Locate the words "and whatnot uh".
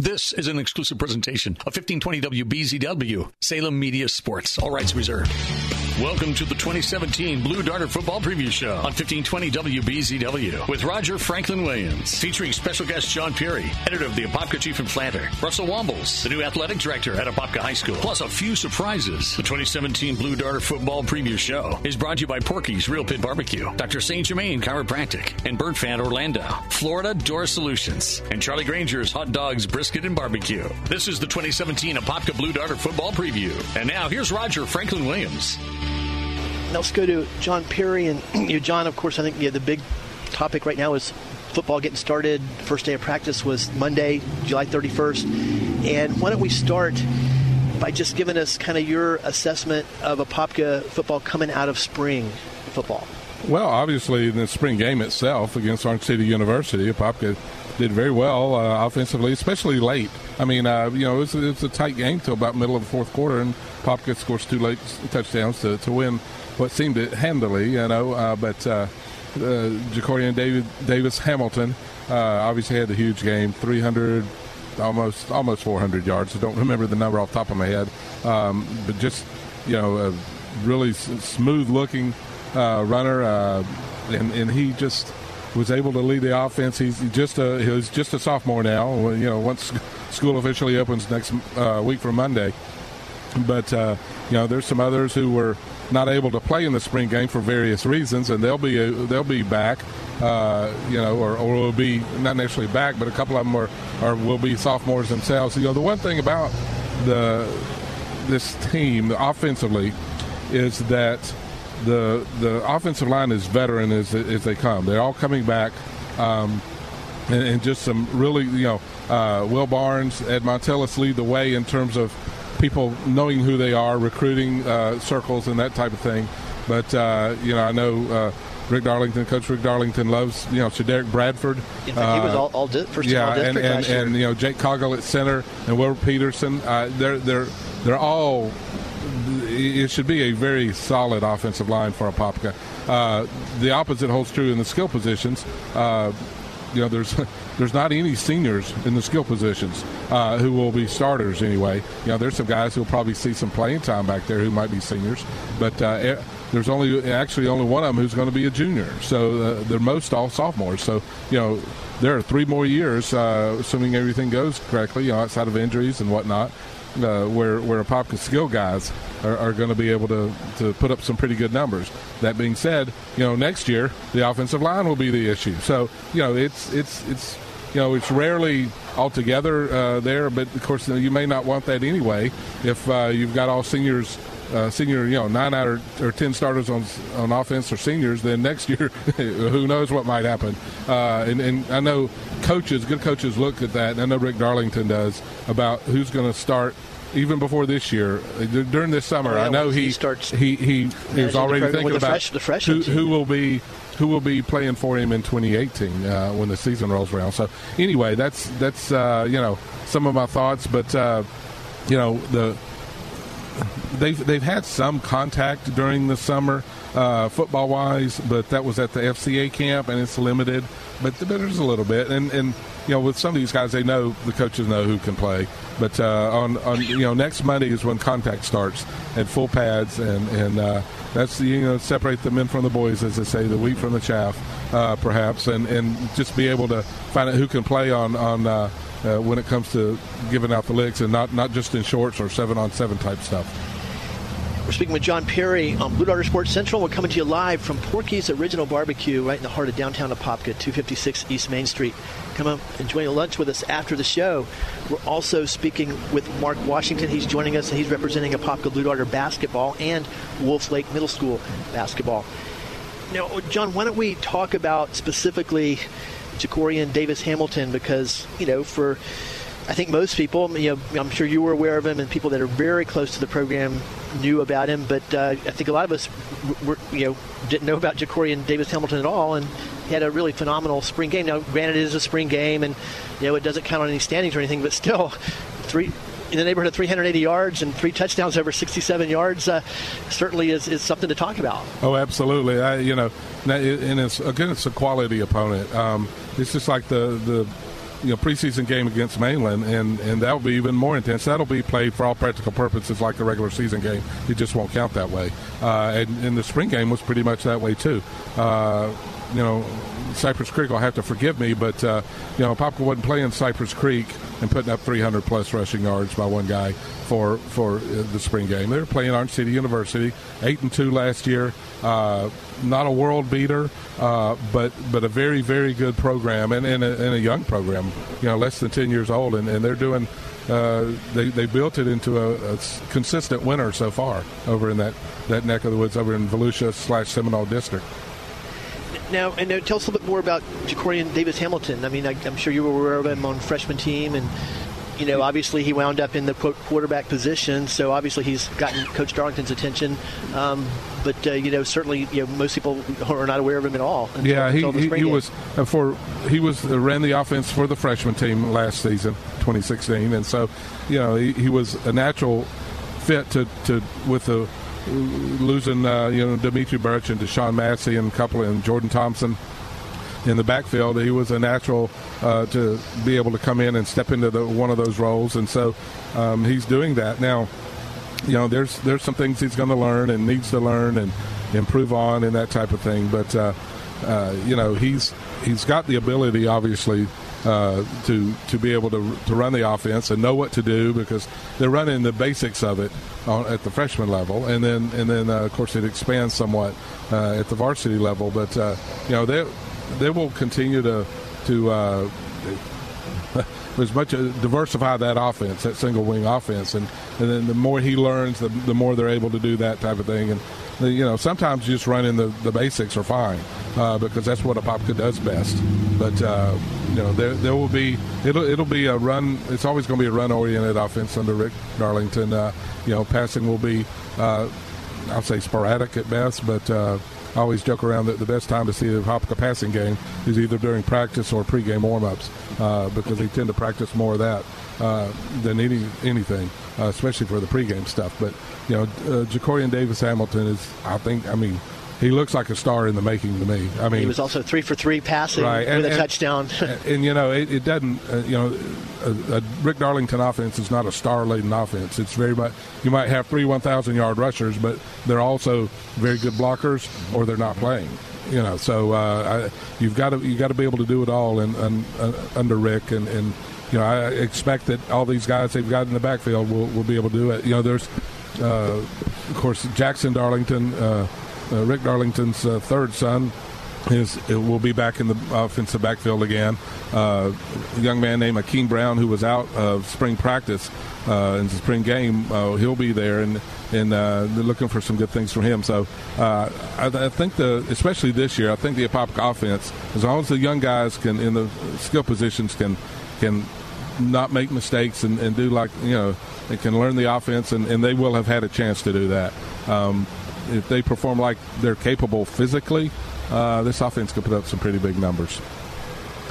166.00-167.26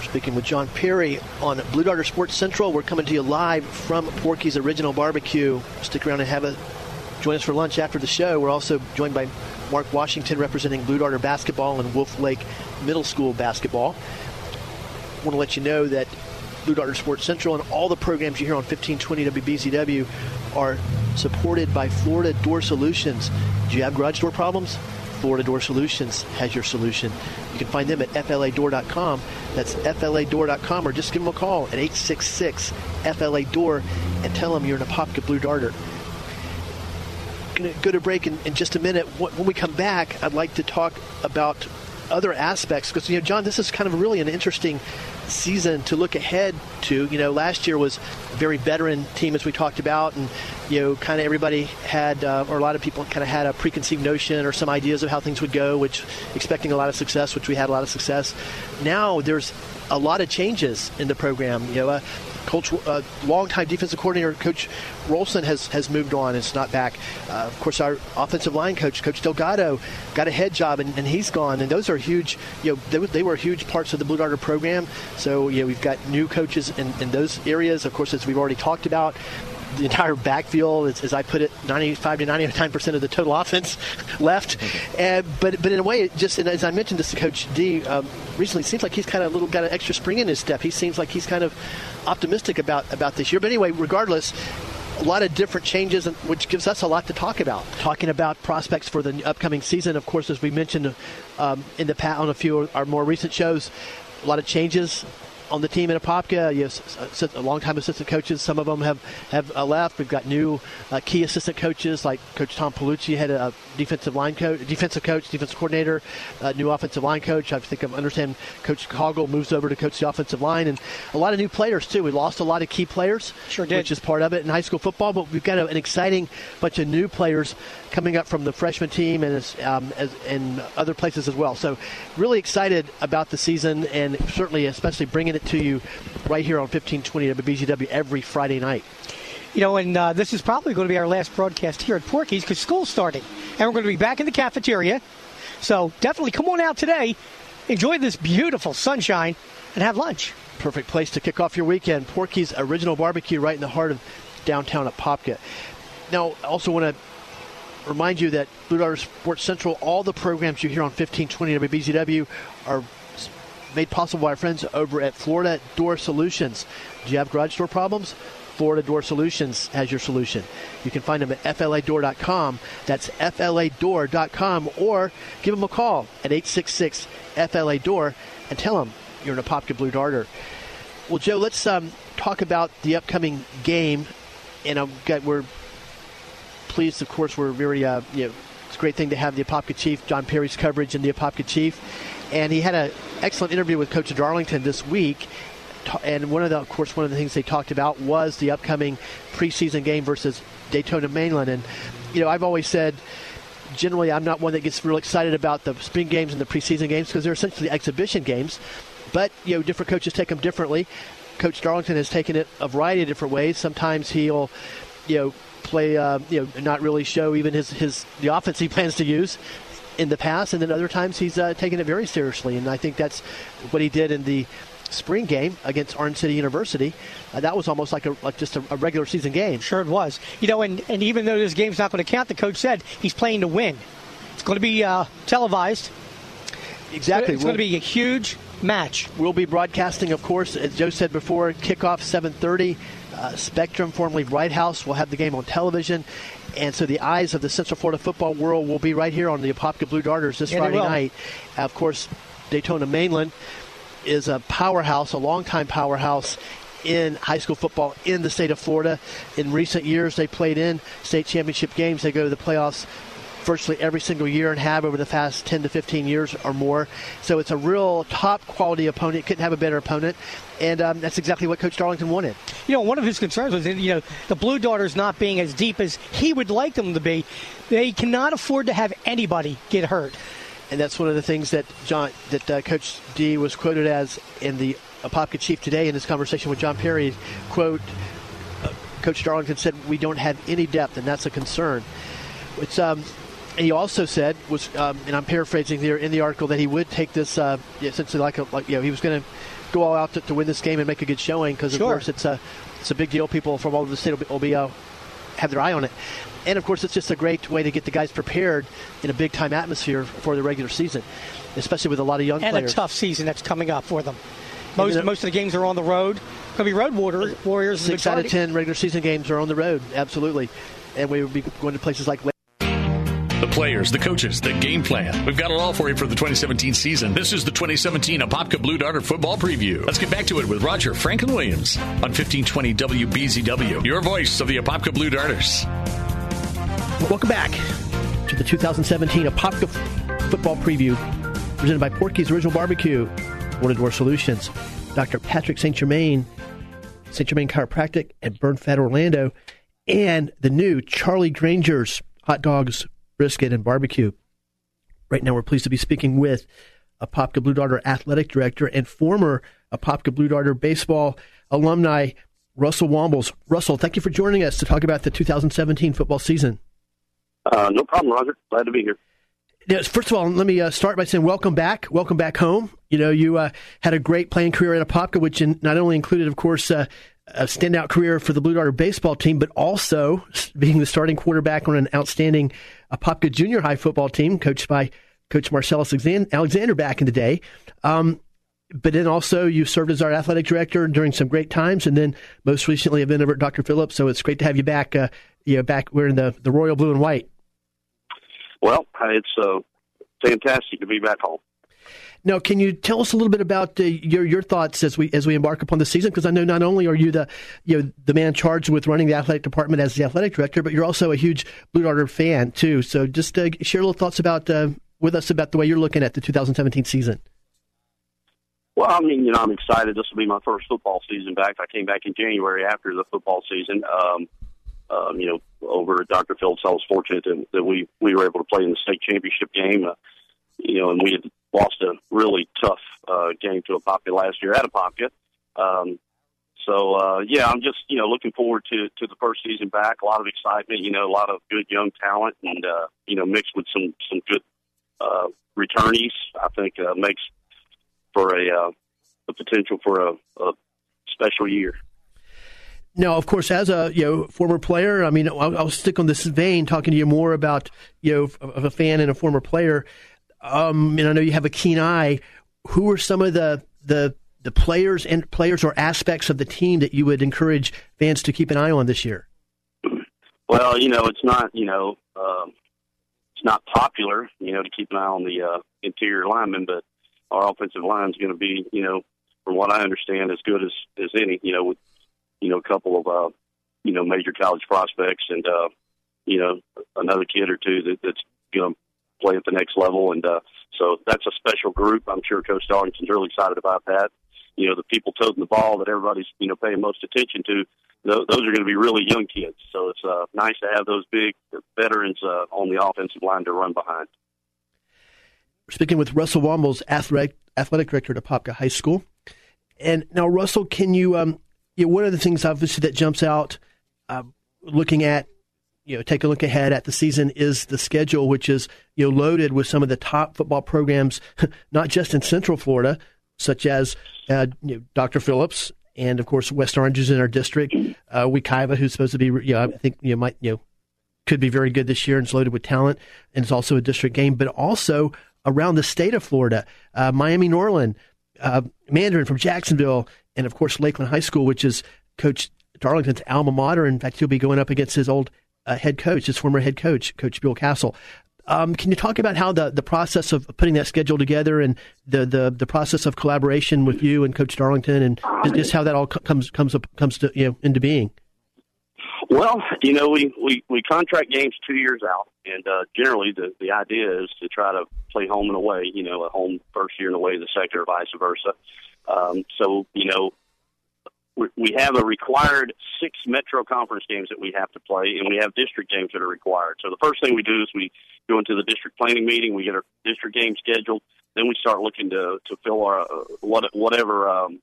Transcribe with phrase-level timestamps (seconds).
[0.04, 2.72] Speaking with John Perry on Blue Darter Sports Central.
[2.72, 5.60] We're coming to you live from Porky's Original Barbecue.
[5.82, 6.56] Stick around and have a
[7.22, 8.40] join us for lunch after the show.
[8.40, 9.28] We're also joined by
[9.72, 12.40] Mark Washington representing Blue Darter basketball and Wolf Lake
[12.86, 13.96] Middle School basketball.
[15.24, 16.08] Want to let you know that
[16.66, 20.08] Blue Darter Sports Central and all the programs you hear on 1520 WBZW
[20.56, 20.78] are
[21.16, 23.30] supported by Florida Door Solutions.
[23.70, 24.78] Do you have garage door problems?
[25.20, 27.12] Florida Door Solutions has your solution.
[27.54, 29.22] You can find them at fladoor.com.
[29.54, 32.72] That's fladoor.com, or just give them a call at 866
[33.04, 33.84] FLA Door
[34.24, 35.74] and tell them you're an Apopka Blue Darter.
[37.56, 39.06] Going to go to break in, in just a minute.
[39.20, 41.68] When we come back, I'd like to talk about
[42.12, 44.80] other aspects because you know John this is kind of really an interesting
[45.28, 47.06] season to look ahead to.
[47.06, 50.30] You know last year was a very veteran team as we talked about and
[50.70, 53.46] you know kind of everybody had uh, or a lot of people kind of had
[53.46, 56.04] a preconceived notion or some ideas of how things would go which
[56.36, 58.34] expecting a lot of success which we had a lot of success.
[58.84, 59.54] Now there's
[59.92, 61.66] a lot of changes in the program.
[61.70, 62.00] You know uh,
[62.50, 64.68] Coach, uh, longtime defensive coordinator Coach
[65.08, 66.36] Rolson has has moved on.
[66.36, 66.98] It's not back.
[67.30, 69.80] Uh, of course, our offensive line coach, Coach Delgado,
[70.16, 71.62] got a head job and, and he's gone.
[71.62, 72.40] And those are huge.
[72.64, 74.88] You know, they, they, were huge parts of the Blue Darter program.
[75.16, 77.86] So you know, we've got new coaches in, in those areas.
[77.86, 79.16] Of course, as we've already talked about,
[79.78, 83.36] the entire backfield, as, as I put it, 95 to 99 percent of the total
[83.36, 83.78] offense
[84.20, 84.58] left.
[85.00, 87.84] Uh, but but in a way, it just as I mentioned this to Coach D
[87.86, 88.06] um,
[88.38, 90.40] recently, it seems like he's kind of a little got an extra spring in his
[90.40, 90.62] step.
[90.62, 91.54] He seems like he's kind of
[92.08, 93.40] optimistic about about this year.
[93.40, 94.34] But anyway, regardless.
[95.00, 97.64] A lot of different changes, which gives us a lot to talk about.
[97.80, 100.94] Talking about prospects for the upcoming season, of course, as we mentioned
[101.38, 103.72] um, in the past on a few of our more recent shows,
[104.26, 105.06] a lot of changes
[105.52, 106.56] on the team in Apopka.
[106.56, 106.82] Yes,
[107.36, 108.42] a long-time assistant coaches.
[108.42, 109.98] Some of them have have uh, left.
[109.98, 110.60] We've got new
[110.92, 115.30] uh, key assistant coaches like Coach Tom Palucci, had a defensive line coach, defensive coach,
[115.30, 116.02] defensive coordinator,
[116.42, 117.54] uh, new offensive line coach.
[117.54, 120.80] I think I understand Coach Coggle moves over to coach the offensive line, and
[121.14, 122.04] a lot of new players too.
[122.04, 124.62] We lost a lot of key players, sure which is part of it in high
[124.62, 125.14] school football.
[125.14, 126.30] But we've got a, an exciting
[126.60, 127.56] bunch of new players
[127.92, 131.56] coming up from the freshman team and um, as, and other places as well.
[131.56, 131.78] So
[132.18, 135.82] really excited about the season and certainly especially bringing it to you
[136.30, 138.84] right here on 1520 WBZW every Friday night.
[139.54, 142.06] You know, and uh, this is probably going to be our last broadcast here at
[142.06, 143.24] Porky's because school's starting.
[143.58, 145.02] And we're going to be back in the cafeteria.
[145.62, 147.16] So definitely come on out today,
[147.68, 149.36] enjoy this beautiful sunshine,
[149.76, 150.34] and have lunch.
[150.60, 152.08] Perfect place to kick off your weekend.
[152.08, 154.02] Porky's Original Barbecue right in the heart of
[154.46, 155.38] downtown Apopka.
[156.12, 160.64] Now, I also want to remind you that Blue Darter Sports Central, all the programs
[160.64, 162.28] you hear on 1520 WBZW
[162.68, 162.84] are
[163.76, 166.66] made possible by our friends over at Florida Door Solutions.
[167.06, 168.16] Do you have garage door problems?
[168.60, 170.44] Florida Door Solutions has your solution.
[170.84, 172.60] You can find them at fladoor.com.
[172.86, 174.70] That's fladoor.com.
[174.78, 175.12] Or
[175.44, 178.16] give them a call at 866 FLA Door
[178.50, 178.92] and tell them
[179.24, 180.28] you're an Apopka Blue Darter.
[181.08, 184.06] Well, Joe, let's um, talk about the upcoming game.
[184.66, 184.92] And I'm,
[185.24, 185.46] we're
[186.68, 188.34] pleased, of course, we're very, uh, you know,
[188.68, 191.48] it's a great thing to have the Apopka Chief, John Perry's coverage in the Apopka
[191.48, 191.80] Chief.
[192.32, 195.28] And he had an excellent interview with Coach Darlington this week.
[196.04, 198.52] And one of the, of course, one of the things they talked about was the
[198.52, 198.98] upcoming
[199.34, 201.50] preseason game versus Daytona Mainland.
[201.50, 201.64] And
[202.14, 202.96] you know, I've always said,
[203.76, 206.90] generally, I'm not one that gets real excited about the spring games and the preseason
[206.90, 208.60] games because they're essentially exhibition games.
[209.14, 210.86] But you know, different coaches take them differently.
[211.40, 213.58] Coach Darlington has taken it a variety of different ways.
[213.58, 214.50] Sometimes he'll,
[215.08, 215.34] you know,
[215.64, 219.06] play, uh, you know, not really show even his, his the offense he plans to
[219.06, 219.38] use
[220.00, 222.58] in the past, and then other times he's uh, taken it very seriously.
[222.58, 223.20] And I think that's
[223.72, 224.46] what he did in the
[224.90, 226.94] spring game against Orange City University.
[227.34, 229.60] Uh, that was almost like a like just a, a, regular season game.
[229.60, 230.20] Sure, it was.
[230.40, 232.84] You know, and, and even though this game's not going to count, the coach said
[233.02, 233.78] he's playing to win.
[234.34, 235.92] It's going to be uh, televised.
[236.94, 237.36] Exactly.
[237.36, 239.10] It's, we'll, going to be a huge match.
[239.18, 242.78] We'll be broadcasting, of course, as Joe said before, kickoff 7:30.
[243.14, 246.06] Uh, Spectrum, formerly Bright House, will have the game on television.
[246.58, 249.42] And so the eyes of the Central Florida football world will be right here on
[249.42, 251.14] the Apopka Blue Darters this yeah, Friday night.
[251.58, 252.08] Of course,
[252.50, 253.32] Daytona Mainland
[254.06, 256.38] is a powerhouse, a longtime powerhouse
[256.84, 259.00] in high school football in the state of Florida.
[259.38, 262.02] In recent years, they played in state championship games.
[262.02, 262.86] They go to the playoffs
[263.50, 266.88] virtually every single year and have over the past 10 to 15 years or more.
[267.24, 269.26] So it's a real top quality opponent.
[269.26, 270.16] Couldn't have a better opponent.
[270.62, 272.36] And um, that's exactly what Coach Darlington wanted.
[272.68, 275.56] You know, one of his concerns was, you know, the Blue Darters not being as
[275.56, 277.26] deep as he would like them to be.
[277.70, 280.14] They cannot afford to have anybody get hurt.
[280.70, 284.20] And that's one of the things that John, that uh, Coach D was quoted as
[284.42, 287.16] in the Apopka Chief today in his conversation with John Perry.
[287.50, 287.82] Quote,
[288.62, 291.84] uh, Coach Darlington said, "We don't have any depth, and that's a concern."
[292.62, 293.04] It's um,
[293.60, 296.90] he also said was, um, and I'm paraphrasing here in the article that he would
[296.90, 299.28] take this uh, essentially like a like you know he was going to
[299.72, 301.88] go all out to, to, win this game and make a good showing because sure.
[301.88, 302.40] of course it's a
[302.80, 303.28] it's a big deal.
[303.28, 304.70] People from all over the state will be, will be uh,
[305.38, 305.92] have their eye on it,
[306.46, 308.66] and of course it's just a great way to get the guys prepared
[309.04, 311.04] in a big time atmosphere for the regular season,
[311.56, 312.72] especially with a lot of young and players.
[312.72, 314.16] a tough season that's coming up for them.
[314.78, 316.18] Most most of the games are on the road.
[316.56, 317.82] Going to be road water, warriors.
[317.82, 320.50] Six out of ten regular season games are on the road, absolutely,
[320.96, 322.22] and we will be going to places like
[323.60, 325.26] players, the coaches, the game plan.
[325.26, 327.14] We've got it all for you for the 2017 season.
[327.14, 329.86] This is the 2017 Apopka Blue Darter football preview.
[329.86, 334.48] Let's get back to it with Roger Franklin Williams on 1520 WBZW, your voice of
[334.48, 335.66] the Apopka Blue Darters.
[337.10, 337.52] Welcome back
[338.30, 339.68] to the 2017 Apopka
[340.30, 340.96] football preview
[341.58, 343.10] presented by Porky's Original Barbecue,
[343.58, 344.50] Florida Door Solutions,
[344.96, 345.20] Dr.
[345.20, 345.76] Patrick St.
[345.76, 346.26] Germain,
[347.12, 347.28] St.
[347.28, 349.34] Germain Chiropractic, and Burn Fat Orlando,
[349.86, 352.88] and the new Charlie Granger's Hot Dogs
[353.20, 354.14] brisket, and barbecue.
[355.12, 356.48] Right now, we're pleased to be speaking with
[357.04, 361.20] Apopka Blue Darter athletic director and former Apopka Blue Darter baseball
[361.52, 362.12] alumni,
[362.56, 363.34] Russell Wambles.
[363.50, 366.60] Russell, thank you for joining us to talk about the 2017 football season.
[367.46, 368.38] Uh, no problem, Roger.
[368.50, 368.98] Glad to be here.
[369.84, 371.88] First of all, let me uh, start by saying welcome back.
[371.92, 372.72] Welcome back home.
[372.90, 373.50] You know, you uh,
[373.82, 376.86] had a great playing career at Apopka, which in, not only included, of course, uh,
[377.28, 380.26] a standout career for the Blue Darter baseball team, but also
[380.58, 382.52] being the starting quarterback on an outstanding
[382.92, 384.90] Apopka junior high football team coached by
[385.30, 387.42] Coach Marcellus Alexander back in the day.
[387.84, 388.20] Um,
[388.74, 392.16] but then also you served as our athletic director during some great times, and then
[392.46, 393.64] most recently have been over at Dr.
[393.64, 393.96] Phillips.
[393.96, 394.96] So it's great to have you back.
[394.96, 395.10] Uh,
[395.46, 397.30] you know, back wearing the the royal blue and white.
[398.62, 399.60] Well, it's uh,
[400.24, 401.40] fantastic to be back home.
[402.24, 405.10] Now, can you tell us a little bit about uh, your your thoughts as we
[405.14, 406.10] as we embark upon the season?
[406.10, 407.28] Because I know not only are you the
[407.64, 410.74] you know the man charged with running the athletic department as the athletic director, but
[410.74, 412.82] you're also a huge Blue Darter fan too.
[412.82, 415.80] So, just uh, share a little thoughts about uh, with us about the way you're
[415.80, 417.22] looking at the 2017 season.
[418.76, 419.96] Well, I mean, you know, I'm excited.
[419.96, 421.56] This will be my first football season back.
[421.60, 423.84] I came back in January after the football season.
[423.84, 424.28] Um,
[424.90, 426.36] um, you know, over at Dr.
[426.40, 429.02] Phillips, I was fortunate that, that we we were able to play in the state
[429.02, 429.86] championship game.
[429.86, 429.96] Uh,
[430.58, 434.54] you know, and we had lost a really tough uh, game to Apopka last year
[434.54, 435.10] at Apopka.
[435.56, 436.00] Um,
[436.66, 440.02] so uh, yeah, I'm just you know looking forward to to the first season back.
[440.02, 443.16] A lot of excitement, you know, a lot of good young talent, and uh, you
[443.16, 444.42] know, mixed with some some good
[445.02, 445.28] uh,
[445.58, 446.12] returnees.
[446.40, 447.22] I think uh, makes
[448.14, 448.72] for a uh,
[449.38, 450.52] potential for a, a
[451.08, 451.74] special year.
[452.96, 456.08] Now, of course, as a you know former player, I mean, I'll, I'll, stick on
[456.08, 457.70] this vein, talking to you more about
[458.02, 459.86] you know of a fan and a former player.
[460.42, 462.20] Um, and I know you have a keen eye.
[462.70, 466.80] Who are some of the the the players and players or aspects of the team
[466.80, 469.28] that you would encourage fans to keep an eye on this year?
[470.48, 472.54] Well, you know, it's not you know um,
[473.36, 476.84] it's not popular, you know, to keep an eye on the uh, interior linemen, but
[477.32, 479.02] our offensive line is going to be, you know,
[479.46, 481.40] from what I understand, as good as as any.
[481.42, 481.78] You know, with
[482.42, 483.30] you know a couple of uh,
[483.84, 485.70] you know major college prospects and uh,
[486.26, 486.60] you know
[486.96, 488.22] another kid or two that, that's
[488.54, 488.80] going to
[489.22, 490.40] play at the next level, and uh,
[490.78, 492.04] so that's a special group.
[492.08, 494.10] I'm sure Coach Darlington's really excited about that.
[494.56, 497.64] You know, the people toting the ball that everybody's you know paying most attention to.
[498.06, 501.04] Those are going to be really young kids, so it's uh, nice to have those
[501.12, 501.36] big
[501.78, 504.08] veterans uh, on the offensive line to run behind.
[505.70, 509.04] Speaking with Russell Wambles, athletic, athletic director at Apopka High School.
[509.80, 511.40] And now, Russell, can you, um,
[511.76, 513.60] you know, one of the things obviously that jumps out
[514.10, 514.24] uh,
[514.64, 515.28] looking at,
[515.90, 519.10] you know, take a look ahead at the season is the schedule, which is, you
[519.10, 521.20] know, loaded with some of the top football programs,
[521.72, 523.00] not just in Central Florida,
[523.40, 523.96] such as
[524.30, 525.20] uh, you know, Dr.
[525.20, 527.76] Phillips and, of course, West Orange is in our district.
[528.12, 530.62] Uh, Wekiva, who's supposed to be, you know, I think, you might, you know,
[531.26, 533.00] could be very good this year and it's loaded with talent,
[533.34, 535.12] and it's also a district game, but also
[535.44, 537.96] around the state of Florida, uh, Miami Norland,
[538.40, 541.82] uh, Mandarin from Jacksonville, and of course Lakeland High School, which is
[542.20, 543.88] Coach Darlington's alma mater.
[543.88, 545.32] In fact, he'll be going up against his old
[545.70, 547.96] uh, head coach, his former head coach, Coach Bill Castle.
[548.48, 551.78] Um, can you talk about how the, the process of putting that schedule together and
[552.08, 555.22] the, the, the process of collaboration with you and Coach Darlington and
[555.54, 558.10] just how that all comes comes up, comes to you know into being?
[559.30, 563.54] Well, you know, we, we, we contract games two years out, and uh, generally the,
[563.60, 566.96] the idea is to try to play home and away, you know, a home first
[567.00, 568.54] year and away the second or vice versa.
[569.08, 570.32] Um, so, you know,
[571.56, 575.38] we, have a required six Metro Conference games that we have to play, and we
[575.42, 576.78] have district games that are required.
[576.82, 577.92] So the first thing we do is we
[578.28, 581.02] go into the district planning meeting, we get our district game scheduled,
[581.36, 584.60] then we start looking to, to fill our, uh, what, whatever, um,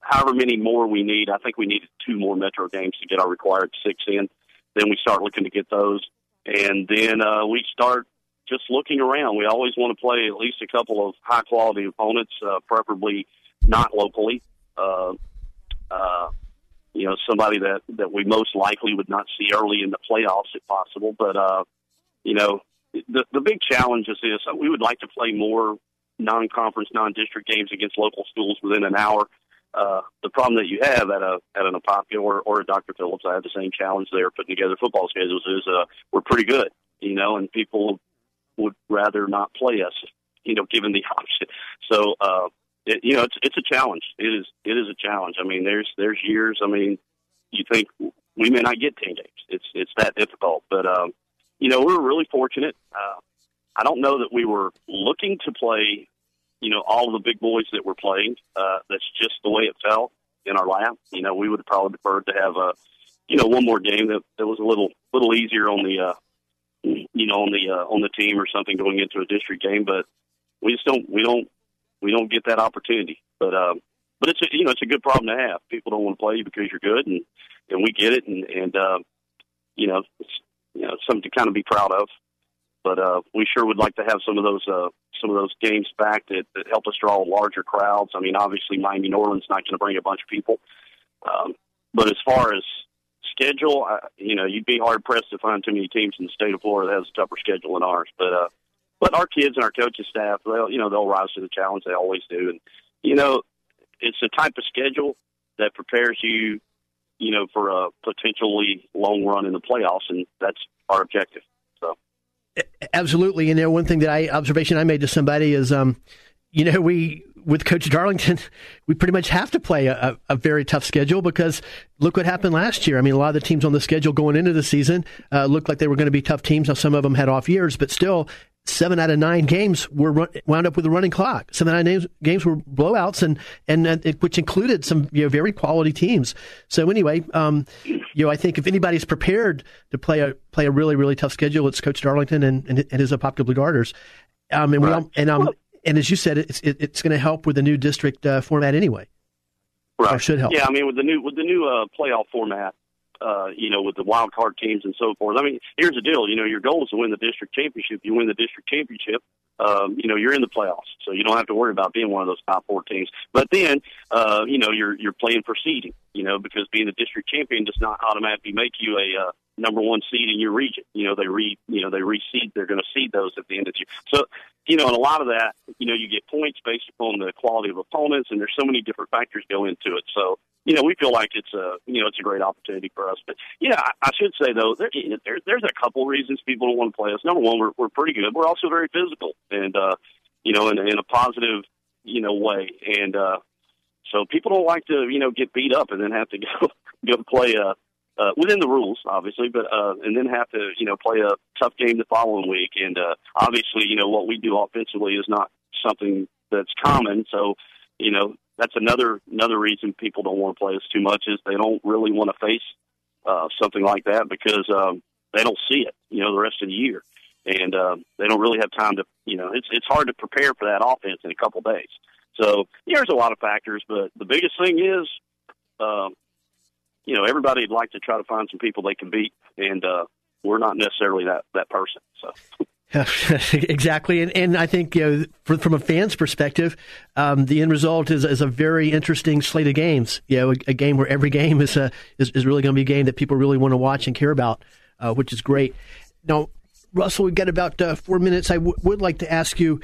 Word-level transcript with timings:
however 0.00 0.34
many 0.34 0.56
more 0.56 0.86
we 0.86 1.02
need. 1.02 1.30
I 1.30 1.38
think 1.38 1.56
we 1.56 1.66
needed 1.66 1.88
two 2.06 2.18
more 2.18 2.36
Metro 2.36 2.68
games 2.68 2.94
to 3.00 3.08
get 3.08 3.20
our 3.20 3.28
required 3.28 3.70
six 3.84 4.02
in. 4.06 4.28
Then 4.74 4.90
we 4.90 4.96
start 5.00 5.22
looking 5.22 5.44
to 5.44 5.50
get 5.50 5.70
those, 5.70 6.06
and 6.44 6.88
then 6.88 7.20
uh, 7.20 7.46
we 7.46 7.64
start 7.72 8.06
just 8.48 8.64
looking 8.70 9.00
around. 9.00 9.36
We 9.36 9.46
always 9.46 9.74
want 9.76 9.96
to 9.96 10.00
play 10.00 10.26
at 10.28 10.34
least 10.34 10.62
a 10.62 10.66
couple 10.66 11.08
of 11.08 11.14
high 11.22 11.42
quality 11.42 11.84
opponents, 11.84 12.32
uh, 12.46 12.60
preferably 12.66 13.26
not 13.62 13.94
locally. 13.94 14.42
Uh, 14.76 15.14
uh, 15.90 16.28
you 16.94 17.06
know, 17.06 17.16
somebody 17.28 17.58
that 17.60 17.80
that 17.96 18.12
we 18.12 18.24
most 18.24 18.54
likely 18.54 18.94
would 18.94 19.08
not 19.08 19.26
see 19.38 19.48
early 19.54 19.82
in 19.82 19.90
the 19.90 19.98
playoffs 20.10 20.54
if 20.54 20.66
possible. 20.66 21.14
But 21.18 21.36
uh, 21.36 21.64
you 22.24 22.34
know, 22.34 22.60
the 22.92 23.24
the 23.32 23.40
big 23.40 23.60
challenge 23.60 24.08
is 24.08 24.18
this: 24.22 24.40
we 24.58 24.68
would 24.68 24.80
like 24.80 24.98
to 25.00 25.08
play 25.08 25.32
more 25.32 25.76
non-conference, 26.18 26.88
non-district 26.92 27.48
games 27.48 27.70
against 27.72 27.96
local 27.96 28.24
schools 28.30 28.58
within 28.62 28.84
an 28.84 28.96
hour. 28.96 29.28
Uh, 29.74 30.00
the 30.22 30.30
problem 30.30 30.56
that 30.56 30.66
you 30.66 30.80
have 30.82 31.10
at 31.10 31.22
a 31.22 31.38
at 31.54 31.66
an 31.66 31.74
Apopka 31.74 32.20
or, 32.20 32.40
or 32.40 32.60
a 32.60 32.64
Dr. 32.64 32.94
Phillips, 32.94 33.24
I 33.28 33.34
have 33.34 33.42
the 33.42 33.50
same 33.54 33.70
challenge 33.76 34.08
there 34.12 34.30
putting 34.30 34.56
together 34.56 34.76
football 34.80 35.08
schedules. 35.08 35.44
Is 35.46 35.66
uh, 35.68 35.84
we're 36.10 36.22
pretty 36.22 36.44
good, 36.44 36.70
you 37.00 37.14
know, 37.14 37.36
and 37.36 37.50
people 37.52 38.00
would 38.56 38.74
rather 38.88 39.26
not 39.28 39.52
play 39.54 39.82
us, 39.86 39.92
you 40.42 40.54
know, 40.54 40.66
given 40.70 40.92
the 40.92 41.04
option. 41.10 41.46
So, 41.92 42.14
uh, 42.20 42.48
it, 42.88 43.00
you 43.02 43.14
know, 43.14 43.24
it's 43.24 43.36
it's 43.42 43.56
a 43.56 43.62
challenge. 43.62 44.02
It 44.18 44.26
is 44.26 44.46
it 44.64 44.76
is 44.76 44.88
a 44.88 44.94
challenge. 44.98 45.36
I 45.40 45.46
mean, 45.46 45.64
there's 45.64 45.88
there's 45.96 46.18
years. 46.22 46.60
I 46.62 46.68
mean, 46.68 46.98
you 47.50 47.64
think 47.70 47.88
we 48.36 48.50
may 48.50 48.60
not 48.60 48.78
get 48.80 48.96
ten 48.96 49.14
games. 49.14 49.28
It's 49.48 49.64
it's 49.74 49.92
that 49.96 50.14
difficult, 50.14 50.64
but 50.70 50.86
um, 50.86 51.12
you 51.58 51.68
know, 51.68 51.82
we're 51.82 52.00
really 52.00 52.26
fortunate. 52.30 52.76
Uh, 52.92 53.20
I 53.76 53.84
don't 53.84 54.00
know 54.00 54.18
that 54.18 54.32
we 54.32 54.44
were 54.44 54.72
looking 54.88 55.38
to 55.44 55.52
play 55.52 56.08
you 56.60 56.70
know, 56.70 56.82
all 56.86 57.12
the 57.12 57.18
big 57.18 57.38
boys 57.40 57.66
that 57.72 57.84
were 57.84 57.94
playing. 57.94 58.36
Uh, 58.56 58.78
that's 58.88 59.04
just 59.20 59.34
the 59.44 59.50
way 59.50 59.64
it 59.64 59.76
fell 59.82 60.10
in 60.44 60.56
our 60.56 60.66
lap. 60.66 60.96
You 61.12 61.22
know, 61.22 61.34
we 61.34 61.48
would 61.48 61.60
have 61.60 61.66
probably 61.66 61.96
preferred 61.98 62.26
to 62.26 62.32
have 62.32 62.56
a, 62.56 62.72
you 63.28 63.36
know, 63.36 63.46
one 63.46 63.64
more 63.64 63.80
game 63.80 64.08
that, 64.08 64.22
that 64.38 64.46
was 64.46 64.58
a 64.58 64.64
little 64.64 64.88
little 65.12 65.34
easier 65.34 65.68
on 65.68 65.84
the, 65.84 66.00
uh, 66.00 66.14
you 66.82 67.26
know, 67.26 67.42
on 67.42 67.52
the 67.52 67.72
uh, 67.72 67.84
on 67.84 68.00
the 68.00 68.08
team 68.08 68.40
or 68.40 68.46
something 68.46 68.76
going 68.76 68.98
into 68.98 69.20
a 69.20 69.26
district 69.26 69.62
game. 69.62 69.84
But 69.84 70.06
we 70.62 70.72
just 70.72 70.84
don't 70.84 71.08
we 71.08 71.22
don't 71.22 71.48
we 72.00 72.10
don't 72.10 72.30
get 72.30 72.44
that 72.46 72.58
opportunity. 72.58 73.22
But 73.40 73.54
um, 73.54 73.80
but 74.20 74.30
it's 74.30 74.40
a, 74.42 74.46
you 74.50 74.64
know 74.64 74.70
it's 74.70 74.82
a 74.82 74.86
good 74.86 75.02
problem 75.02 75.26
to 75.26 75.42
have. 75.42 75.60
People 75.70 75.90
don't 75.90 76.04
want 76.04 76.18
to 76.18 76.22
play 76.22 76.36
you 76.36 76.44
because 76.44 76.68
you're 76.70 76.80
good, 76.80 77.06
and 77.06 77.20
and 77.70 77.82
we 77.82 77.92
get 77.92 78.12
it, 78.12 78.26
and 78.26 78.44
and 78.44 78.76
uh, 78.76 78.98
you 79.76 79.86
know 79.86 80.02
it's 80.20 80.30
you 80.74 80.82
know 80.82 80.96
something 81.08 81.22
to 81.22 81.30
kind 81.30 81.48
of 81.48 81.54
be 81.54 81.64
proud 81.64 81.92
of. 81.92 82.08
But 82.84 82.98
uh, 82.98 83.20
we 83.34 83.46
sure 83.52 83.66
would 83.66 83.76
like 83.76 83.96
to 83.96 84.04
have 84.04 84.20
some 84.24 84.38
of 84.38 84.44
those 84.44 84.64
uh, 84.66 84.88
some 85.20 85.30
of 85.30 85.36
those 85.36 85.54
games 85.60 85.88
back 85.98 86.24
that, 86.28 86.44
that 86.54 86.66
help 86.70 86.86
us 86.86 86.94
draw 87.00 87.18
larger 87.18 87.62
crowds. 87.62 88.12
I 88.14 88.20
mean, 88.20 88.36
obviously 88.36 88.78
Miami 88.78 89.08
Norland's 89.08 89.46
not 89.50 89.64
going 89.64 89.72
to 89.72 89.78
bring 89.78 89.96
a 89.96 90.02
bunch 90.02 90.20
of 90.22 90.28
people, 90.28 90.58
um, 91.28 91.54
but 91.92 92.08
as 92.08 92.16
far 92.24 92.54
as 92.54 92.62
schedule, 93.32 93.84
I, 93.84 93.98
you 94.16 94.34
know, 94.34 94.46
you'd 94.46 94.64
be 94.64 94.78
hard 94.78 95.04
pressed 95.04 95.30
to 95.30 95.38
find 95.38 95.62
too 95.62 95.72
many 95.72 95.88
teams 95.88 96.14
in 96.18 96.26
the 96.26 96.32
state 96.32 96.54
of 96.54 96.60
Florida 96.60 96.90
that 96.90 96.98
has 96.98 97.08
a 97.12 97.20
tougher 97.20 97.36
schedule 97.38 97.74
than 97.74 97.82
ours. 97.82 98.08
But 98.18 98.32
uh, 98.32 98.48
but 99.00 99.14
our 99.14 99.26
kids 99.26 99.56
and 99.56 99.64
our 99.64 99.72
coaching 99.72 100.04
staff, 100.08 100.40
they'll 100.44 100.70
you 100.70 100.78
know 100.78 100.90
they'll 100.90 101.06
rise 101.06 101.32
to 101.34 101.40
the 101.40 101.48
challenge. 101.52 101.84
They 101.86 101.92
always 101.92 102.22
do, 102.28 102.50
and 102.50 102.60
you 103.02 103.14
know, 103.14 103.42
it's 104.00 104.18
a 104.22 104.28
type 104.28 104.54
of 104.58 104.64
schedule 104.68 105.16
that 105.58 105.74
prepares 105.74 106.18
you, 106.22 106.60
you 107.18 107.30
know, 107.30 107.46
for 107.52 107.68
a 107.70 107.88
potentially 108.04 108.88
long 108.94 109.24
run 109.24 109.46
in 109.46 109.52
the 109.52 109.60
playoffs, 109.60 110.08
and 110.08 110.26
that's 110.40 110.58
our 110.88 111.02
objective. 111.02 111.42
So, 111.80 111.94
absolutely. 112.92 113.50
And 113.50 113.58
you 113.58 113.64
know, 113.64 113.70
one 113.70 113.84
thing 113.84 114.00
that 114.00 114.10
I 114.10 114.28
observation 114.28 114.76
I 114.76 114.84
made 114.84 115.00
to 115.02 115.08
somebody 115.08 115.54
is, 115.54 115.72
um, 115.72 115.96
you 116.50 116.64
know, 116.64 116.80
we 116.80 117.24
with 117.44 117.64
Coach 117.64 117.88
Darlington, 117.88 118.38
we 118.86 118.94
pretty 118.94 119.12
much 119.12 119.28
have 119.28 119.50
to 119.52 119.60
play 119.60 119.86
a, 119.86 120.18
a, 120.28 120.36
very 120.36 120.64
tough 120.64 120.84
schedule 120.84 121.22
because 121.22 121.62
look 121.98 122.16
what 122.16 122.26
happened 122.26 122.52
last 122.52 122.86
year. 122.86 122.98
I 122.98 123.00
mean, 123.00 123.14
a 123.14 123.16
lot 123.16 123.28
of 123.28 123.34
the 123.34 123.40
teams 123.40 123.64
on 123.64 123.72
the 123.72 123.80
schedule 123.80 124.12
going 124.12 124.36
into 124.36 124.52
the 124.52 124.62
season 124.62 125.04
uh, 125.32 125.46
looked 125.46 125.68
like 125.68 125.78
they 125.78 125.88
were 125.88 125.96
going 125.96 126.06
to 126.06 126.12
be 126.12 126.22
tough 126.22 126.42
teams. 126.42 126.68
Now, 126.68 126.74
some 126.74 126.94
of 126.94 127.02
them 127.02 127.14
had 127.14 127.28
off 127.28 127.48
years, 127.48 127.76
but 127.76 127.90
still, 127.90 128.28
seven 128.68 128.98
out 128.98 129.10
of 129.10 129.18
nine 129.18 129.46
games 129.46 129.88
were 129.90 130.12
run, 130.12 130.28
wound 130.46 130.66
up 130.66 130.76
with 130.76 130.86
a 130.86 130.90
running 130.90 131.10
clock. 131.10 131.52
Seven 131.52 131.74
out 131.74 131.80
of 131.80 131.86
nine 131.86 132.06
games 132.22 132.44
were 132.44 132.56
blowouts, 132.56 133.22
and 133.22 133.38
and 133.66 133.86
uh, 133.86 134.12
which 134.20 134.38
included 134.38 134.84
some 134.84 135.08
you 135.12 135.22
know 135.22 135.28
very 135.28 135.52
quality 135.52 135.92
teams. 135.92 136.34
So 136.68 136.90
anyway, 136.90 137.24
um, 137.34 137.66
you 137.84 138.02
know 138.16 138.30
I 138.30 138.36
think 138.36 138.58
if 138.58 138.66
anybody's 138.66 139.04
prepared 139.04 139.64
to 139.90 139.98
play 139.98 140.20
a 140.20 140.34
play 140.52 140.66
a 140.66 140.70
really 140.70 140.96
really 140.96 141.16
tough 141.16 141.32
schedule, 141.32 141.66
it's 141.68 141.80
Coach 141.80 142.00
Darlington 142.00 142.42
and 142.42 142.66
and, 142.68 142.78
and 142.90 143.00
his 143.00 143.12
Apopka 143.12 143.44
Blue 143.44 143.54
Darters. 143.54 143.94
Um, 144.50 144.72
and 144.72 144.84
right. 144.84 145.02
we 145.02 145.10
and 145.16 145.30
um 145.30 145.48
and 145.84 145.98
as 145.98 146.10
you 146.10 146.16
said, 146.16 146.38
it's 146.38 146.60
it, 146.60 146.76
it's 146.80 147.02
going 147.02 147.12
to 147.12 147.18
help 147.18 147.46
with 147.46 147.56
the 147.56 147.62
new 147.62 147.76
district 147.76 148.26
uh, 148.26 148.40
format 148.40 148.74
anyway. 148.74 149.06
Right. 149.98 150.14
Or 150.14 150.18
should 150.18 150.38
help. 150.38 150.52
Yeah, 150.52 150.66
I 150.66 150.70
mean 150.70 150.86
with 150.86 150.96
the 150.96 151.02
new 151.02 151.20
with 151.22 151.36
the 151.36 151.42
new 151.42 151.66
uh, 151.66 151.86
playoff 151.98 152.24
format, 152.30 152.74
uh, 153.20 153.48
you 153.56 153.70
know, 153.70 153.82
with 153.82 153.96
the 153.96 154.04
wild 154.04 154.32
card 154.32 154.56
teams 154.56 154.84
and 154.84 154.94
so 154.98 155.14
forth. 155.18 155.36
I 155.38 155.42
mean, 155.42 155.58
here's 155.76 155.94
the 155.94 156.02
deal. 156.02 156.28
You 156.28 156.36
know, 156.36 156.44
your 156.44 156.60
goal 156.60 156.84
is 156.84 156.90
to 156.90 156.96
win 156.96 157.10
the 157.10 157.16
district 157.16 157.54
championship. 157.54 158.00
You 158.02 158.14
win 158.14 158.26
the 158.26 158.34
district 158.34 158.68
championship, 158.68 159.22
um, 159.60 159.96
you 159.98 160.08
know, 160.08 160.14
you're 160.14 160.32
in 160.32 160.40
the 160.40 160.48
playoffs, 160.48 160.86
so 161.04 161.12
you 161.12 161.24
don't 161.24 161.36
have 161.36 161.46
to 161.46 161.54
worry 161.54 161.72
about 161.72 161.92
being 161.92 162.10
one 162.10 162.22
of 162.22 162.28
those 162.28 162.42
top 162.46 162.64
four 162.66 162.82
teams. 162.84 163.10
But 163.32 163.48
then, 163.50 163.80
uh, 164.10 164.44
you 164.46 164.58
know, 164.58 164.70
you're 164.70 164.96
you're 164.96 165.12
playing 165.12 165.42
for 165.44 165.54
seeding. 165.64 165.94
You 166.12 166.22
know, 166.24 166.38
because 166.38 166.66
being 166.72 166.86
the 166.86 166.92
district 166.92 167.28
champion 167.28 167.64
does 167.64 167.78
not 167.80 168.00
automatically 168.08 168.52
make 168.52 168.72
you 168.80 168.98
a 168.98 169.28
uh, 169.28 169.32
number 169.58 169.80
one 169.80 170.00
seed 170.10 170.28
in 170.28 170.40
your 170.40 170.52
region. 170.52 170.84
You 170.94 171.08
know, 171.08 171.14
they 171.14 171.26
re 171.26 171.58
you 171.68 171.80
know 171.80 171.90
they 171.90 172.00
reseed. 172.00 172.52
They're 172.54 172.66
going 172.66 172.80
to 172.80 172.86
seed 172.94 173.12
those 173.12 173.32
at 173.36 173.46
the 173.48 173.58
end 173.58 173.68
of 173.68 173.74
the 173.74 173.80
year. 173.80 173.86
So, 174.14 174.24
you 174.66 174.76
know, 174.76 174.86
and 174.86 174.96
a 174.96 175.00
lot 175.00 175.20
of 175.20 175.28
that, 175.28 175.54
you 175.78 175.86
know, 175.86 175.94
you 175.94 176.08
get 176.08 176.26
points 176.26 176.60
based 176.64 176.88
upon 176.90 177.18
the 177.18 177.32
quality 177.36 177.70
of 177.70 177.78
opponents, 177.78 178.30
and 178.30 178.40
there's 178.40 178.54
so 178.58 178.66
many 178.66 178.82
different 178.82 179.10
factors 179.10 179.44
go 179.50 179.64
into 179.64 179.96
it. 179.96 180.04
So, 180.14 180.38
you 180.64 180.74
know, 180.74 180.82
we 180.82 180.94
feel 180.94 181.12
like 181.12 181.30
it's 181.34 181.52
a 181.54 181.76
you 181.86 182.02
know 182.02 182.08
it's 182.08 182.18
a 182.20 182.22
great 182.22 182.42
opportunity 182.42 182.92
for 182.94 183.08
us. 183.08 183.16
But 183.26 183.36
yeah, 183.60 183.80
I, 184.02 184.10
should 184.14 184.32
say 184.40 184.52
though, 184.52 184.74
there, 184.78 184.90
there 185.24 185.38
there's 185.46 185.64
a 185.64 185.80
couple 185.80 186.06
reasons 186.06 186.40
people 186.44 186.68
don't 186.68 186.76
want 186.76 186.92
to 186.92 186.96
play 186.96 187.12
us. 187.12 187.20
Number 187.24 187.40
one, 187.40 187.58
we're 187.58 187.72
we're 187.76 187.88
pretty 187.88 188.12
good. 188.12 188.34
We're 188.34 188.46
also 188.46 188.68
very 188.68 188.88
physical, 188.92 189.32
and 189.50 189.74
uh, 189.74 189.96
you 190.44 190.52
know, 190.52 190.68
in, 190.68 190.78
in 190.78 190.98
a 190.98 191.02
positive 191.02 191.64
you 192.04 192.20
know 192.20 192.34
way, 192.34 192.70
and 192.86 193.16
uh, 193.16 193.38
so 194.12 194.24
people 194.28 194.52
don't 194.52 194.66
like 194.66 194.84
to 194.86 195.08
you 195.08 195.18
know 195.18 195.30
get 195.30 195.52
beat 195.52 195.72
up 195.74 195.90
and 195.90 196.02
then 196.02 196.12
have 196.12 196.28
to 196.30 196.38
go 196.38 196.68
go 197.06 197.22
play 197.28 197.54
a. 197.54 197.74
Uh, 198.18 198.32
within 198.36 198.58
the 198.58 198.66
rules, 198.66 198.98
obviously, 199.06 199.48
but 199.48 199.72
uh, 199.72 199.94
and 200.02 200.16
then 200.16 200.26
have 200.26 200.50
to 200.50 200.70
you 200.76 200.84
know 200.84 200.96
play 200.96 201.20
a 201.20 201.36
tough 201.62 201.76
game 201.76 201.98
the 201.98 202.04
following 202.10 202.48
week, 202.48 202.70
and 202.76 202.98
uh, 202.98 203.14
obviously 203.36 203.84
you 203.86 203.94
know 203.94 204.08
what 204.08 204.26
we 204.26 204.38
do 204.38 204.58
offensively 204.58 205.14
is 205.14 205.26
not 205.28 205.50
something 205.86 206.26
that's 206.50 206.72
common. 206.82 207.24
So 207.30 207.54
you 207.98 208.10
know 208.10 208.34
that's 208.58 208.74
another 208.74 209.20
another 209.30 209.58
reason 209.58 209.94
people 209.94 210.24
don't 210.24 210.38
want 210.38 210.56
to 210.56 210.58
play 210.58 210.74
us 210.74 210.82
too 210.92 211.00
much 211.00 211.24
is 211.28 211.38
they 211.46 211.54
don't 211.54 211.80
really 211.84 212.10
want 212.10 212.30
to 212.30 212.44
face 212.44 212.62
uh, 213.24 213.48
something 213.60 213.82
like 213.82 214.04
that 214.04 214.28
because 214.28 214.68
um, 214.74 215.02
they 215.34 215.44
don't 215.44 215.58
see 215.70 215.80
it, 215.86 215.94
you 216.10 216.22
know, 216.22 216.32
the 216.32 216.40
rest 216.40 216.56
of 216.62 216.68
the 216.68 216.74
year, 216.74 217.02
and 217.46 217.74
uh, 217.74 217.96
they 218.18 218.26
don't 218.26 218.40
really 218.40 218.58
have 218.58 218.70
time 218.76 218.96
to, 218.96 219.04
you 219.26 219.36
know, 219.36 219.50
it's 219.52 219.68
it's 219.70 219.86
hard 219.86 220.08
to 220.08 220.14
prepare 220.14 220.54
for 220.54 220.66
that 220.66 220.84
offense 220.84 221.20
in 221.24 221.30
a 221.30 221.34
couple 221.34 221.60
days. 221.60 221.88
So 222.40 222.64
yeah, 222.86 222.96
there's 222.96 223.10
a 223.10 223.16
lot 223.16 223.32
of 223.32 223.38
factors, 223.38 223.84
but 223.88 224.10
the 224.16 224.24
biggest 224.24 224.54
thing 224.62 224.78
is, 224.78 225.08
uh, 225.78 226.08
you 227.08 227.14
know, 227.14 227.24
everybody'd 227.24 227.70
like 227.70 227.90
to 227.92 227.98
try 227.98 228.18
to 228.18 228.24
find 228.24 228.48
some 228.50 228.58
people 228.58 228.82
they 228.82 228.94
can 228.94 229.08
beat, 229.08 229.32
and 229.56 229.82
uh, 229.82 230.04
we're 230.44 230.58
not 230.58 230.76
necessarily 230.76 231.24
that 231.24 231.44
that 231.54 231.70
person. 231.70 232.02
So. 232.20 232.66
exactly, 233.52 234.20
and 234.20 234.34
and 234.36 234.56
I 234.56 234.66
think 234.66 234.94
you 234.94 235.00
know, 235.00 235.24
for, 235.44 235.56
from 235.56 235.72
a 235.72 235.78
fan's 235.78 236.14
perspective, 236.14 236.76
um, 237.16 237.46
the 237.46 237.62
end 237.62 237.70
result 237.70 238.10
is 238.10 238.26
is 238.26 238.42
a 238.42 238.46
very 238.46 238.92
interesting 238.92 239.40
slate 239.40 239.66
of 239.66 239.74
games. 239.74 240.20
You 240.28 240.36
know, 240.36 240.50
a, 240.50 240.54
a 240.66 240.74
game 240.74 240.98
where 240.98 241.06
every 241.06 241.30
game 241.30 241.62
is 241.62 241.78
a 241.78 241.90
is, 242.18 242.30
is 242.32 242.44
really 242.44 242.60
going 242.60 242.74
to 242.74 242.78
be 242.78 242.82
a 242.82 242.96
game 242.96 243.06
that 243.06 243.16
people 243.16 243.38
really 243.38 243.56
want 243.56 243.72
to 243.72 243.78
watch 243.78 244.06
and 244.06 244.14
care 244.14 244.30
about, 244.30 244.62
uh, 245.00 245.14
which 245.14 245.32
is 245.32 245.40
great. 245.40 245.74
Now, 246.26 246.50
Russell, 246.92 247.24
we've 247.24 247.34
got 247.34 247.48
about 247.48 247.80
uh, 247.80 247.94
four 247.94 248.18
minutes. 248.18 248.50
I 248.50 248.56
w- 248.56 248.76
would 248.82 249.00
like 249.00 249.18
to 249.18 249.32
ask 249.32 249.58
you 249.58 249.80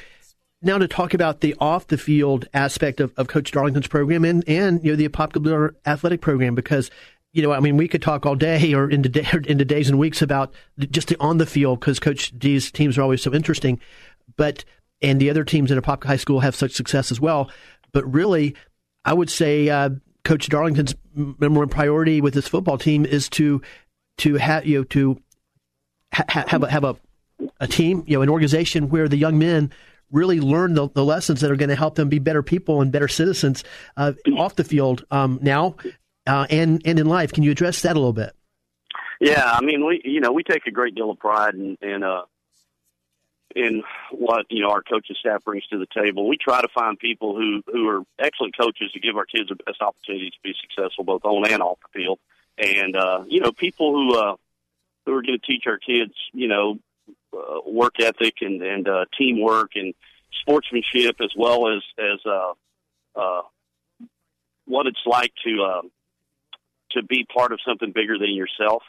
now 0.64 0.78
to 0.78 0.88
talk 0.88 1.14
about 1.14 1.40
the 1.40 1.54
off 1.60 1.86
the 1.86 1.98
field 1.98 2.48
aspect 2.54 3.00
of, 3.00 3.12
of 3.16 3.28
Coach 3.28 3.52
Darlington's 3.52 3.86
program 3.86 4.24
and 4.24 4.42
and 4.48 4.82
you 4.82 4.92
know 4.92 4.96
the 4.96 5.08
Apopka 5.08 5.74
athletic 5.86 6.20
program 6.20 6.54
because 6.54 6.90
you 7.34 7.42
know, 7.42 7.52
I 7.52 7.58
mean, 7.58 7.76
we 7.76 7.88
could 7.88 8.00
talk 8.00 8.24
all 8.24 8.36
day 8.36 8.72
or 8.74 8.88
into, 8.88 9.08
day, 9.08 9.26
into 9.46 9.64
days 9.64 9.90
and 9.90 9.98
weeks 9.98 10.22
about 10.22 10.54
just 10.78 11.08
the 11.08 11.16
on 11.20 11.38
the 11.38 11.46
field 11.46 11.80
because 11.80 11.98
Coach 11.98 12.32
D's 12.38 12.70
teams 12.70 12.96
are 12.96 13.02
always 13.02 13.22
so 13.22 13.34
interesting. 13.34 13.80
But 14.36 14.64
and 15.02 15.20
the 15.20 15.28
other 15.28 15.44
teams 15.44 15.70
at 15.70 15.82
Apopka 15.82 16.04
High 16.04 16.16
School 16.16 16.40
have 16.40 16.54
such 16.54 16.72
success 16.72 17.10
as 17.10 17.20
well. 17.20 17.50
But 17.92 18.10
really, 18.12 18.54
I 19.04 19.12
would 19.12 19.28
say 19.30 19.68
uh, 19.68 19.90
Coach 20.24 20.48
Darlington's 20.48 20.94
number 21.14 21.60
one 21.60 21.68
priority 21.68 22.20
with 22.20 22.34
his 22.34 22.48
football 22.48 22.78
team 22.78 23.04
is 23.04 23.28
to 23.30 23.60
to 24.18 24.36
have 24.36 24.64
you 24.64 24.78
know 24.78 24.84
to 24.84 25.20
ha- 26.14 26.44
have 26.46 26.62
a, 26.62 26.70
have 26.70 26.84
a 26.84 26.96
a 27.60 27.66
team, 27.66 28.04
you 28.06 28.16
know, 28.16 28.22
an 28.22 28.28
organization 28.28 28.88
where 28.90 29.08
the 29.08 29.16
young 29.16 29.38
men 29.38 29.72
really 30.10 30.40
learn 30.40 30.74
the, 30.74 30.88
the 30.90 31.04
lessons 31.04 31.40
that 31.40 31.50
are 31.50 31.56
going 31.56 31.68
to 31.68 31.74
help 31.74 31.96
them 31.96 32.08
be 32.08 32.20
better 32.20 32.42
people 32.42 32.80
and 32.80 32.92
better 32.92 33.08
citizens 33.08 33.64
uh, 33.96 34.12
off 34.36 34.54
the 34.54 34.62
field. 34.62 35.04
Um, 35.10 35.40
now, 35.42 35.74
uh, 36.26 36.46
and 36.50 36.82
and 36.84 36.98
in 36.98 37.06
life. 37.06 37.32
Can 37.32 37.42
you 37.42 37.50
address 37.50 37.82
that 37.82 37.92
a 37.92 37.98
little 37.98 38.12
bit? 38.12 38.34
Yeah, 39.20 39.44
I 39.44 39.62
mean, 39.62 39.86
we 39.86 40.00
you 40.04 40.20
know 40.20 40.32
we 40.32 40.42
take 40.42 40.66
a 40.66 40.70
great 40.70 40.94
deal 40.94 41.10
of 41.10 41.18
pride 41.18 41.54
in 41.54 41.76
in, 41.80 42.02
uh, 42.02 42.22
in 43.54 43.82
what 44.10 44.46
you 44.50 44.62
know 44.62 44.70
our 44.70 44.82
coaching 44.82 45.16
staff 45.18 45.44
brings 45.44 45.66
to 45.68 45.78
the 45.78 45.86
table. 45.94 46.28
We 46.28 46.36
try 46.36 46.60
to 46.60 46.68
find 46.68 46.98
people 46.98 47.36
who 47.36 47.62
who 47.70 47.88
are 47.88 48.02
excellent 48.18 48.56
coaches 48.56 48.92
to 48.92 49.00
give 49.00 49.16
our 49.16 49.26
kids 49.26 49.48
the 49.48 49.56
best 49.56 49.80
opportunity 49.80 50.30
to 50.30 50.36
be 50.42 50.54
successful 50.60 51.04
both 51.04 51.24
on 51.24 51.50
and 51.50 51.62
off 51.62 51.78
the 51.80 52.00
field, 52.00 52.18
and 52.58 52.96
uh, 52.96 53.24
you 53.26 53.40
know 53.40 53.52
people 53.52 53.92
who 53.92 54.16
uh, 54.16 54.36
who 55.06 55.14
are 55.14 55.22
going 55.22 55.38
to 55.38 55.46
teach 55.46 55.64
our 55.66 55.78
kids 55.78 56.14
you 56.32 56.48
know 56.48 56.78
uh, 57.32 57.60
work 57.66 58.00
ethic 58.00 58.34
and 58.40 58.62
and 58.62 58.88
uh, 58.88 59.04
teamwork 59.16 59.72
and 59.76 59.94
sportsmanship 60.40 61.16
as 61.20 61.30
well 61.36 61.68
as 61.68 61.82
as 61.98 62.20
uh, 62.26 62.52
uh, 63.16 63.42
what 64.66 64.86
it's 64.86 65.02
like 65.06 65.32
to 65.44 65.62
uh, 65.62 65.82
to 66.94 67.02
be 67.02 67.26
part 67.32 67.52
of 67.52 67.60
something 67.66 67.92
bigger 67.94 68.18
than 68.18 68.34
yourself, 68.34 68.82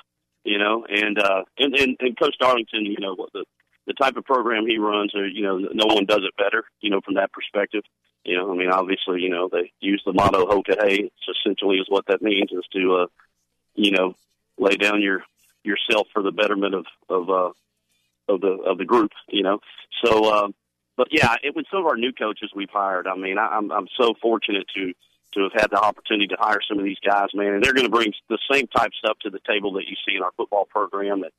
you 0.43 0.57
know. 0.57 0.85
And 0.87 1.19
uh, 1.19 1.43
and, 1.57 1.75
and 1.75 1.97
and 1.99 2.19
Coach 2.19 2.35
Darlington, 2.39 2.85
you 2.85 2.97
know, 2.99 3.15
the 3.33 3.45
the 3.87 3.93
type 3.93 4.17
of 4.17 4.25
program 4.25 4.65
he 4.65 4.77
runs, 4.77 5.13
or 5.15 5.27
you 5.27 5.43
know, 5.43 5.57
no 5.57 5.93
one 5.93 6.05
does 6.05 6.21
it 6.23 6.35
better, 6.37 6.63
you 6.81 6.89
know, 6.89 7.01
from 7.01 7.15
that 7.15 7.31
perspective. 7.31 7.83
You 8.23 8.37
know, 8.37 8.51
I 8.51 8.55
mean, 8.55 8.71
obviously, 8.71 9.21
you 9.21 9.29
know, 9.29 9.49
they 9.51 9.71
use 9.79 10.01
the 10.05 10.13
motto 10.13 10.45
"Hoka 10.45 10.81
Hey." 10.81 11.11
Essentially 11.29 11.77
is 11.77 11.85
what 11.87 12.05
that 12.07 12.21
means 12.21 12.51
is 12.51 12.65
to, 12.73 13.03
uh, 13.03 13.05
you 13.75 13.91
know, 13.91 14.15
lay 14.57 14.75
down 14.75 15.01
your 15.01 15.23
yourself 15.63 16.07
for 16.13 16.23
the 16.23 16.31
betterment 16.31 16.73
of 16.75 16.85
of 17.09 17.29
uh, 17.29 18.33
of 18.33 18.41
the 18.41 18.57
of 18.65 18.77
the 18.77 18.85
group. 18.85 19.11
You 19.29 19.43
know, 19.43 19.59
so. 20.03 20.25
Uh, 20.25 20.47
but 20.97 21.09
yeah, 21.11 21.35
it 21.43 21.53
was 21.53 21.65
some 21.69 21.81
of 21.81 21.87
our 21.87 21.97
new 21.97 22.13
coaches 22.13 22.51
we've 22.55 22.69
hired. 22.71 23.05
I 23.05 23.17
mean, 23.17 23.37
I, 23.37 23.47
I'm 23.47 23.69
I'm 23.69 23.87
so 23.99 24.13
fortunate 24.21 24.65
to 24.75 24.93
to 25.33 25.43
have 25.43 25.53
had 25.53 25.71
the 25.71 25.79
opportunity 25.79 26.27
to 26.27 26.38
hire 26.39 26.59
some 26.67 26.79
of 26.79 26.85
these 26.85 26.99
guys, 27.05 27.29
man, 27.33 27.53
and 27.53 27.63
they're 27.63 27.73
going 27.73 27.85
to 27.85 27.91
bring 27.91 28.13
the 28.29 28.39
same 28.51 28.67
type 28.67 28.91
stuff 28.97 29.17
to 29.21 29.29
the 29.29 29.39
table 29.47 29.73
that 29.73 29.85
you 29.88 29.95
see 30.07 30.15
in 30.15 30.23
our 30.23 30.31
football 30.38 30.65
program. 30.65 31.21
That 31.21 31.31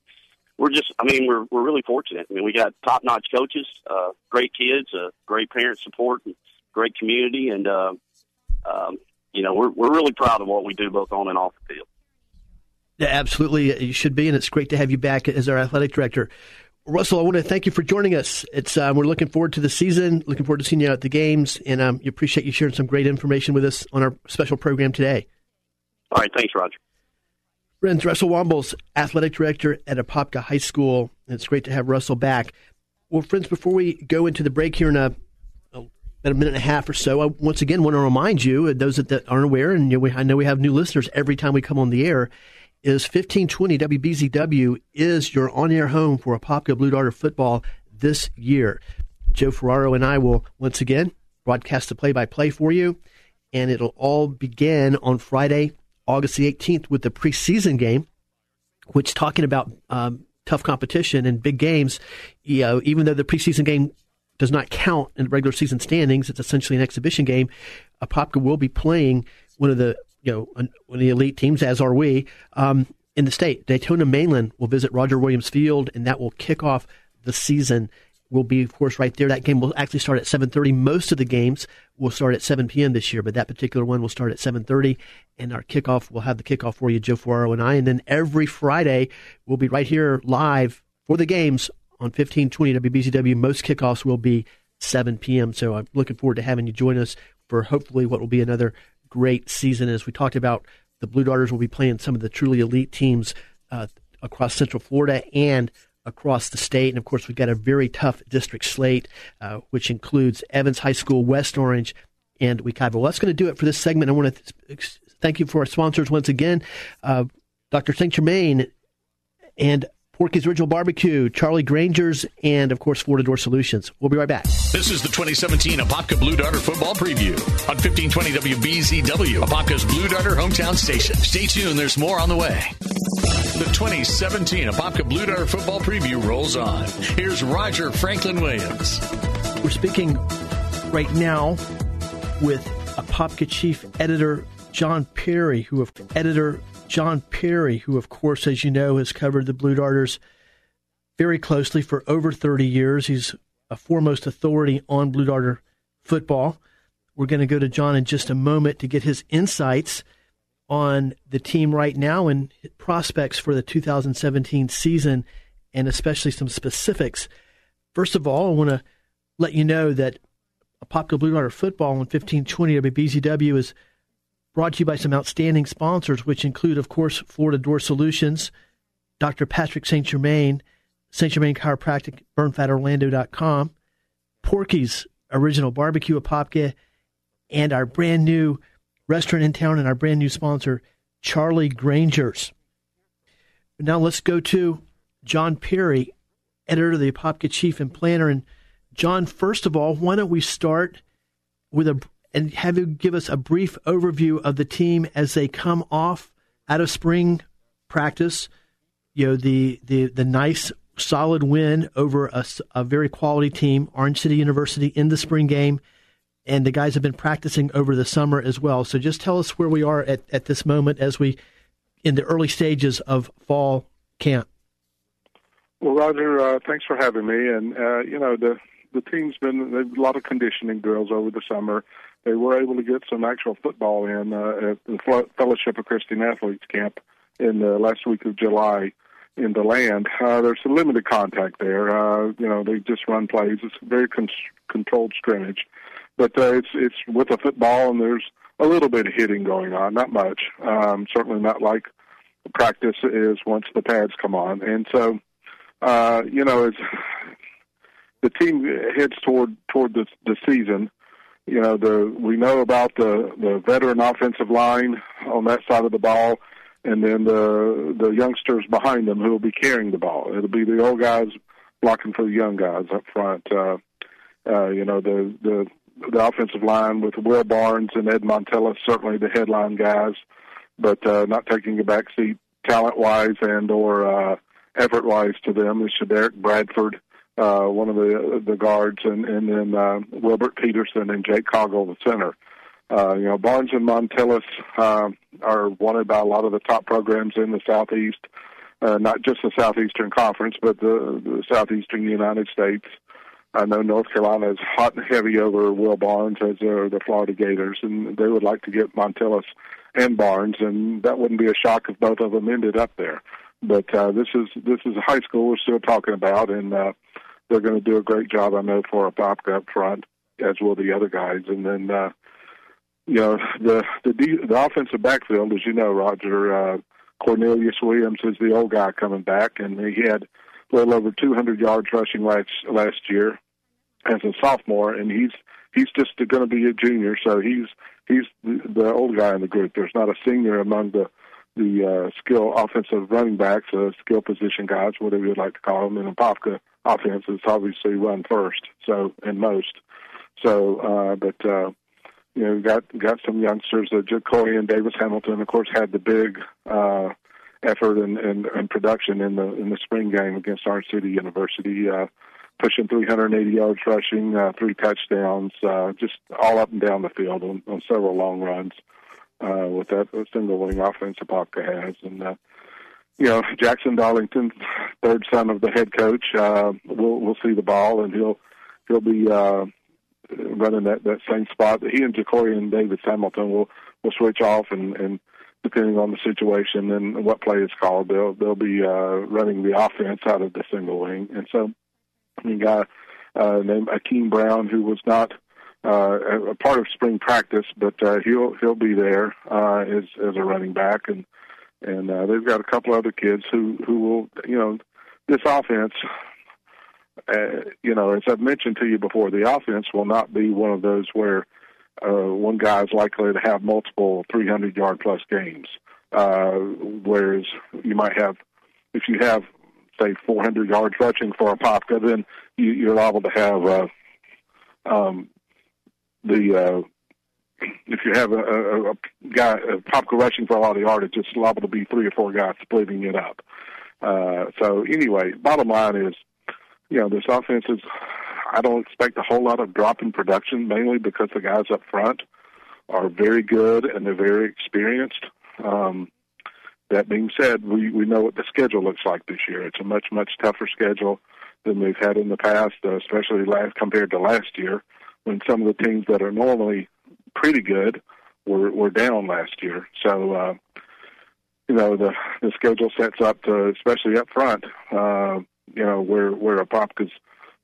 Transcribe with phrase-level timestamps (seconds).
[0.59, 2.27] we're just, I mean, we're we're really fortunate.
[2.31, 6.35] I mean, we got top notch coaches, uh, great kids, uh, great parent support, and
[6.72, 7.94] great community, and uh,
[8.64, 8.99] um,
[9.33, 11.75] you know, we're we're really proud of what we do both on and off the
[11.75, 11.88] field.
[12.99, 15.92] Yeah, absolutely, you should be, and it's great to have you back as our athletic
[15.92, 16.31] director.
[16.87, 18.44] Russell, I want to thank you for joining us.
[18.53, 21.09] It's uh, we're looking forward to the season, looking forward to seeing you at the
[21.09, 24.57] games, and um, you appreciate you sharing some great information with us on our special
[24.57, 25.27] program today.
[26.12, 26.79] All right, thanks, Roger.
[27.81, 31.11] Friends, Russell Wambles, athletic director at Apopka High School.
[31.27, 32.53] It's great to have Russell back.
[33.11, 35.12] Well, friends, before we go into the break here in a,
[35.72, 35.83] a,
[36.25, 38.96] a minute and a half or so, I once again want to remind you, those
[38.96, 41.35] that, that aren't aware, and you know, we, I know we have new listeners every
[41.35, 42.31] time we come on the air,
[42.83, 48.81] is 1520 WBZW is your on-air home for Apopka Blue Darter football this year.
[49.33, 51.12] Joe Ferraro and I will once again
[51.45, 52.99] broadcast the play-by-play for you,
[53.53, 55.73] and it'll all begin on Friday,
[56.07, 58.07] August the 18th with the preseason game,
[58.89, 62.01] which talking about um, tough competition and big games,
[62.43, 63.93] you know, even though the preseason game
[64.39, 67.49] does not count in regular season standings, it's essentially an exhibition game.
[68.03, 69.25] Apopka will be playing
[69.59, 73.25] one of the you know one of the elite teams, as are we, um, in
[73.25, 73.65] the state.
[73.67, 76.87] Daytona Mainland will visit Roger Williams Field, and that will kick off
[77.25, 77.89] the season
[78.29, 79.29] will be, of course, right there.
[79.29, 80.73] That game will actually start at 7:30.
[80.73, 82.93] Most of the games will start at 7 p.m.
[82.93, 84.97] this year, but that particular one will start at 7:30.
[85.39, 87.75] And our kickoff, we'll have the kickoff for you, Joe Ferraro and I.
[87.75, 89.09] And then every Friday,
[89.47, 93.37] we'll be right here live for the games on 1520 WBZW.
[93.37, 94.45] Most kickoffs will be
[94.81, 95.53] 7 p.m.
[95.53, 97.17] So I'm looking forward to having you join us
[97.49, 98.75] for hopefully what will be another
[99.16, 99.88] great season.
[99.88, 100.66] As we talked about,
[101.00, 103.35] the Blue Darters will be playing some of the truly elite teams
[103.70, 103.87] uh,
[104.20, 105.70] across Central Florida and
[106.05, 106.90] across the state.
[106.90, 109.09] And of course, we've got a very tough district slate,
[109.40, 111.94] uh, which includes Evans High School, West Orange,
[112.40, 112.92] and Wekiva.
[112.94, 114.11] Well, that's going to do it for this segment.
[114.11, 116.62] I want to th- thank you for our sponsors once again,
[117.02, 117.24] uh,
[117.70, 117.94] Dr.
[117.94, 118.12] St.
[118.12, 118.66] Germain
[119.57, 123.92] and Porky's Original Barbecue, Charlie Granger's, and of course, Florida Door Solutions.
[124.00, 124.44] We'll be right back.
[124.72, 130.31] This is the 2017 Apopka Blue Darter football preview on 1520 WBZW, Apopka's Blue Darter
[130.31, 131.16] hometown station.
[131.16, 132.64] Stay tuned, there's more on the way.
[133.59, 136.87] The 2017 Apopka Blue Darter football preview rolls on.
[137.16, 139.00] Here's Roger Franklin Williams.
[139.62, 140.14] We're speaking
[140.92, 141.50] right now
[142.40, 142.64] with
[142.96, 148.70] Apopka chief editor John Perry, who of editor John Perry, who, of course, as you
[148.70, 150.18] know, has covered the Blue Darters
[151.18, 153.07] very closely for over 30 years.
[153.07, 153.35] He's
[153.70, 155.62] a foremost authority on Blue Darter
[156.05, 156.59] football.
[157.14, 160.05] We're going to go to John in just a moment to get his insights
[160.68, 165.25] on the team right now and prospects for the 2017 season,
[165.72, 167.29] and especially some specifics.
[167.94, 168.83] First of all, I want to
[169.38, 170.18] let you know that
[170.85, 173.75] Apopka Blue Darter football on 1520 WBZW is
[174.57, 178.51] brought to you by some outstanding sponsors, which include, of course, Florida Door Solutions,
[179.21, 179.45] Dr.
[179.45, 180.07] Patrick St.
[180.07, 180.62] Germain,
[181.11, 181.31] St.
[181.31, 183.71] Germain Chiropractic, burnfatorlando.com,
[184.42, 186.73] Porky's Original Barbecue Apopka,
[187.51, 188.59] and our brand new
[189.07, 190.81] restaurant in town and our brand new sponsor,
[191.21, 192.51] Charlie Granger's.
[193.79, 194.81] Now let's go to
[195.23, 196.14] John Perry,
[196.66, 198.31] editor of the Apopka Chief and Planter.
[198.31, 198.42] And
[198.95, 201.03] John, first of all, why don't we start
[201.71, 202.01] with a
[202.37, 206.31] and have you give us a brief overview of the team as they come off
[206.68, 207.40] out of spring
[207.88, 208.49] practice.
[209.14, 212.44] You know the the the nice solid win over a,
[212.75, 215.81] a very quality team, Orange City University, in the spring game,
[216.44, 218.85] and the guys have been practicing over the summer as well.
[218.85, 221.38] So just tell us where we are at, at this moment as we
[222.05, 223.87] in the early stages of fall
[224.18, 224.49] camp.
[225.81, 227.49] Well, Roger, uh, thanks for having me.
[227.49, 228.59] And uh, you know the
[228.92, 231.83] the team's been a lot of conditioning drills over the summer
[232.27, 236.21] they were able to get some actual football in uh, at the Fellowship of Christian
[236.23, 236.99] Athletes camp
[237.39, 238.93] in the last week of July
[239.37, 240.09] in the land.
[240.21, 241.89] Uh, there's a limited contact there.
[241.97, 243.59] Uh, you know, they just run plays.
[243.62, 244.29] It's very con-
[244.69, 245.67] controlled scrimmage,
[246.17, 248.25] but uh, it's it's with a football and there's
[248.59, 250.43] a little bit of hitting going on, not much.
[250.62, 251.85] Um, certainly not like
[252.55, 255.21] practice is once the pads come on, and so
[255.81, 256.75] uh, you know, as
[258.23, 258.65] the team
[258.97, 260.91] heads toward toward the the season,
[261.46, 265.92] you know the we know about the the veteran offensive line on that side of
[265.92, 266.38] the ball
[266.85, 270.30] and then the the youngsters behind them who will be carrying the ball.
[270.30, 271.28] It'll be the old guys
[271.82, 273.46] blocking for the young guys up front.
[273.50, 273.76] Uh
[274.48, 275.66] uh you know the the
[276.12, 280.14] the offensive line with Will Barnes and Ed Montilus certainly the headline guys
[280.78, 284.37] but uh not taking a back seat talent wise and or uh
[284.76, 287.00] effort wise to them is Derek Bradford
[287.38, 291.87] uh, one of the the guards, and and then uh, Wilbert Peterson and Jake Coggle,
[291.87, 292.37] the center.
[292.88, 294.44] Uh, you know, Barnes and Montilus
[294.79, 295.09] uh,
[295.42, 298.20] are wanted by a lot of the top programs in the Southeast,
[298.81, 302.85] uh, not just the Southeastern Conference, but the, the Southeastern United States.
[303.55, 307.33] I know North Carolina is hot and heavy over Will Barnes, as are the Florida
[307.33, 309.46] Gators, and they would like to get Montilus
[309.96, 313.20] and Barnes, and that wouldn't be a shock if both of them ended up there.
[313.62, 316.92] but uh, this is this is a high school we're still talking about, and uh,
[317.48, 320.04] they're going to do a great job, I know, for Apopka up front,
[320.40, 321.42] as will the other guys.
[321.48, 322.11] And then, uh,
[323.06, 326.78] you know, the the the offensive backfield, as you know, Roger uh,
[327.24, 330.24] Cornelius Williams is the old guy coming back, and he had
[330.72, 333.38] a little over 200 yards rushing last last year
[334.06, 335.30] as a sophomore, and he's
[335.74, 337.66] he's just going to be a junior, so he's
[338.09, 339.72] he's the, the old guy in the group.
[339.74, 341.09] There's not a senior among the
[341.56, 345.88] the uh, skill offensive running backs, uh, skill position guys, whatever you'd like to call
[345.88, 345.96] them.
[345.96, 349.75] And Apopka offense is obviously run first, so and most.
[350.44, 351.70] So, uh, but uh,
[352.35, 353.90] you know, got got some youngsters.
[353.92, 357.11] Uh, Jacorian Davis Hamilton, of course, had the big uh,
[357.62, 361.88] effort and, and, and production in the in the spring game against Orange City University.
[361.88, 362.07] Uh,
[362.59, 367.42] pushing 380 yards rushing, uh, three touchdowns, uh, just all up and down the field
[367.42, 368.72] on, on several long runs
[369.40, 371.94] uh, with that single wing offense Apopka has.
[372.03, 372.35] And, uh,
[373.18, 374.52] you know, Jackson Darlington,
[375.02, 378.38] third son of the head coach, uh, will will see the ball and he'll
[378.88, 379.64] he'll be uh,
[380.31, 381.83] running that that same spot.
[381.83, 383.70] He and Jacorian and Davis Hamilton will
[384.02, 385.20] will switch off and and
[385.62, 389.76] depending on the situation and what play is called, they'll they'll be uh, running the
[389.79, 391.29] offense out of the single wing.
[391.35, 391.72] And so
[392.44, 392.88] you got
[393.35, 395.33] uh, named Akeem Brown, who was not
[395.85, 400.37] uh, a part of spring practice, but uh, he'll he'll be there uh, as as
[400.37, 401.24] a running back, and
[401.87, 404.79] and uh, they've got a couple other kids who who will you know
[405.29, 405.92] this offense.
[407.29, 410.72] Uh, you know, as I've mentioned to you before, the offense will not be one
[410.72, 411.46] of those where
[412.07, 415.66] uh, one guy is likely to have multiple 300 yard plus games.
[416.12, 416.59] Uh,
[417.05, 417.44] whereas
[417.83, 418.37] you might have,
[418.92, 419.42] if you have
[420.01, 423.87] say 400 yards rushing for Apopka, then you, you're liable to have uh,
[424.85, 425.29] um,
[426.22, 426.83] the uh,
[427.61, 428.95] if you have a, a, a
[429.35, 432.07] guy a Apopka rushing for a lot of the yardage, it's liable to be three
[432.07, 433.40] or four guys splitting it up.
[434.03, 436.14] Uh, so anyway, bottom line is,
[436.90, 437.81] you know, this offense is.
[438.53, 441.83] I don't expect a whole lot of drop in production, mainly because the guys up
[441.90, 442.23] front
[442.88, 445.27] are very good and they're very experienced.
[445.64, 446.09] Um,
[446.90, 449.66] that being said, we, we know what the schedule looks like this year.
[449.66, 451.21] It's a much, much tougher schedule
[451.64, 454.85] than we've had in the past, uh, especially last compared to last year
[455.25, 456.88] when some of the teams that are normally
[457.42, 458.03] pretty good
[458.46, 459.88] we were, were down last year.
[460.05, 460.55] So, uh,
[461.68, 465.40] you know, the, the schedule sets up to, especially up front, uh,
[465.75, 467.11] you know, where, where a pop, cause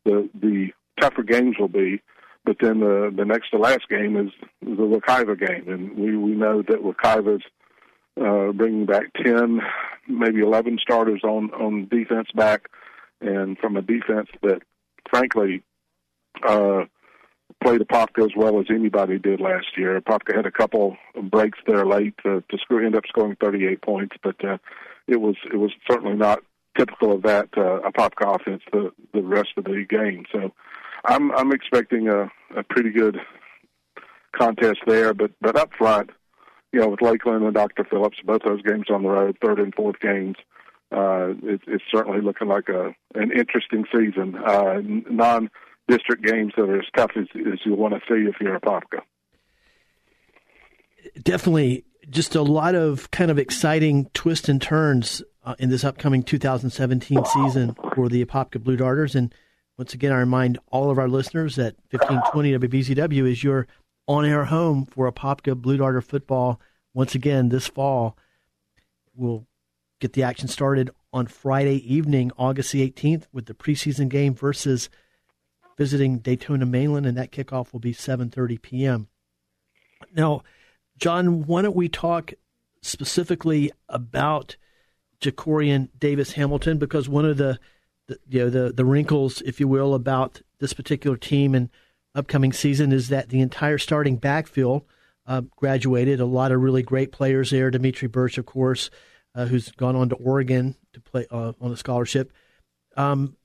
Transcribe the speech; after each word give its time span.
the, 0.04 0.28
the 0.34 0.70
tougher 1.00 1.22
games 1.22 1.56
will 1.58 1.68
be, 1.68 2.02
but 2.44 2.56
then 2.60 2.80
the, 2.80 3.12
the 3.16 3.24
next 3.24 3.50
to 3.50 3.58
last 3.58 3.88
game 3.88 4.16
is 4.16 4.32
the 4.60 4.82
Wekiva 4.82 5.38
game. 5.38 5.72
And 5.72 5.96
we, 5.96 6.16
we 6.16 6.32
know 6.32 6.62
that 6.62 6.82
Wekiva's, 6.82 7.44
uh, 8.20 8.52
bringing 8.52 8.84
back 8.84 9.04
10, 9.22 9.60
maybe 10.08 10.40
11 10.40 10.78
starters 10.82 11.22
on, 11.24 11.50
on 11.54 11.88
defense 11.88 12.28
back, 12.34 12.68
and 13.20 13.56
from 13.58 13.76
a 13.76 13.82
defense 13.82 14.28
that, 14.42 14.62
frankly, 15.08 15.62
uh, 16.42 16.84
played 17.62 17.80
Apopka 17.80 18.24
as 18.24 18.32
well 18.36 18.58
as 18.60 18.66
anybody 18.70 19.18
did 19.18 19.40
last 19.40 19.76
year. 19.76 20.00
Apopka 20.00 20.34
had 20.34 20.46
a 20.46 20.50
couple 20.50 20.96
breaks 21.30 21.58
there 21.66 21.86
late 21.86 22.14
to, 22.22 22.42
to 22.50 22.58
score, 22.58 22.82
end 22.82 22.96
up 22.96 23.04
scoring 23.08 23.36
38 23.40 23.82
points, 23.82 24.16
but 24.22 24.42
uh, 24.44 24.58
it 25.06 25.20
was 25.20 25.36
it 25.52 25.56
was 25.56 25.72
certainly 25.88 26.16
not 26.16 26.40
typical 26.76 27.12
of 27.12 27.22
that 27.22 27.48
uh, 27.56 27.80
Apopka 27.88 28.34
offense 28.34 28.62
the 28.72 28.92
the 29.12 29.22
rest 29.22 29.50
of 29.56 29.64
the 29.64 29.84
game. 29.88 30.24
So 30.32 30.52
I'm 31.04 31.32
I'm 31.32 31.52
expecting 31.52 32.08
a, 32.08 32.30
a 32.56 32.62
pretty 32.68 32.90
good 32.90 33.18
contest 34.36 34.80
there, 34.86 35.14
but 35.14 35.32
but 35.40 35.56
up 35.56 35.70
front, 35.76 36.10
you 36.72 36.80
know, 36.80 36.88
with 36.88 37.02
Lakeland 37.02 37.44
and 37.44 37.54
Dr. 37.54 37.84
Phillips, 37.84 38.18
both 38.24 38.42
those 38.44 38.62
games 38.62 38.86
on 38.90 39.02
the 39.02 39.08
road, 39.08 39.36
third 39.44 39.58
and 39.58 39.74
fourth 39.74 40.00
games, 40.00 40.36
uh, 40.90 41.30
it, 41.42 41.60
it's 41.66 41.84
certainly 41.90 42.20
looking 42.20 42.48
like 42.48 42.68
a 42.68 42.94
an 43.14 43.30
interesting 43.32 43.84
season. 43.92 44.36
Uh, 44.36 44.80
non 44.82 45.50
district 45.88 46.24
games 46.24 46.52
that 46.56 46.62
are 46.62 46.78
as 46.78 46.86
tough 46.96 47.12
as, 47.16 47.26
as 47.34 47.58
you 47.64 47.74
want 47.74 47.94
to 47.94 48.00
see 48.00 48.28
if 48.28 48.36
you're 48.40 48.54
a 48.54 48.60
Apopka. 48.60 49.00
Definitely, 51.22 51.84
just 52.08 52.34
a 52.34 52.42
lot 52.42 52.74
of 52.74 53.10
kind 53.10 53.30
of 53.30 53.38
exciting 53.38 54.08
twists 54.14 54.48
and 54.48 54.60
turns 54.60 55.22
uh, 55.44 55.54
in 55.58 55.70
this 55.70 55.84
upcoming 55.84 56.22
2017 56.22 57.24
season 57.24 57.76
for 57.94 58.08
the 58.08 58.24
Apopka 58.24 58.62
Blue 58.62 58.76
Darters. 58.76 59.14
And 59.14 59.34
once 59.76 59.94
again, 59.94 60.12
I 60.12 60.18
remind 60.18 60.58
all 60.70 60.90
of 60.90 60.98
our 60.98 61.08
listeners 61.08 61.56
that 61.56 61.76
1520 61.90 62.58
WBZW 62.58 63.30
is 63.30 63.42
your 63.42 63.66
on 64.06 64.24
air 64.24 64.44
home 64.44 64.84
for 64.86 65.10
Apopka 65.10 65.56
Blue 65.56 65.76
Darter 65.76 66.00
football 66.00 66.60
once 66.94 67.14
again 67.14 67.48
this 67.48 67.66
fall. 67.66 68.16
We'll 69.14 69.46
get 70.00 70.12
the 70.12 70.22
action 70.22 70.48
started 70.48 70.90
on 71.12 71.26
Friday 71.26 71.76
evening, 71.92 72.32
August 72.38 72.72
the 72.72 72.88
18th, 72.88 73.26
with 73.32 73.46
the 73.46 73.54
preseason 73.54 74.08
game 74.08 74.34
versus 74.34 74.88
visiting 75.82 76.18
Daytona 76.18 76.64
Mainland, 76.64 77.06
and 77.06 77.18
that 77.18 77.32
kickoff 77.32 77.72
will 77.72 77.80
be 77.80 77.92
7:30 77.92 78.62
p.m. 78.62 79.08
Now, 80.14 80.42
John, 80.96 81.44
why 81.44 81.62
don't 81.62 81.74
we 81.74 81.88
talk 81.88 82.34
specifically 82.82 83.72
about 83.88 84.54
Jacorian 85.20 85.88
Davis 85.98 86.34
Hamilton? 86.34 86.78
Because 86.78 87.08
one 87.08 87.24
of 87.24 87.36
the, 87.36 87.58
the 88.06 88.16
you 88.28 88.38
know 88.38 88.50
the 88.50 88.72
the 88.72 88.84
wrinkles, 88.84 89.42
if 89.42 89.58
you 89.58 89.66
will, 89.66 89.92
about 89.92 90.40
this 90.60 90.72
particular 90.72 91.16
team 91.16 91.52
and 91.52 91.68
upcoming 92.14 92.52
season 92.52 92.92
is 92.92 93.08
that 93.08 93.30
the 93.30 93.40
entire 93.40 93.78
starting 93.78 94.18
backfield 94.18 94.84
uh, 95.26 95.40
graduated. 95.56 96.20
A 96.20 96.26
lot 96.26 96.52
of 96.52 96.60
really 96.60 96.84
great 96.84 97.10
players 97.10 97.50
there. 97.50 97.72
Dimitri 97.72 98.06
Birch, 98.06 98.38
of 98.38 98.46
course, 98.46 98.88
uh, 99.34 99.46
who's 99.46 99.72
gone 99.72 99.96
on 99.96 100.10
to 100.10 100.14
Oregon 100.14 100.76
to 100.92 101.00
play 101.00 101.26
uh, 101.28 101.54
on 101.60 101.72
a 101.72 101.76
scholarship. 101.76 102.32
Um, 102.96 103.36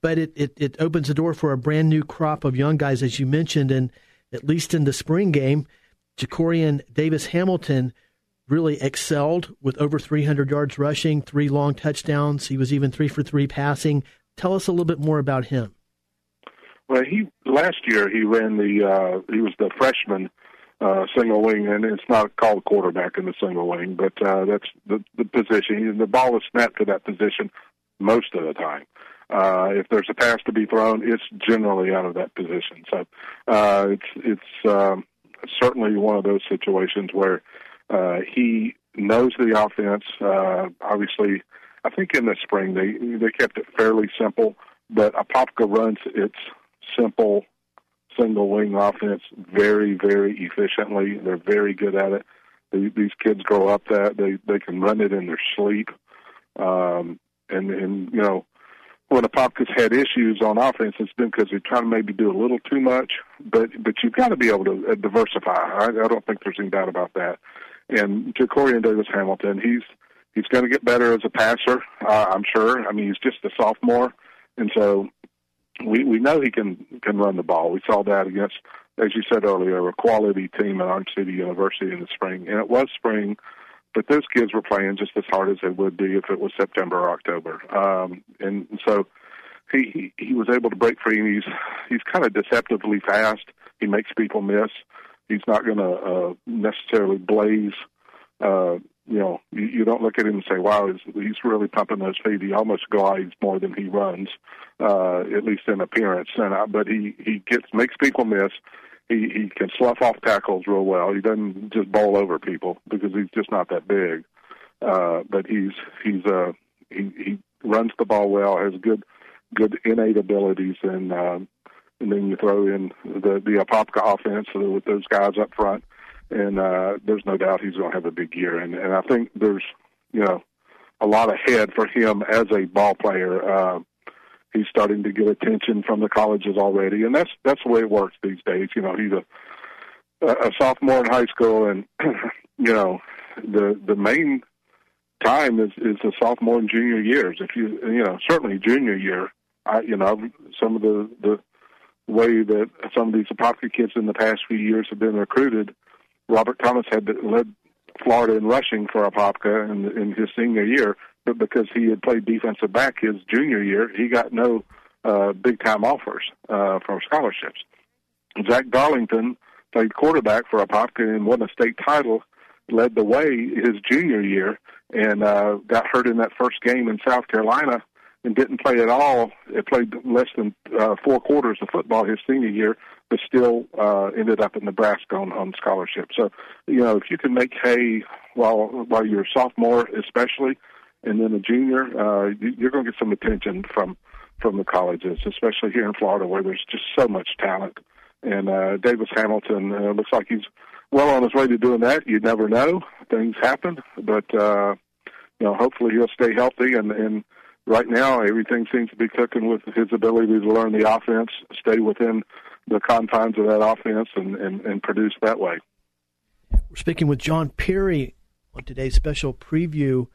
but 0.00 0.18
it, 0.18 0.32
it, 0.34 0.52
it 0.56 0.76
opens 0.80 1.08
the 1.08 1.14
door 1.14 1.34
for 1.34 1.52
a 1.52 1.58
brand 1.58 1.88
new 1.88 2.02
crop 2.02 2.44
of 2.44 2.56
young 2.56 2.76
guys, 2.76 3.02
as 3.02 3.18
you 3.20 3.26
mentioned, 3.26 3.70
and 3.70 3.90
at 4.32 4.44
least 4.44 4.74
in 4.74 4.84
the 4.84 4.92
spring 4.92 5.30
game, 5.30 5.66
Jacorian 6.16 6.80
Davis 6.92 7.26
Hamilton 7.26 7.92
really 8.48 8.80
excelled 8.80 9.54
with 9.60 9.80
over 9.80 9.98
300 9.98 10.50
yards 10.50 10.78
rushing, 10.78 11.22
three 11.22 11.48
long 11.48 11.74
touchdowns. 11.74 12.48
He 12.48 12.56
was 12.56 12.72
even 12.72 12.90
three 12.90 13.08
for 13.08 13.22
three 13.22 13.46
passing. 13.46 14.02
Tell 14.36 14.54
us 14.54 14.66
a 14.66 14.72
little 14.72 14.84
bit 14.84 14.98
more 14.98 15.18
about 15.18 15.46
him. 15.46 15.74
Well, 16.88 17.02
he 17.04 17.26
last 17.46 17.78
year 17.86 18.10
he 18.10 18.22
ran 18.22 18.58
the 18.58 18.86
uh, 18.86 19.32
he 19.32 19.40
was 19.40 19.54
the 19.58 19.70
freshman 19.78 20.28
uh, 20.80 21.06
single 21.16 21.40
wing, 21.40 21.66
and 21.66 21.84
it's 21.84 22.02
not 22.10 22.36
called 22.36 22.64
quarterback 22.64 23.16
in 23.16 23.24
the 23.24 23.34
single 23.40 23.68
wing, 23.68 23.96
but 23.96 24.12
uh, 24.26 24.44
that's 24.44 24.68
the 24.86 25.02
the 25.16 25.24
position. 25.24 25.96
The 25.96 26.06
ball 26.06 26.36
is 26.36 26.42
snapped 26.50 26.78
to 26.78 26.84
that 26.86 27.04
position 27.04 27.50
most 27.98 28.34
of 28.34 28.44
the 28.44 28.52
time. 28.52 28.84
Uh, 29.30 29.70
if 29.72 29.86
there's 29.90 30.08
a 30.10 30.14
pass 30.14 30.38
to 30.46 30.52
be 30.52 30.66
thrown, 30.66 31.02
it's 31.04 31.22
generally 31.48 31.94
out 31.94 32.04
of 32.04 32.14
that 32.14 32.34
position. 32.34 32.84
So 32.90 33.06
uh, 33.48 33.86
it's 33.90 34.02
it's 34.16 34.68
um, 34.68 35.04
certainly 35.62 35.96
one 35.96 36.16
of 36.16 36.24
those 36.24 36.42
situations 36.48 37.10
where 37.12 37.42
uh, 37.90 38.18
he 38.34 38.74
knows 38.96 39.32
the 39.38 39.58
offense. 39.58 40.04
Uh, 40.20 40.68
obviously, 40.80 41.42
I 41.84 41.90
think 41.90 42.14
in 42.14 42.26
the 42.26 42.36
spring 42.42 42.74
they 42.74 42.92
they 43.16 43.30
kept 43.30 43.58
it 43.58 43.66
fairly 43.76 44.08
simple, 44.20 44.56
but 44.90 45.14
Apopka 45.14 45.66
runs 45.66 45.98
its 46.06 46.36
simple 46.98 47.44
single 48.18 48.48
wing 48.48 48.74
offense 48.74 49.22
very 49.36 49.94
very 49.94 50.38
efficiently. 50.38 51.18
They're 51.18 51.36
very 51.36 51.74
good 51.74 51.94
at 51.94 52.12
it. 52.12 52.26
These 52.72 53.12
kids 53.22 53.42
grow 53.42 53.68
up 53.68 53.82
that 53.88 54.16
they 54.16 54.38
they 54.46 54.58
can 54.58 54.80
run 54.80 55.00
it 55.00 55.12
in 55.12 55.26
their 55.26 55.40
sleep, 55.56 55.88
um, 56.58 57.20
and 57.48 57.70
and 57.70 58.12
you 58.12 58.20
know 58.20 58.46
when 59.14 59.22
the 59.22 59.28
Apopka's 59.28 59.68
had 59.76 59.92
issues 59.92 60.40
on 60.42 60.58
offense, 60.58 60.96
it's 60.98 61.12
been 61.12 61.30
because 61.30 61.46
they're 61.48 61.60
trying 61.60 61.82
to 61.82 61.88
maybe 61.88 62.12
do 62.12 62.32
a 62.32 62.36
little 62.36 62.58
too 62.58 62.80
much. 62.80 63.12
But 63.40 63.70
but 63.80 63.94
you've 64.02 64.12
got 64.12 64.28
to 64.28 64.36
be 64.36 64.48
able 64.48 64.64
to 64.64 64.88
uh, 64.90 64.94
diversify. 64.96 65.54
I, 65.54 65.86
I 65.86 66.08
don't 66.08 66.26
think 66.26 66.40
there's 66.42 66.56
any 66.58 66.68
doubt 66.68 66.88
about 66.88 67.12
that. 67.14 67.38
And 67.88 68.34
Jacorian 68.34 68.82
Davis 68.82 69.06
Hamilton, 69.14 69.60
he's 69.62 69.82
he's 70.34 70.46
going 70.46 70.64
to 70.64 70.70
get 70.70 70.84
better 70.84 71.12
as 71.12 71.20
a 71.24 71.30
passer. 71.30 71.80
Uh, 72.04 72.26
I'm 72.28 72.42
sure. 72.56 72.88
I 72.88 72.92
mean, 72.92 73.06
he's 73.06 73.32
just 73.32 73.44
a 73.44 73.50
sophomore, 73.56 74.12
and 74.56 74.72
so 74.76 75.08
we 75.86 76.02
we 76.02 76.18
know 76.18 76.40
he 76.40 76.50
can 76.50 76.84
can 77.02 77.16
run 77.16 77.36
the 77.36 77.44
ball. 77.44 77.70
We 77.70 77.82
saw 77.88 78.02
that 78.02 78.26
against, 78.26 78.56
as 78.98 79.14
you 79.14 79.22
said 79.32 79.44
earlier, 79.44 79.88
a 79.88 79.92
quality 79.92 80.48
team 80.58 80.80
at 80.80 80.88
Orange 80.88 81.08
City 81.16 81.34
University 81.34 81.92
in 81.92 82.00
the 82.00 82.08
spring, 82.12 82.48
and 82.48 82.58
it 82.58 82.68
was 82.68 82.88
spring. 82.96 83.36
But 83.94 84.08
those 84.08 84.24
kids 84.34 84.52
were 84.52 84.62
playing 84.62 84.96
just 84.98 85.12
as 85.16 85.24
hard 85.28 85.50
as 85.50 85.58
they 85.62 85.68
would 85.68 85.96
be 85.96 86.16
if 86.16 86.24
it 86.28 86.40
was 86.40 86.52
September 86.58 86.98
or 86.98 87.10
October, 87.10 87.60
um, 87.74 88.24
and 88.40 88.66
so 88.86 89.06
he, 89.72 90.12
he 90.18 90.26
he 90.26 90.34
was 90.34 90.48
able 90.52 90.70
to 90.70 90.76
break 90.76 91.00
free. 91.00 91.20
And 91.20 91.34
he's 91.34 91.52
he's 91.88 92.02
kind 92.12 92.24
of 92.24 92.32
deceptively 92.34 93.00
fast. 93.00 93.44
He 93.80 93.86
makes 93.86 94.10
people 94.16 94.42
miss. 94.42 94.70
He's 95.28 95.46
not 95.46 95.64
going 95.64 95.78
to 95.78 95.92
uh, 95.92 96.34
necessarily 96.46 97.16
blaze 97.16 97.72
uh, 98.40 98.78
you 99.06 99.18
know, 99.18 99.40
you, 99.52 99.66
you 99.66 99.84
don't 99.84 100.02
look 100.02 100.18
at 100.18 100.26
him 100.26 100.34
and 100.34 100.44
say, 100.48 100.58
"Wow, 100.58 100.88
he's, 100.88 101.14
he's 101.14 101.44
really 101.44 101.68
pumping 101.68 101.98
those 101.98 102.18
feet." 102.24 102.42
He 102.42 102.52
almost 102.52 102.88
glides 102.90 103.32
more 103.42 103.58
than 103.58 103.74
he 103.74 103.88
runs, 103.88 104.28
uh, 104.80 105.20
at 105.20 105.44
least 105.44 105.62
in 105.68 105.80
appearance. 105.80 106.30
And 106.36 106.54
uh, 106.54 106.66
but 106.66 106.86
he 106.86 107.14
he 107.18 107.42
gets 107.46 107.66
makes 107.72 107.94
people 108.00 108.24
miss. 108.24 108.52
He 109.08 109.28
he 109.28 109.50
can 109.54 109.68
slough 109.76 110.00
off 110.00 110.16
tackles 110.24 110.64
real 110.66 110.84
well. 110.84 111.12
He 111.12 111.20
doesn't 111.20 111.72
just 111.72 111.90
bowl 111.92 112.16
over 112.16 112.38
people 112.38 112.78
because 112.88 113.12
he's 113.12 113.30
just 113.34 113.50
not 113.50 113.68
that 113.68 113.86
big. 113.86 114.24
Uh, 114.80 115.22
but 115.28 115.46
he's 115.46 115.72
he's 116.02 116.24
uh 116.26 116.52
he 116.90 117.10
he 117.16 117.38
runs 117.62 117.92
the 117.98 118.04
ball 118.04 118.30
well, 118.30 118.58
has 118.58 118.74
good 118.80 119.02
good 119.54 119.78
innate 119.84 120.16
abilities, 120.16 120.76
and 120.82 121.12
uh, 121.12 121.38
and 122.00 122.12
then 122.12 122.28
you 122.28 122.36
throw 122.36 122.66
in 122.66 122.92
the 123.04 123.42
the 123.44 123.64
Apopka 123.64 124.14
offense 124.14 124.48
with 124.54 124.84
those 124.84 125.06
guys 125.08 125.32
up 125.40 125.54
front 125.54 125.84
and 126.30 126.58
uh, 126.58 126.98
there's 127.04 127.24
no 127.26 127.36
doubt 127.36 127.60
he's 127.60 127.74
going 127.74 127.90
to 127.90 127.96
have 127.96 128.06
a 128.06 128.10
big 128.10 128.34
year. 128.34 128.58
And, 128.58 128.74
and 128.74 128.92
I 128.92 129.02
think 129.02 129.30
there's, 129.34 129.62
you 130.12 130.24
know, 130.24 130.42
a 131.00 131.06
lot 131.06 131.32
ahead 131.32 131.72
for 131.74 131.86
him 131.86 132.22
as 132.22 132.46
a 132.52 132.64
ball 132.64 132.94
player. 132.94 133.42
Uh, 133.42 133.80
he's 134.54 134.66
starting 134.68 135.02
to 135.02 135.12
get 135.12 135.28
attention 135.28 135.82
from 135.82 136.00
the 136.00 136.08
colleges 136.08 136.56
already, 136.56 137.02
and 137.02 137.14
that's 137.14 137.30
that's 137.44 137.60
the 137.64 137.70
way 137.70 137.80
it 137.80 137.90
works 137.90 138.16
these 138.22 138.38
days. 138.46 138.68
You 138.74 138.82
know, 138.82 138.96
he's 138.96 139.12
a 139.12 139.24
a 140.26 140.50
sophomore 140.58 141.00
in 141.00 141.06
high 141.06 141.26
school, 141.26 141.68
and 141.68 141.84
you 142.58 142.72
know, 142.72 143.00
the 143.36 143.78
the 143.86 143.96
main 143.96 144.42
time 145.24 145.60
is 145.60 145.70
is 145.76 145.96
the 146.02 146.12
sophomore 146.22 146.58
and 146.58 146.70
junior 146.70 147.00
years. 147.00 147.38
If 147.40 147.50
you 147.56 147.78
you 147.82 148.04
know, 148.04 148.18
certainly 148.28 148.58
junior 148.58 148.96
year. 148.96 149.32
I 149.66 149.80
you 149.80 149.96
know, 149.96 150.30
some 150.62 150.76
of 150.76 150.82
the 150.82 151.10
the 151.20 151.40
way 152.06 152.42
that 152.42 152.70
some 152.96 153.08
of 153.08 153.14
these 153.14 153.26
Apopka 153.32 153.72
kids 153.72 153.92
in 153.96 154.06
the 154.06 154.12
past 154.12 154.40
few 154.46 154.58
years 154.58 154.86
have 154.90 154.98
been 154.98 155.16
recruited 155.16 155.74
Robert 156.28 156.58
Thomas 156.62 156.86
had 156.90 157.08
led 157.22 157.52
Florida 158.02 158.36
in 158.36 158.46
rushing 158.46 158.86
for 158.90 159.08
Apopka 159.08 159.70
in, 159.70 159.90
in 160.00 160.12
his 160.12 160.28
senior 160.36 160.64
year, 160.64 160.96
but 161.24 161.38
because 161.38 161.68
he 161.74 161.88
had 161.88 162.02
played 162.02 162.24
defensive 162.24 162.72
back 162.72 162.96
his 163.00 163.16
junior 163.32 163.62
year, 163.62 163.90
he 163.96 164.08
got 164.08 164.32
no 164.32 164.64
uh, 165.04 165.32
big 165.32 165.62
time 165.64 165.84
offers 165.84 166.24
uh, 166.48 166.78
for 166.84 167.00
scholarships. 167.04 167.60
Zach 168.50 168.68
Darlington 168.70 169.36
played 169.72 169.94
quarterback 169.94 170.44
for 170.50 170.64
Apopka 170.64 171.00
and 171.00 171.26
won 171.26 171.42
a 171.42 171.48
state 171.48 171.76
title, 171.84 172.22
led 172.70 172.94
the 172.94 173.04
way 173.04 173.48
his 173.48 173.80
junior 173.90 174.20
year, 174.20 174.58
and 174.92 175.22
uh, 175.22 175.58
got 175.66 175.86
hurt 175.86 176.06
in 176.06 176.18
that 176.18 176.32
first 176.38 176.60
game 176.62 176.88
in 176.88 176.98
South 177.06 177.26
Carolina 177.28 177.82
and 178.24 178.34
didn't 178.34 178.60
play 178.60 178.80
at 178.80 178.88
all. 178.88 179.30
It 179.48 179.66
played 179.66 179.92
less 180.04 180.28
than 180.36 180.54
uh, 180.78 180.96
four 181.04 181.20
quarters 181.20 181.58
of 181.60 181.68
football 181.70 182.04
his 182.04 182.18
senior 182.26 182.48
year, 182.48 182.76
but 183.10 183.18
still 183.26 183.64
uh, 183.78 184.06
ended 184.18 184.40
up 184.40 184.56
in 184.56 184.64
Nebraska 184.64 185.16
on, 185.16 185.32
on 185.32 185.52
scholarship. 185.56 186.08
So, 186.16 186.30
you 186.66 186.80
know, 186.80 186.96
if 186.96 187.04
you 187.10 187.18
can 187.18 187.34
make 187.34 187.52
hay 187.62 188.02
while 188.34 188.68
while 188.88 189.04
you're 189.04 189.22
a 189.22 189.28
sophomore, 189.36 189.88
especially, 189.88 190.56
and 191.04 191.20
then 191.20 191.32
a 191.34 191.38
junior, 191.38 191.84
uh, 191.84 192.30
you're 192.40 192.70
going 192.70 192.84
to 192.84 192.90
get 192.90 192.98
some 192.98 193.12
attention 193.12 193.64
from 193.72 193.96
from 194.40 194.56
the 194.58 194.64
colleges, 194.64 195.18
especially 195.26 195.70
here 195.72 195.86
in 195.86 195.94
Florida, 195.94 196.26
where 196.26 196.42
there's 196.42 196.64
just 196.68 196.82
so 196.98 197.06
much 197.06 197.28
talent. 197.38 197.78
And 198.22 198.48
uh, 198.48 198.76
Davis 198.78 199.08
Hamilton 199.14 199.72
uh, 199.72 199.92
looks 199.92 200.10
like 200.12 200.26
he's 200.28 200.42
well 200.90 201.08
on 201.08 201.22
his 201.22 201.32
way 201.34 201.46
to 201.46 201.56
doing 201.56 201.80
that. 201.80 202.06
You 202.06 202.20
never 202.20 202.48
know; 202.48 202.80
things 203.10 203.36
happen, 203.40 203.78
but 204.02 204.24
uh, 204.34 204.74
you 205.38 205.46
know, 205.46 205.54
hopefully 205.54 205.92
he'll 205.94 206.08
stay 206.08 206.34
healthy 206.34 206.74
and 206.74 206.90
and 206.92 207.24
right 207.66 207.88
now 207.88 208.20
everything 208.20 208.66
seems 208.72 208.90
to 208.90 208.96
be 208.96 209.08
cooking 209.08 209.48
with 209.48 209.62
his 209.74 209.88
ability 209.92 210.40
to 210.40 210.48
learn 210.48 210.72
the 210.72 210.88
offense, 210.88 211.30
stay 211.58 211.78
within 211.78 212.22
the 212.68 212.80
confines 212.80 213.38
of 213.38 213.46
that 213.46 213.60
offense, 213.60 214.08
and, 214.16 214.36
and, 214.36 214.60
and 214.62 214.82
produce 214.82 215.14
that 215.22 215.38
way. 215.38 215.58
We're 216.52 216.76
speaking 216.76 217.08
with 217.08 217.18
John 217.18 217.50
Perry 217.50 218.14
on 218.54 218.64
today's 218.64 218.94
special 218.94 219.34
preview 219.34 220.06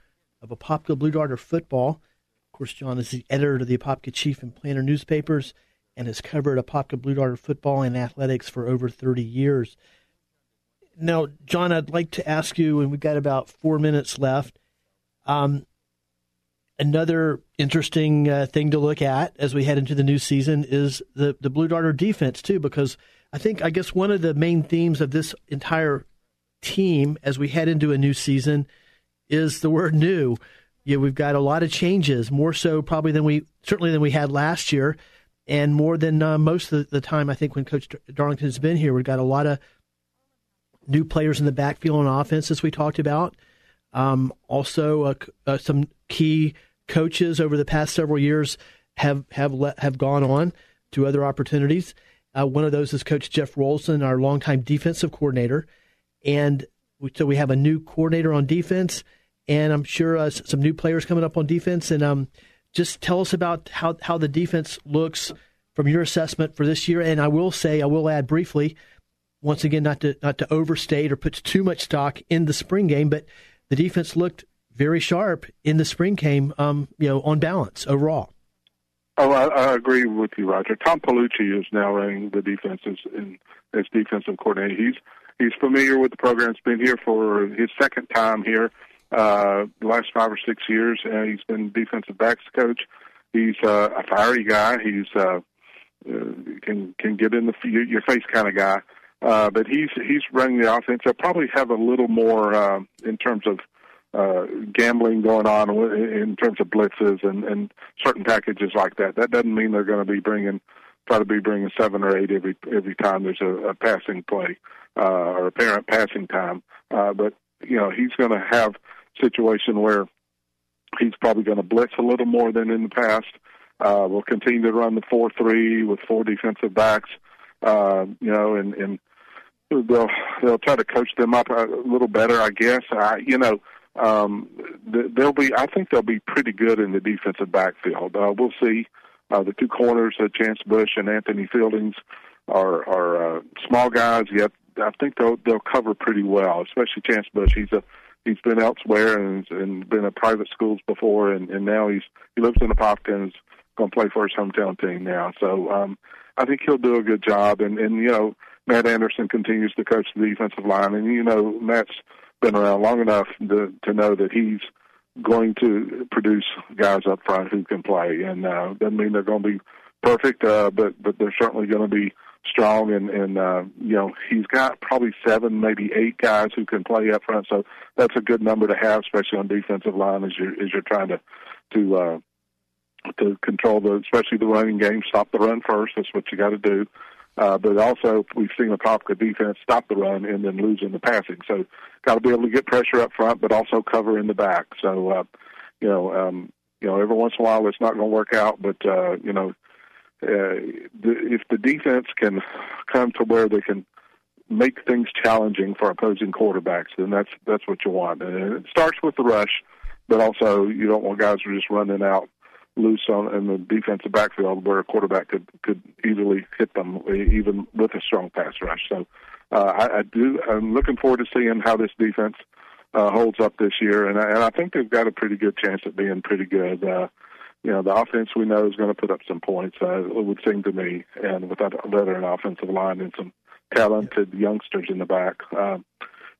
of 0.41 0.49
Apopka 0.49 0.97
Blue 0.97 1.11
Darter 1.11 1.37
football. 1.37 2.01
Of 2.47 2.57
course, 2.57 2.73
John 2.73 2.97
is 2.97 3.11
the 3.11 3.25
editor 3.29 3.55
of 3.55 3.67
the 3.67 3.77
Apopka 3.77 4.13
Chief 4.13 4.41
and 4.41 4.55
Planter 4.55 4.83
newspapers 4.83 5.53
and 5.95 6.07
has 6.07 6.21
covered 6.21 6.57
Apopka 6.57 7.01
Blue 7.01 7.13
Darter 7.13 7.35
football 7.35 7.81
and 7.81 7.97
athletics 7.97 8.49
for 8.49 8.67
over 8.67 8.89
30 8.89 9.21
years. 9.21 9.75
Now, 10.99 11.27
John, 11.45 11.71
I'd 11.71 11.89
like 11.89 12.11
to 12.11 12.27
ask 12.27 12.57
you, 12.57 12.81
and 12.81 12.91
we've 12.91 12.99
got 12.99 13.17
about 13.17 13.49
four 13.49 13.79
minutes 13.79 14.19
left. 14.19 14.59
Um, 15.25 15.65
another 16.77 17.41
interesting 17.57 18.29
uh, 18.29 18.45
thing 18.45 18.71
to 18.71 18.79
look 18.79 19.01
at 19.01 19.35
as 19.37 19.53
we 19.53 19.65
head 19.65 19.77
into 19.77 19.95
the 19.95 20.03
new 20.03 20.17
season 20.17 20.65
is 20.67 21.01
the 21.15 21.35
the 21.39 21.49
Blue 21.49 21.67
Darter 21.67 21.93
defense 21.93 22.41
too, 22.41 22.59
because 22.59 22.97
I 23.31 23.37
think 23.37 23.61
I 23.61 23.69
guess 23.69 23.93
one 23.93 24.11
of 24.11 24.21
the 24.21 24.33
main 24.33 24.63
themes 24.63 25.01
of 25.01 25.11
this 25.11 25.35
entire 25.47 26.05
team 26.61 27.17
as 27.23 27.37
we 27.37 27.49
head 27.49 27.67
into 27.67 27.91
a 27.91 27.97
new 27.97 28.13
season 28.13 28.67
is 29.30 29.61
the 29.61 29.69
word 29.69 29.93
new. 29.93 30.36
Yeah, 30.84 30.97
we've 30.97 31.15
got 31.15 31.36
a 31.36 31.39
lot 31.39 31.63
of 31.63 31.71
changes, 31.71 32.32
more 32.32 32.53
so 32.53 32.82
probably 32.82 33.11
than 33.11 33.23
we 33.23 33.45
certainly 33.63 33.91
than 33.91 34.01
we 34.01 34.11
had 34.11 34.32
last 34.32 34.73
year, 34.73 34.97
and 35.47 35.75
more 35.75 35.97
than 35.97 36.21
uh, 36.21 36.38
most 36.38 36.71
of 36.71 36.89
the 36.89 37.01
time. 37.01 37.30
I 37.30 37.36
think 37.36 37.55
when 37.55 37.65
Coach 37.65 37.89
Darlington 38.13 38.47
has 38.47 38.59
been 38.59 38.77
here, 38.77 38.93
we've 38.93 39.03
got 39.03 39.19
a 39.19 39.23
lot 39.23 39.45
of 39.45 39.59
new 40.88 41.05
players 41.05 41.39
in 41.39 41.45
the 41.45 41.51
backfield 41.51 41.99
on 42.05 42.19
offense, 42.19 42.49
as 42.49 42.63
we 42.63 42.71
talked 42.71 42.99
about. 42.99 43.36
Um, 43.93 44.34
also, 44.47 45.03
uh, 45.03 45.13
uh, 45.45 45.57
some 45.57 45.88
key 46.07 46.53
coaches 46.88 47.39
over 47.39 47.55
the 47.55 47.65
past 47.65 47.93
several 47.93 48.19
years 48.19 48.57
have 48.97 49.25
have 49.32 49.53
let, 49.53 49.80
have 49.80 49.97
gone 49.97 50.23
on 50.23 50.53
to 50.91 51.05
other 51.05 51.23
opportunities. 51.23 51.93
Uh, 52.38 52.45
one 52.45 52.63
of 52.63 52.71
those 52.71 52.93
is 52.93 53.03
Coach 53.03 53.30
Jeff 53.30 53.55
Rolson, 53.55 54.03
our 54.03 54.19
longtime 54.19 54.61
defensive 54.61 55.11
coordinator, 55.11 55.67
and 56.25 56.65
we, 56.99 57.11
so 57.15 57.25
we 57.25 57.38
have 57.38 57.51
a 57.51 57.55
new 57.55 57.80
coordinator 57.80 58.34
on 58.34 58.45
defense, 58.45 59.03
and 59.50 59.74
I'm 59.74 59.84
sure 59.84 60.16
uh, 60.16 60.30
some 60.30 60.62
new 60.62 60.74
players 60.74 61.06
coming 61.06 61.24
up 61.24 61.36
on 61.36 61.47
defense. 61.47 61.91
And 61.91 62.04
um, 62.04 62.28
just 62.74 63.02
tell 63.02 63.20
us 63.20 63.34
about 63.34 63.70
how 63.70 63.97
how 64.02 64.18
the 64.18 64.28
defense 64.28 64.80
looks 64.86 65.34
from 65.76 65.88
your 65.88 66.02
assessment 66.02 66.56
for 66.56 66.66
this 66.66 66.88
year. 66.88 67.02
And 67.02 67.20
I 67.20 67.28
will 67.28 67.52
say, 67.52 67.82
I 67.82 67.88
will 67.88 68.08
add 68.08 68.28
briefly, 68.28 68.78
once 69.41 69.64
again, 69.64 69.84
not 69.84 70.00
to 70.02 70.16
not 70.22 70.38
to 70.38 70.54
overstate 70.54 71.12
or 71.12 71.18
put 71.18 71.34
too 71.34 71.64
much 71.64 71.82
stock 71.82 72.22
in 72.30 72.45
the 72.45 72.54
spring 72.54 72.88
game, 72.88 73.10
but 73.10 73.26
the 73.70 73.76
defense 73.76 74.16
looked 74.16 74.45
very 74.76 75.00
sharp 75.00 75.45
in 75.64 75.78
the 75.78 75.86
spring 75.86 76.16
game, 76.16 76.54
um, 76.58 76.88
you 76.97 77.10
know, 77.10 77.22
on 77.22 77.39
balance 77.39 77.86
overall. 77.88 78.34
Oh, 79.18 79.32
I, 79.32 79.47
I 79.47 79.74
agree 79.74 80.06
with 80.06 80.32
you, 80.38 80.50
Roger. 80.50 80.78
Tom 80.78 81.02
Palucci 81.02 81.60
is 81.60 81.66
now 81.74 81.93
running 81.93 82.30
the 82.30 82.41
defenses 82.41 83.00
in 83.14 83.38
as 83.74 83.86
defensive 83.91 84.38
coordinator. 84.38 84.82
He's 84.82 84.95
he's 85.39 85.52
familiar 85.60 85.97
with 85.97 86.12
the 86.12 86.18
program. 86.18 86.54
He's 86.54 86.64
been 86.64 86.86
here 86.86 86.97
for 87.04 87.47
his 87.47 87.70
second 87.82 88.08
time 88.14 88.43
here. 88.43 88.72
Uh, 89.12 89.66
the 89.82 89.88
last 89.88 90.07
five 90.14 90.32
or 90.32 90.39
six 90.45 90.64
years, 90.70 91.01
uh, 91.05 91.24
he's 91.24 91.43
been 91.47 91.72
defensive 91.72 92.18
backs 92.18 92.43
coach. 92.57 92.82
He's 93.34 93.55
uh, 93.64 93.89
a 93.97 94.03
fiery 94.03 94.43
guy. 94.43 94.78
He's 94.84 95.07
uh, 95.16 95.39
uh, 96.07 96.34
can 96.62 96.95
can 96.99 97.18
get 97.18 97.34
in 97.34 97.47
the 97.47 97.53
your 97.64 98.01
face 98.01 98.24
kind 98.32 98.47
of 98.47 98.55
guy. 98.55 98.82
Uh, 99.22 99.49
but 99.49 99.68
he's 99.68 99.89
he's 99.95 100.22
running 100.32 100.62
the 100.62 100.74
offense. 100.74 101.01
He'll 101.03 101.14
probably 101.14 101.47
have 101.53 101.70
a 101.70 101.76
little 101.76 102.07
more 102.07 102.53
uh, 102.53 102.80
in 103.03 103.18
terms 103.18 103.43
of 103.45 103.60
uh, 104.14 104.45
gambling 104.74 105.22
going 105.22 105.45
on 105.45 105.70
in 105.70 106.36
terms 106.36 106.60
of 106.60 106.68
blitzes 106.68 107.24
and, 107.24 107.43
and 107.43 107.72
certain 108.03 108.24
packages 108.24 108.72
like 108.74 108.95
that. 108.95 109.16
That 109.16 109.32
doesn't 109.32 109.53
mean 109.53 109.72
they're 109.72 109.84
going 109.84 110.05
to 110.05 110.12
be 110.12 110.20
bringing 110.20 110.62
try 111.07 111.20
to 111.20 111.26
be 111.26 111.39
bringing 111.39 111.70
seven 111.80 112.03
or 112.03 112.18
eight 112.18 112.32
every 112.32 112.55
every 112.76 112.95
time 112.95 113.24
there's 113.24 113.41
a, 113.41 113.70
a 113.70 113.74
passing 113.76 114.24
play 114.24 114.57
uh, 114.97 115.03
or 115.03 115.47
apparent 115.47 115.88
passing 115.88 116.28
time. 116.28 116.64
Uh, 116.91 117.14
but 117.14 117.34
you 117.62 117.78
know 117.78 117.91
he's 117.91 118.12
going 118.18 118.32
to 118.32 118.43
have 118.49 118.76
situation 119.22 119.82
where 119.82 120.05
he's 120.99 121.13
probably 121.22 121.43
going 121.43 121.57
to 121.57 121.63
blitz 121.63 121.93
a 121.97 122.01
little 122.01 122.26
more 122.26 122.51
than 122.51 122.70
in 122.72 122.84
the 122.84 122.89
past. 122.89 123.28
Uh, 123.80 124.07
we'll 124.09 124.24
continue 124.24 124.61
to 124.61 124.74
run 124.74 124.95
the 124.95 125.01
four 125.09 125.30
three 125.38 125.84
with 125.84 125.99
four 126.07 126.24
defensive 126.24 126.74
backs. 126.74 127.09
Uh, 127.61 128.05
you 128.20 128.32
know, 128.32 128.55
and 128.55 128.74
and 128.74 128.99
they'll 129.70 130.09
they'll 130.43 130.57
try 130.57 130.76
to 130.76 130.84
coach 130.84 131.09
them 131.17 131.34
up 131.34 131.49
a 131.49 131.67
little 131.86 132.07
better, 132.07 132.41
I 132.41 132.49
guess. 132.49 132.82
I, 132.91 133.17
you 133.26 133.38
know, 133.38 133.59
um, 133.95 134.49
they'll 134.88 135.34
be. 135.34 135.51
I 135.55 135.65
think 135.67 135.89
they'll 135.89 136.01
be 136.01 136.20
pretty 136.20 136.51
good 136.51 136.80
in 136.80 136.91
the 136.91 136.99
defensive 136.99 137.51
backfield. 137.51 138.15
Uh, 138.15 138.34
we'll 138.38 138.53
see. 138.61 138.88
Uh, 139.32 139.43
the 139.43 139.53
two 139.53 139.67
corners, 139.67 140.15
uh, 140.20 140.28
Chance 140.34 140.59
Bush 140.65 140.91
and 140.95 141.07
Anthony 141.07 141.47
Fieldings, 141.53 141.95
are 142.47 142.88
are 142.88 143.38
uh, 143.38 143.41
small 143.67 143.89
guys. 143.89 144.26
Yet 144.32 144.51
I 144.78 144.91
think 144.99 145.15
they'll 145.17 145.38
they'll 145.45 145.59
cover 145.59 145.93
pretty 145.93 146.24
well, 146.24 146.63
especially 146.63 147.03
Chance 147.09 147.28
Bush. 147.34 147.53
He's 147.55 147.72
a 147.72 147.84
he's 148.26 148.39
been 148.43 148.61
elsewhere 148.61 149.17
and, 149.17 149.45
and 149.49 149.89
been 149.89 150.05
at 150.05 150.15
private 150.15 150.49
schools 150.51 150.80
before, 150.88 151.34
and, 151.34 151.49
and 151.49 151.65
now 151.65 151.88
he's 151.88 152.03
he 152.36 152.41
lives 152.41 152.57
in 152.61 152.70
Apopka 152.70 153.13
and 153.13 153.34
going 153.78 153.89
to 153.89 153.95
play 153.95 154.07
for 154.13 154.28
his 154.28 154.36
hometown 154.38 154.80
team 154.80 155.03
now. 155.03 155.32
So 155.39 155.72
um, 155.72 155.97
I 156.38 156.45
think 156.45 156.61
he'll 156.65 156.78
do 156.78 156.95
a 156.95 157.03
good 157.03 157.24
job. 157.28 157.61
And 157.61 157.80
and 157.80 157.95
you 157.95 158.09
know 158.09 158.36
Matt 158.67 158.88
Anderson 158.88 159.28
continues 159.28 159.74
to 159.76 159.86
coach 159.86 160.07
the 160.15 160.28
defensive 160.28 160.65
line, 160.65 160.93
and 160.93 161.05
you 161.05 161.24
know 161.24 161.59
Matt's 161.59 161.95
been 162.41 162.55
around 162.55 162.82
long 162.82 163.01
enough 163.01 163.28
to 163.39 163.74
to 163.84 163.93
know 163.93 164.15
that 164.15 164.32
he's 164.32 164.61
going 165.22 165.55
to 165.55 166.07
produce 166.11 166.45
guys 166.76 167.01
up 167.09 167.20
front 167.26 167.49
who 167.49 167.63
can 167.63 167.84
play. 167.84 168.22
And 168.24 168.45
uh, 168.45 168.74
doesn't 168.80 168.97
mean 168.97 169.13
they're 169.13 169.24
going 169.24 169.43
to 169.43 169.49
be 169.49 169.59
perfect, 170.03 170.43
uh, 170.43 170.72
but 170.72 171.01
but 171.01 171.17
they're 171.17 171.36
certainly 171.39 171.67
going 171.67 171.89
to 171.89 171.95
be 171.95 172.13
strong. 172.50 172.91
And 172.91 173.10
and 173.10 173.38
uh, 173.38 173.64
you 173.82 173.95
know 173.95 174.12
he's 174.30 174.45
got 174.47 174.80
probably 174.82 175.12
seven, 175.28 175.60
maybe 175.60 175.91
eight 175.95 176.18
guys 176.18 176.50
who 176.56 176.66
can 176.66 176.84
play 176.84 177.12
up 177.12 177.24
front. 177.24 177.47
So 177.50 177.64
that's 177.95 178.16
a 178.16 178.22
good 178.22 178.41
number 178.41 178.68
to 178.68 178.76
have, 178.76 179.02
especially 179.02 179.39
on 179.39 179.47
defensive 179.47 179.95
line 179.95 180.24
as 180.24 180.32
you're 180.38 180.54
as 180.54 180.72
you're 180.74 180.82
trying 180.82 181.10
to 181.10 181.20
to 181.74 181.95
uh, 181.95 182.20
to 183.20 183.38
control 183.43 183.82
the 183.82 184.02
especially 184.04 184.38
the 184.38 184.47
running 184.47 184.78
game, 184.78 185.02
stop 185.08 185.32
the 185.32 185.39
run 185.39 185.62
first. 185.68 185.93
That's 185.95 186.14
what 186.14 186.26
you 186.32 186.38
got 186.38 186.50
to 186.50 186.58
do. 186.58 186.86
Uh, 187.38 187.58
but 187.58 187.78
also, 187.78 188.26
we've 188.36 188.50
seen 188.60 188.70
the 188.70 188.78
Apopka 188.78 189.18
defense 189.18 189.58
stop 189.64 189.88
the 189.88 189.95
run 189.95 190.26
and 190.26 190.43
then 190.43 190.58
lose 190.58 190.80
in 190.82 190.91
the 190.91 191.00
passing. 191.00 191.38
So, 191.47 191.64
got 192.06 192.16
to 192.16 192.20
be 192.20 192.32
able 192.32 192.43
to 192.43 192.50
get 192.50 192.66
pressure 192.66 193.00
up 193.00 193.12
front, 193.16 193.39
but 193.39 193.54
also 193.54 193.82
cover 193.82 194.20
in 194.20 194.28
the 194.28 194.34
back. 194.34 194.66
So, 194.82 195.10
uh, 195.10 195.24
you 195.80 195.88
know, 195.88 196.14
um, 196.14 196.52
you 196.82 196.89
know, 196.89 197.00
every 197.00 197.16
once 197.16 197.34
in 197.39 197.45
a 197.45 197.47
while 197.47 197.66
it's 197.68 197.80
not 197.80 197.93
going 197.93 198.10
to 198.10 198.16
work 198.16 198.34
out, 198.34 198.62
but 198.62 198.76
uh, 198.86 199.16
you 199.24 199.32
know, 199.32 199.54
if 200.22 201.41
the 201.49 201.57
defense 201.57 202.07
can 202.17 202.41
come 202.91 203.11
to 203.13 203.24
where 203.24 203.47
they 203.47 203.61
can 203.61 203.86
make 204.49 204.80
things 204.88 205.07
challenging 205.24 205.76
for 205.76 205.89
opposing 205.89 206.32
quarterbacks, 206.32 206.88
then 206.97 207.09
that's 207.09 207.30
that's 207.45 207.67
what 207.67 207.80
you 207.86 207.91
want. 207.91 208.22
And 208.22 208.53
it 208.53 208.65
starts 208.70 208.97
with 209.03 209.15
the 209.15 209.24
rush, 209.24 209.63
but 210.07 210.20
also 210.20 210.67
you 210.67 210.88
don't 210.88 211.03
want 211.03 211.20
guys 211.20 211.38
who 211.43 211.51
are 211.51 211.55
just 211.55 211.70
running 211.70 212.01
out 212.01 212.30
loose 212.76 213.05
on 213.09 213.34
in 213.36 213.47
the 213.47 213.57
defensive 213.57 214.11
backfield 214.11 214.65
where 214.65 214.80
a 214.80 214.84
quarterback 214.84 215.28
could 215.30 215.47
could 215.61 215.82
easily 216.05 216.45
hit 216.57 216.74
them 216.74 217.01
even 217.09 217.67
with 217.74 217.93
a 217.93 218.01
strong 218.01 218.30
pass 218.30 218.53
rush. 218.61 218.82
So 218.89 219.05
uh, 219.51 219.74
I, 219.78 219.99
I 219.99 220.01
do. 220.03 220.39
I'm 220.49 220.74
looking 220.74 220.97
forward 220.97 221.17
to 221.17 221.26
seeing 221.34 221.61
how 221.63 221.78
this 221.78 221.91
defense 221.97 222.36
uh, 222.93 223.11
holds 223.11 223.39
up 223.39 223.57
this 223.57 223.74
year, 223.82 224.07
and 224.07 224.20
I, 224.20 224.30
and 224.30 224.39
I 224.39 224.49
think 224.49 224.74
they've 224.74 224.89
got 224.89 225.07
a 225.07 225.11
pretty 225.11 225.38
good 225.38 225.57
chance 225.57 225.82
at 225.86 225.95
being 225.95 226.22
pretty 226.24 226.45
good. 226.45 226.84
Uh, 226.84 227.07
you 227.64 227.72
know, 227.72 227.82
the 227.82 227.93
offense 227.93 228.30
we 228.36 228.45
know 228.45 228.68
is 228.68 228.76
going 228.76 228.89
to 228.89 228.99
put 228.99 229.12
up 229.12 229.20
some 229.28 229.41
points. 229.41 229.78
Uh, 229.82 230.05
it 230.05 230.26
would 230.26 230.39
seem 230.47 230.64
to 230.64 230.72
me, 230.72 231.03
and 231.22 231.49
with 231.49 231.60
that 231.60 231.74
veteran 231.86 232.24
offensive 232.24 232.70
line 232.70 233.01
and 233.01 233.14
some 233.18 233.34
talented 233.76 234.34
youngsters 234.34 234.88
in 234.89 234.99
the 234.99 235.05
back. 235.05 235.36
Um, 235.57 235.86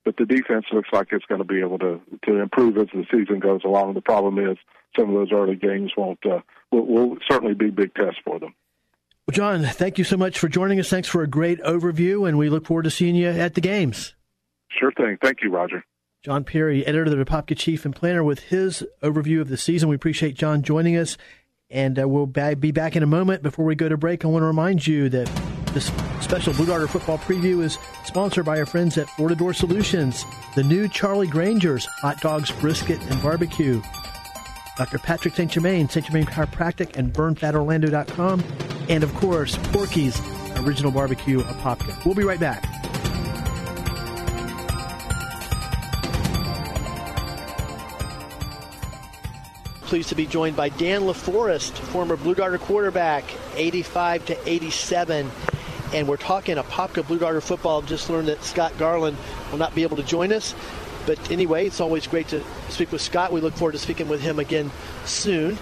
but 0.06 0.16
the 0.18 0.26
defense 0.26 0.66
looks 0.72 0.90
like 0.94 1.10
it's 1.12 1.26
going 1.26 1.40
to 1.40 1.46
be 1.46 1.60
able 1.60 1.78
to 1.80 2.02
to 2.26 2.38
improve 2.38 2.78
as 2.78 2.88
the 2.94 3.06
season 3.12 3.40
goes 3.40 3.62
along. 3.66 3.94
The 3.94 4.02
problem 4.02 4.40
is 4.40 4.58
some 4.98 5.10
of 5.10 5.16
those 5.16 5.32
early 5.32 5.56
games 5.56 5.92
won't 5.98 6.26
uh, 6.26 6.40
will, 6.72 6.86
will 6.86 7.18
certainly 7.30 7.54
be 7.54 7.70
big 7.70 7.94
tests 7.94 8.20
for 8.24 8.40
them. 8.40 8.56
Well, 9.28 9.34
John, 9.34 9.64
thank 9.64 9.98
you 9.98 10.04
so 10.04 10.18
much 10.18 10.40
for 10.40 10.48
joining 10.48 10.80
us. 10.80 10.90
Thanks 10.90 11.08
for 11.08 11.22
a 11.22 11.28
great 11.28 11.62
overview, 11.62 12.28
and 12.28 12.38
we 12.38 12.50
look 12.50 12.66
forward 12.66 12.84
to 12.84 12.92
seeing 12.92 13.16
you 13.16 13.28
at 13.28 13.54
the 13.54 13.62
games. 13.62 14.16
Sure 14.72 14.92
thing. 14.92 15.18
Thank 15.22 15.44
you, 15.44 15.52
Roger. 15.52 15.84
John 16.22 16.44
Perry, 16.44 16.86
editor 16.86 17.04
of 17.04 17.12
the 17.12 17.24
Apopka 17.24 17.58
Chief 17.58 17.86
and 17.86 17.96
Planter, 17.96 18.26
with 18.26 18.40
his 18.40 18.84
overview 19.02 19.40
of 19.40 19.48
the 19.48 19.56
season. 19.56 19.88
We 19.88 19.96
appreciate 19.96 20.36
John 20.36 20.64
joining 20.64 20.98
us, 20.98 21.18
and 21.70 21.98
uh, 21.98 22.10
we'll 22.10 22.26
be 22.26 22.72
back 22.72 22.98
in 22.98 23.04
a 23.04 23.08
moment. 23.08 23.42
Before 23.42 23.64
we 23.64 23.74
go 23.76 23.88
to 23.88 23.96
break, 23.96 24.26
I 24.26 24.28
want 24.28 24.42
to 24.42 24.48
remind 24.48 24.86
you 24.86 25.08
that 25.08 25.28
this 25.74 25.90
special 26.20 26.54
Blue 26.54 26.66
Darter 26.66 26.90
football 26.90 27.20
preview 27.20 27.64
is 27.64 27.78
sponsored 28.04 28.44
by 28.44 28.60
our 28.60 28.66
friends 28.66 28.98
at 28.98 29.08
Door 29.18 29.54
Solutions, 29.54 30.26
the 30.56 30.64
new 30.64 30.90
Charlie 30.90 31.28
Granger's 31.28 31.86
hot 31.86 32.20
dogs, 32.20 32.52
brisket, 32.52 33.02
and 33.04 33.22
barbecue. 33.22 33.82
Dr. 34.76 35.00
Patrick 35.00 35.36
St. 35.36 35.50
Germain, 35.50 35.88
St. 35.88 36.06
Germain 36.06 36.26
Chiropractic, 36.26 36.98
and 36.98 37.14
BurnFatOrlando.com. 37.14 38.44
And 38.90 39.04
of 39.06 39.14
course, 39.14 39.58
Porky's 39.72 40.20
Original 40.58 40.92
Barbecue 40.92 41.40
Apopka. 41.40 42.04
We'll 42.04 42.16
be 42.16 42.24
right 42.24 42.40
back. 42.40 42.79
Pleased 49.90 50.10
to 50.10 50.16
be 50.16 50.28
joined 50.28 50.56
by 50.56 50.70
Dan 50.70 51.02
LaForest, 51.02 51.72
former 51.72 52.16
Blue 52.16 52.36
Darter 52.36 52.60
quarterback, 52.60 53.24
85 53.56 54.24
to 54.28 54.48
87. 54.48 55.32
And 55.96 56.08
we're 56.08 56.16
talking 56.16 56.58
Apopka 56.58 57.08
Blue 57.08 57.18
Darter 57.18 57.42
football. 57.42 57.82
Just 57.82 58.08
learned 58.08 58.28
that 58.28 58.44
Scott 58.44 58.72
Garland 58.78 59.18
will 59.50 59.58
not 59.58 59.74
be 59.74 59.82
able 59.82 59.98
to 59.98 60.04
join 60.04 60.32
us. 60.32 60.54
But 61.08 61.32
anyway, 61.32 61.66
it's 61.66 61.82
always 61.82 62.06
great 62.06 62.28
to 62.28 62.44
speak 62.70 62.92
with 62.92 63.02
Scott. 63.02 63.34
We 63.34 63.42
look 63.42 63.56
forward 63.56 63.72
to 63.72 63.80
speaking 63.80 64.08
with 64.08 64.22
him 64.22 64.38
again 64.38 64.70
soon. 65.06 65.58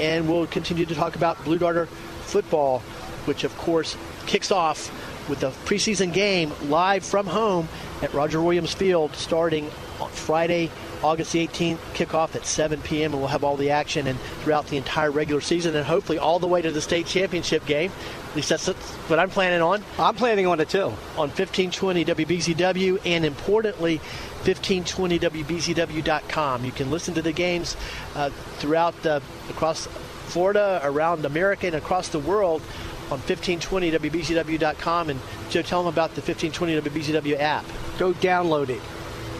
And 0.00 0.26
we'll 0.26 0.46
continue 0.46 0.86
to 0.86 0.94
talk 0.94 1.14
about 1.14 1.44
Blue 1.44 1.58
Darter 1.58 1.84
football, 2.22 2.78
which 3.26 3.44
of 3.44 3.54
course 3.58 3.94
kicks 4.24 4.50
off 4.50 4.90
with 5.28 5.40
the 5.40 5.50
preseason 5.66 6.14
game 6.14 6.50
live 6.70 7.04
from 7.04 7.26
home 7.26 7.68
at 8.00 8.14
Roger 8.14 8.40
Williams 8.40 8.72
Field 8.72 9.14
starting 9.14 9.70
on 10.00 10.08
Friday, 10.08 10.70
August 11.02 11.32
the 11.32 11.46
18th, 11.46 11.78
kickoff 11.94 12.34
at 12.34 12.46
7 12.46 12.80
p.m. 12.82 13.12
And 13.12 13.20
we'll 13.20 13.28
have 13.28 13.44
all 13.44 13.56
the 13.56 13.70
action 13.70 14.06
and 14.06 14.18
throughout 14.42 14.66
the 14.68 14.76
entire 14.76 15.10
regular 15.10 15.40
season 15.40 15.74
and 15.76 15.86
hopefully 15.86 16.18
all 16.18 16.38
the 16.38 16.46
way 16.46 16.60
to 16.62 16.70
the 16.70 16.80
state 16.80 17.06
championship 17.06 17.66
game. 17.66 17.90
At 18.30 18.36
least 18.36 18.48
that's 18.48 18.66
what 18.66 19.18
I'm 19.18 19.28
planning 19.30 19.62
on. 19.62 19.82
I'm 19.98 20.14
planning 20.14 20.46
on 20.46 20.60
it 20.60 20.68
too. 20.68 20.92
On 21.16 21.30
1520 21.30 22.04
WBZW 22.04 23.00
and 23.04 23.24
importantly, 23.24 24.00
1520WBZW.com. 24.44 26.64
You 26.64 26.72
can 26.72 26.90
listen 26.90 27.14
to 27.14 27.22
the 27.22 27.32
games 27.32 27.76
uh, 28.14 28.30
throughout 28.58 29.06
uh, 29.06 29.20
across 29.50 29.88
Florida, 30.26 30.80
around 30.84 31.24
America, 31.24 31.66
and 31.66 31.76
across 31.76 32.08
the 32.08 32.18
world 32.18 32.60
on 33.10 33.18
1520WBZW.com. 33.20 35.10
And 35.10 35.20
Joe, 35.50 35.62
tell 35.62 35.82
them 35.82 35.92
about 35.92 36.14
the 36.14 36.22
1520WBZW 36.22 37.40
app. 37.40 37.64
Go 37.98 38.12
download 38.12 38.68
it. 38.68 38.80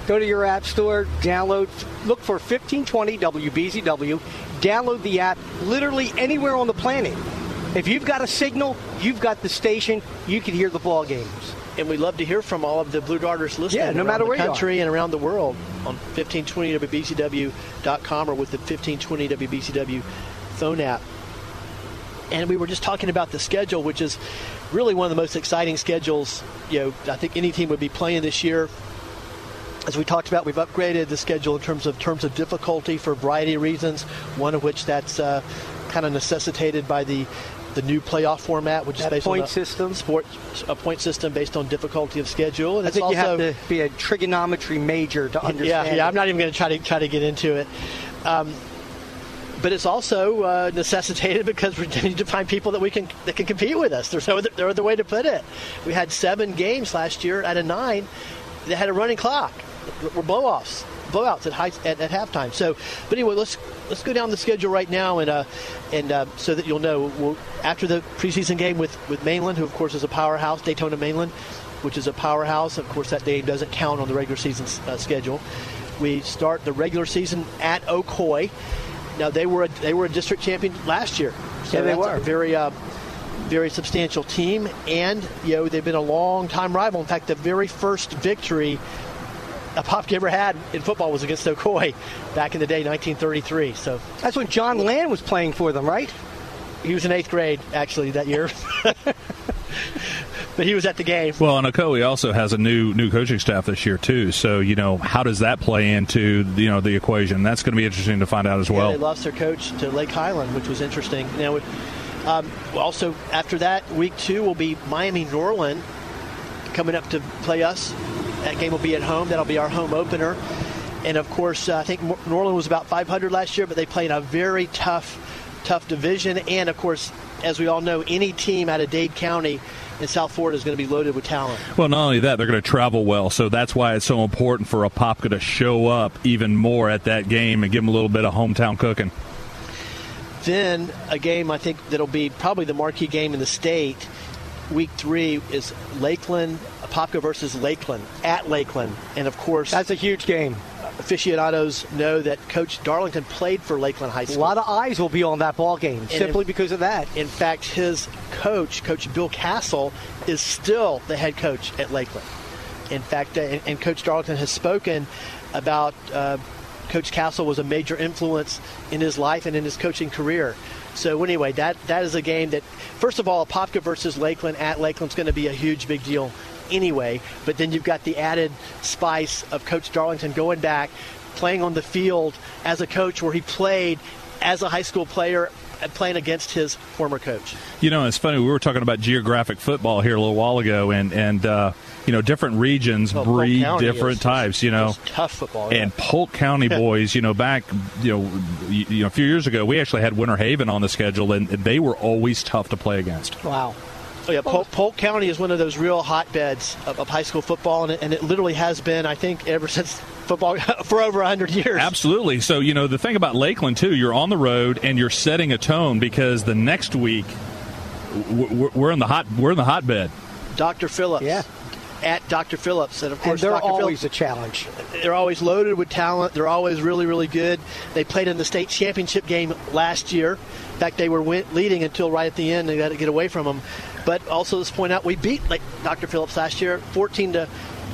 Go 0.07 0.19
to 0.19 0.25
your 0.25 0.45
app 0.45 0.65
store, 0.65 1.07
download, 1.21 1.69
look 2.07 2.21
for 2.21 2.35
1520 2.35 3.19
WBZW, 3.19 4.21
download 4.61 5.03
the 5.03 5.21
app 5.21 5.39
literally 5.63 6.13
anywhere 6.17 6.55
on 6.55 6.67
the 6.67 6.75
planet. 6.75 7.17
If 7.75 7.89
you've 7.89 8.05
got 8.05 8.23
a 8.23 8.27
signal, 8.27 8.77
you've 9.01 9.21
got 9.21 9.43
the 9.43 9.49
station, 9.49 10.01
you 10.27 10.41
can 10.41 10.55
hear 10.55 10.71
the 10.71 10.79
ball 10.79 11.05
games 11.05 11.55
and 11.79 11.89
we 11.89 11.97
love 11.97 12.19
to 12.19 12.25
hear 12.25 12.43
from 12.43 12.65
all 12.65 12.81
of 12.81 12.91
the 12.93 13.01
Blue 13.01 13.19
Darters 13.19 13.59
listening 13.59 13.87
yeah, 13.87 13.93
no 13.93 14.05
matter 14.05 14.25
the 14.25 14.31
where 14.31 14.39
country 14.39 14.81
and 14.81 14.91
around 14.91 15.11
the 15.11 15.19
world 15.19 15.57
on 15.85 15.97
1520WBZW.com 16.15 18.31
or 18.31 18.35
with 18.35 18.51
the 18.51 18.59
1520WBZW 18.59 20.03
phone 20.57 20.81
app. 20.81 21.01
And 22.33 22.49
we 22.49 22.57
were 22.57 22.67
just 22.67 22.83
talking 22.83 23.09
about 23.09 23.31
the 23.31 23.39
schedule, 23.39 23.85
which 23.85 24.01
is 24.01 24.19
really 24.73 24.95
one 24.95 25.05
of 25.05 25.11
the 25.11 25.17
most 25.17 25.37
exciting 25.37 25.77
schedules. 25.77 26.43
You 26.71 26.81
know, 26.81 26.89
I 27.13 27.17
think 27.17 27.37
any 27.37 27.53
team 27.53 27.69
would 27.69 27.79
be 27.79 27.89
playing 27.89 28.23
this 28.23 28.43
year. 28.43 28.69
As 29.87 29.97
we 29.97 30.05
talked 30.05 30.29
about, 30.29 30.45
we've 30.45 30.57
upgraded 30.57 31.09
the 31.09 31.17
schedule 31.17 31.57
in 31.57 31.63
terms 31.63 31.87
of 31.87 31.99
terms 31.99 32.25
of 32.25 32.35
difficulty 32.35 32.99
for 32.99 33.13
a 33.13 33.17
variety 33.17 33.55
of 33.55 33.63
reasons. 33.63 34.03
One 34.37 34.55
of 34.55 34.65
which 34.65 34.85
that's 34.85 35.21
uh, 35.21 35.43
kind 35.89 36.05
of 36.05 36.13
necessitated 36.13 36.89
by 36.89 37.05
the 37.05 37.27
the 37.77 37.83
new 37.83 38.01
playoff 38.01 38.41
format, 38.41 38.87
which 38.87 38.99
that 38.99 39.07
is 39.07 39.11
based 39.11 39.27
point 39.27 39.43
on 39.43 39.45
a 39.45 39.49
system. 39.49 39.95
Sport, 39.95 40.27
a 40.67 40.75
point 40.75 41.01
system 41.01 41.33
based 41.33 41.57
on 41.57 41.69
difficulty 41.69 42.19
of 42.19 42.27
schedule. 42.27 42.79
And 42.79 42.89
I 42.89 42.91
think 42.91 43.05
also, 43.05 43.37
you 43.37 43.43
have 43.45 43.63
to 43.63 43.69
be 43.69 43.83
a 43.83 43.89
trigonometry 43.91 44.79
major 44.79 45.29
to 45.29 45.45
understand. 45.45 45.69
Yeah, 45.69 45.95
yeah. 45.95 46.05
It. 46.05 46.09
I'm 46.09 46.15
not 46.15 46.27
even 46.29 46.39
going 46.39 46.51
to 46.51 46.57
try 46.57 46.69
to 46.71 46.79
try 46.79 46.99
to 46.99 47.09
get 47.09 47.23
into 47.23 47.55
it. 47.55 47.69
Um, 48.25 48.53
but 49.63 49.73
it's 49.73 49.87
also 49.87 50.43
uh, 50.43 50.71
necessitated 50.75 51.47
because 51.55 51.79
we 51.79 51.87
need 52.03 52.19
to 52.19 52.25
find 52.27 52.49
people 52.49 52.73
that 52.73 52.81
we 52.81 52.91
can 52.91 53.09
that 53.27 53.37
can 53.37 53.47
compete 53.47 53.79
with 53.79 53.93
us. 53.93 54.09
There's 54.09 54.27
no 54.27 54.39
other, 54.39 54.51
no 54.59 54.69
other 54.69 54.83
way 54.83 54.97
to 54.97 55.05
put 55.05 55.27
it. 55.27 55.45
We 55.85 55.93
had 55.93 56.11
seven 56.11 56.53
games 56.53 56.93
last 56.93 57.23
year 57.23 57.45
out 57.45 57.57
of 57.57 57.67
nine 57.67 58.09
that 58.67 58.77
had 58.77 58.89
a 58.89 58.93
running 58.93 59.17
clock. 59.17 59.53
We're 60.15 60.23
blow-offs 60.23 60.85
blowouts 61.07 61.47
at, 61.47 61.53
high, 61.53 61.71
at, 61.85 62.01
at 62.01 62.11
halftime. 62.11 62.53
So, 62.53 62.75
but 63.09 63.19
anyway, 63.19 63.35
let's 63.35 63.57
let's 63.89 64.03
go 64.03 64.13
down 64.13 64.31
the 64.31 64.37
schedule 64.37 64.71
right 64.71 64.91
now, 64.91 65.19
and 65.21 65.31
uh, 65.31 65.45
and 65.93 66.13
uh, 66.13 66.27
so 66.37 66.55
that 66.55 66.67
you'll 66.67 66.79
know. 66.79 67.13
We'll, 67.19 67.37
after 67.63 67.87
the 67.87 68.01
preseason 68.17 68.59
game 68.59 68.79
with 68.79 68.97
with 69.09 69.25
Mainland, 69.25 69.59
who 69.59 69.65
of 69.65 69.73
course 69.75 69.95
is 69.95 70.05
a 70.05 70.09
powerhouse, 70.09 70.61
Daytona 70.63 70.97
Mainland, 70.97 71.33
which 71.83 71.97
is 71.97 72.07
a 72.07 72.13
powerhouse. 72.13 72.79
Of 72.79 72.89
course, 72.89 73.11
that 73.11 73.25
game 73.25 73.45
doesn't 73.45 73.73
count 73.73 74.01
on 74.01 74.09
the 74.09 74.15
regular 74.15 74.37
season 74.37 74.67
uh, 74.89 74.97
schedule. 74.97 75.41
We 76.01 76.21
start 76.21 76.65
the 76.65 76.73
regular 76.73 77.07
season 77.07 77.47
at 77.61 77.83
Ocoee, 77.87 78.51
now 79.19 79.31
they 79.31 79.47
were 79.47 79.65
a, 79.65 79.69
they 79.69 79.95
were 79.95 80.05
a 80.05 80.09
district 80.09 80.43
champion 80.43 80.75
last 80.87 81.19
year. 81.19 81.33
So 81.65 81.79
Yeah, 81.79 81.85
they 81.85 81.95
were. 81.95 82.15
a 82.17 82.21
very 82.21 82.55
uh, 82.55 82.71
very 83.49 83.71
substantial 83.71 84.25
team, 84.25 84.69
and 84.87 85.27
you 85.45 85.57
know 85.57 85.69
they've 85.69 85.85
been 85.85 85.95
a 85.95 86.01
long 86.01 86.49
time 86.49 86.75
rival. 86.75 87.01
In 87.01 87.07
fact, 87.07 87.29
the 87.29 87.35
very 87.35 87.67
first 87.67 88.13
victory 88.15 88.79
Apopka 89.77 90.15
ever 90.15 90.29
had 90.29 90.57
in 90.73 90.83
football 90.83 91.13
was 91.13 91.23
against 91.23 91.47
Ocoee 91.47 91.95
back 92.35 92.55
in 92.55 92.61
the 92.61 92.67
day, 92.67 92.83
1933. 92.85 93.75
So 93.75 94.01
That's 94.21 94.37
when 94.37 94.49
John 94.49 94.79
Land 94.79 95.11
was 95.11 95.21
playing 95.23 95.53
for 95.53 95.73
them, 95.73 95.87
right? 95.87 96.13
he 96.83 96.95
was 96.95 97.05
in 97.05 97.11
eighth 97.11 97.31
grade 97.31 97.59
actually 97.75 98.13
that 98.13 98.27
year, 98.29 98.49
but 100.57 100.67
he 100.67 100.75
was 100.75 100.87
at 100.87 100.97
the 100.97 101.03
game. 101.05 101.35
Well, 101.39 101.59
and 101.59 101.67
Ocoee 101.67 102.07
also 102.07 102.33
has 102.33 102.53
a 102.53 102.59
new 102.59 102.95
new 102.95 103.11
coaching 103.11 103.39
staff 103.41 103.67
this 103.67 103.85
year 103.85 103.99
too. 103.99 104.31
So 104.31 104.61
you 104.61 104.77
know, 104.77 104.97
how 104.97 105.23
does 105.25 105.41
that 105.41 105.59
play 105.61 105.93
into 105.95 106.45
you 106.57 106.69
know 106.71 106.81
the 106.81 106.95
equation? 106.95 107.43
That's 107.43 107.63
going 107.63 107.73
to 107.73 107.77
be 107.77 107.85
interesting 107.87 108.21
to 108.21 108.27
find 108.27 108.47
out 108.47 108.61
as 108.61 108.69
Yeah, 108.71 108.77
well. 108.77 108.91
they 108.93 108.99
lost 108.99 109.25
their 109.25 109.33
coach 109.33 109.71
to 109.79 109.91
Lake 109.91 110.11
Highland, 110.11 110.55
which 110.55 110.69
was 110.69 110.81
interesting. 110.81 111.27
Now, 111.39 111.59
um, 112.25 112.51
also 112.77 113.15
after 113.33 113.59
that, 113.59 113.91
week 113.93 114.17
two 114.17 114.43
will 114.43 114.55
be 114.55 114.77
Miami 114.89 115.25
Norland 115.25 115.83
coming 116.75 116.95
up 116.95 117.09
to 117.11 117.21
play 117.43 117.63
us. 117.65 117.93
That 118.47 118.61
game 118.61 118.71
will 118.71 118.79
be 118.79 118.95
at 118.95 119.03
home. 119.03 119.29
That'll 119.29 119.45
be 119.45 119.59
our 119.59 119.69
home 119.69 119.93
opener. 119.93 120.37
And 121.05 121.17
of 121.17 121.29
course, 121.31 121.69
uh, 121.69 121.79
I 121.79 121.83
think 121.83 122.01
Nor- 122.01 122.19
Norland 122.29 122.55
was 122.55 122.69
about 122.69 122.87
500 122.87 123.33
last 123.33 123.59
year, 123.59 123.67
but 123.67 123.75
they 123.75 123.87
play 123.87 124.07
in 124.07 124.13
a 124.13 124.21
very 124.21 124.69
tough, 124.69 125.61
tough 125.65 125.89
division. 125.89 126.39
And 126.47 126.69
of 126.69 126.77
course, 126.77 127.11
as 127.43 127.59
we 127.59 127.67
all 127.67 127.81
know, 127.81 128.05
any 128.07 128.31
team 128.31 128.69
out 128.69 128.81
of 128.81 128.89
Dade 128.89 129.17
County 129.17 129.59
in 130.01 130.07
South 130.07 130.31
Florida 130.31 130.57
is 130.57 130.63
going 130.63 130.77
to 130.77 130.81
be 130.81 130.89
loaded 130.89 131.17
with 131.17 131.25
talent. 131.25 131.59
Well, 131.77 131.89
not 131.89 132.05
only 132.05 132.21
that, 132.21 132.37
they're 132.37 132.47
going 132.47 132.63
to 132.63 132.69
travel 132.69 133.05
well, 133.05 133.31
so 133.31 133.49
that's 133.49 133.75
why 133.75 133.97
it's 133.97 134.05
so 134.05 134.23
important 134.23 134.69
for 134.69 134.89
Apopka 134.89 135.31
to 135.31 135.41
show 135.41 135.89
up 135.89 136.17
even 136.23 136.55
more 136.55 136.89
at 136.89 137.03
that 137.03 137.29
game 137.29 137.65
and 137.65 137.73
give 137.73 137.83
them 137.83 137.89
a 137.89 137.93
little 137.93 138.09
bit 138.09 138.25
of 138.25 138.33
hometown 138.33 138.79
cooking. 138.79 139.11
Then 140.45 140.89
a 141.09 141.19
game 141.19 141.51
I 141.51 141.59
think 141.59 141.79
that'll 141.91 142.07
be 142.07 142.31
probably 142.31 142.65
the 142.65 142.75
marquee 142.75 143.09
game 143.09 143.35
in 143.35 143.41
the 143.41 143.47
state. 143.47 144.07
Week 144.73 144.91
three 144.97 145.41
is 145.53 145.73
Lakeland, 146.01 146.59
Apopka 146.83 147.23
versus 147.23 147.55
Lakeland 147.55 148.05
at 148.25 148.49
Lakeland, 148.49 148.95
and 149.17 149.29
of 149.29 149.37
course 149.37 149.71
That's 149.71 149.91
a 149.91 149.95
huge 149.95 150.27
game. 150.27 150.57
aficionados 150.99 151.91
know 151.93 152.21
that 152.21 152.39
Coach 152.49 152.83
Darlington 152.83 153.25
played 153.25 153.63
for 153.63 153.79
Lakeland 153.79 154.13
High 154.13 154.25
School. 154.25 154.39
A 154.39 154.41
lot 154.41 154.59
of 154.59 154.69
eyes 154.69 154.99
will 154.99 155.09
be 155.09 155.23
on 155.23 155.39
that 155.39 155.57
ball 155.57 155.77
game 155.77 156.09
simply 156.09 156.45
because 156.45 156.73
of 156.73 156.81
that. 156.81 157.07
In 157.17 157.29
fact, 157.29 157.65
his 157.65 158.09
coach, 158.33 158.83
Coach 158.83 159.13
Bill 159.15 159.29
Castle, 159.29 159.93
is 160.27 160.41
still 160.41 161.01
the 161.07 161.17
head 161.17 161.37
coach 161.37 161.79
at 161.79 161.93
Lakeland. 161.93 162.27
In 162.91 163.03
fact, 163.03 163.37
uh, 163.37 163.43
and, 163.43 163.63
and 163.67 163.81
Coach 163.81 164.03
Darlington 164.03 164.37
has 164.37 164.51
spoken 164.51 165.07
about 165.55 165.95
uh, 166.13 166.39
Coach 166.89 167.13
Castle 167.13 167.47
was 167.47 167.59
a 167.59 167.65
major 167.65 167.97
influence 167.97 168.61
in 168.91 169.01
his 169.01 169.19
life 169.19 169.47
and 169.47 169.57
in 169.57 169.65
his 169.65 169.77
coaching 169.77 170.11
career. 170.11 170.55
So 170.97 171.23
anyway, 171.25 171.53
that 171.53 171.77
that 171.87 172.05
is 172.05 172.15
a 172.15 172.23
game 172.23 172.51
that, 172.51 172.63
first 172.63 173.19
of 173.19 173.29
all, 173.29 173.47
Apopka 173.47 173.81
versus 173.81 174.17
Lakeland 174.17 174.57
at 174.59 174.81
Lakeland's 174.81 175.15
going 175.15 175.27
to 175.27 175.33
be 175.33 175.47
a 175.47 175.53
huge 175.53 175.89
big 175.89 176.03
deal 176.03 176.33
anyway. 176.71 177.21
But 177.45 177.57
then 177.59 177.73
you've 177.73 177.85
got 177.85 178.05
the 178.05 178.17
added 178.17 178.53
spice 178.83 179.51
of 179.53 179.65
Coach 179.65 179.93
Darlington 179.93 180.33
going 180.33 180.61
back, 180.61 180.91
playing 181.37 181.63
on 181.63 181.75
the 181.75 181.83
field 181.83 182.35
as 182.65 182.81
a 182.81 182.87
coach 182.87 183.23
where 183.23 183.33
he 183.33 183.41
played 183.41 183.99
as 184.43 184.63
a 184.63 184.69
high 184.69 184.83
school 184.83 185.07
player 185.07 185.51
playing 185.95 186.17
against 186.17 186.53
his 186.53 186.75
former 186.75 187.19
coach. 187.19 187.55
You 187.81 187.91
know, 187.91 188.07
it's 188.07 188.19
funny. 188.19 188.39
We 188.39 188.47
were 188.47 188.59
talking 188.59 188.83
about 188.83 189.01
geographic 189.01 189.59
football 189.59 190.01
here 190.01 190.17
a 190.17 190.21
little 190.21 190.35
while 190.35 190.59
ago, 190.59 190.91
and 190.91 191.13
and 191.13 191.45
uh, 191.45 191.73
you 192.07 192.13
know, 192.13 192.23
different 192.23 192.57
regions 192.57 193.13
Well, 193.13 193.25
breed 193.25 193.63
County 193.63 193.85
different 193.87 194.17
is- 194.17 194.23
types. 194.23 194.63
You 194.63 194.71
know, 194.71 194.95
tough 195.07 195.33
football. 195.33 195.73
yeah. 195.73 195.83
And 195.83 195.97
Polk 195.97 196.33
County 196.33 196.69
boys, 196.83 197.15
you 197.15 197.21
know, 197.21 197.35
back 197.35 197.65
you 198.03 198.17
know, 198.19 198.31
you, 198.69 198.87
you 198.89 199.01
know, 199.03 199.07
a 199.09 199.11
few 199.11 199.27
years 199.27 199.47
ago, 199.47 199.65
we 199.65 199.81
actually 199.81 200.03
had 200.03 200.17
Winter 200.17 200.37
Haven 200.37 200.69
on 200.69 200.81
the 200.83 200.89
schedule, 200.89 201.33
and 201.33 201.49
they 201.49 201.79
were 201.81 201.97
always 201.97 202.43
tough 202.43 202.69
to 202.71 202.77
play 202.77 202.99
against. 203.01 203.43
Wow. 203.45 203.75
Oh, 204.29 204.33
yeah, 204.33 204.41
Polk, 204.41 204.69
Polk 204.73 204.97
County 204.97 205.29
is 205.29 205.39
one 205.39 205.53
of 205.53 205.59
those 205.61 205.79
real 205.79 206.03
hotbeds 206.03 206.77
of, 206.89 206.99
of 206.99 207.09
high 207.09 207.23
school 207.23 207.43
football, 207.43 207.85
and 207.85 207.93
it, 207.93 208.03
and 208.03 208.13
it 208.13 208.25
literally 208.25 208.55
has 208.55 208.81
been, 208.81 209.07
I 209.07 209.15
think, 209.15 209.47
ever 209.47 209.69
since 209.69 209.93
football 210.27 210.57
for 210.85 211.01
over 211.01 211.21
100 211.21 211.51
years. 211.51 211.79
Absolutely. 211.79 212.41
So, 212.41 212.59
you 212.59 212.75
know, 212.75 212.89
the 212.89 212.99
thing 212.99 213.15
about 213.15 213.37
Lakeland, 213.37 213.77
too, 213.77 213.95
you're 213.95 214.13
on 214.15 214.29
the 214.29 214.37
road 214.37 214.81
and 214.83 214.99
you're 214.99 215.11
setting 215.11 215.53
a 215.53 215.59
tone 215.59 216.01
because 216.01 216.43
the 216.43 216.57
next 216.57 216.97
week 216.97 217.27
w- 218.29 218.49
w- 218.49 218.71
we're 218.75 218.91
in 218.91 218.99
the 218.99 219.07
hot 219.07 219.27
we're 219.39 219.53
in 219.53 219.57
the 219.57 219.65
hotbed. 219.65 220.11
Dr. 220.57 220.89
Phillips. 220.89 221.25
Yeah. 221.25 221.43
At 222.03 222.27
Dr. 222.29 222.57
Phillips. 222.57 223.03
And 223.03 223.13
of 223.13 223.19
And 223.19 223.25
course, 223.25 223.41
they're 223.41 223.51
Dr. 223.51 223.63
always 223.65 224.01
Phillips, 224.01 224.05
a 224.05 224.09
challenge. 224.09 224.69
they're 225.03 225.15
always 225.15 225.41
loaded 225.43 225.75
with 225.75 225.89
talent. 225.89 226.35
They're 226.35 226.47
always 226.49 226.81
really, 226.81 227.07
really 227.07 227.27
good. 227.27 227.59
They 227.95 228.05
played 228.05 228.29
in 228.29 228.37
the 228.37 228.45
state 228.45 228.69
championship 228.69 229.27
game 229.27 229.55
last 229.73 230.13
year. 230.13 230.33
In 230.35 230.79
fact, 230.79 230.97
they 230.99 231.09
were 231.09 231.23
win- 231.23 231.45
leading 231.53 231.83
until 231.83 232.11
right 232.11 232.27
at 232.27 232.37
the 232.37 232.53
end. 232.53 232.69
They 232.69 232.77
got 232.77 232.91
to 232.91 232.97
get 232.97 233.09
away 233.09 233.29
from 233.29 233.45
them. 233.47 233.63
But 234.05 234.27
also, 234.29 234.59
let's 234.59 234.71
point 234.71 234.93
out, 234.93 235.05
we 235.05 235.17
beat 235.17 235.49
like 235.51 235.63
Dr. 235.83 236.07
Phillips 236.07 236.37
last 236.37 236.61
year, 236.61 236.79
14 236.79 237.33
to 237.35 237.47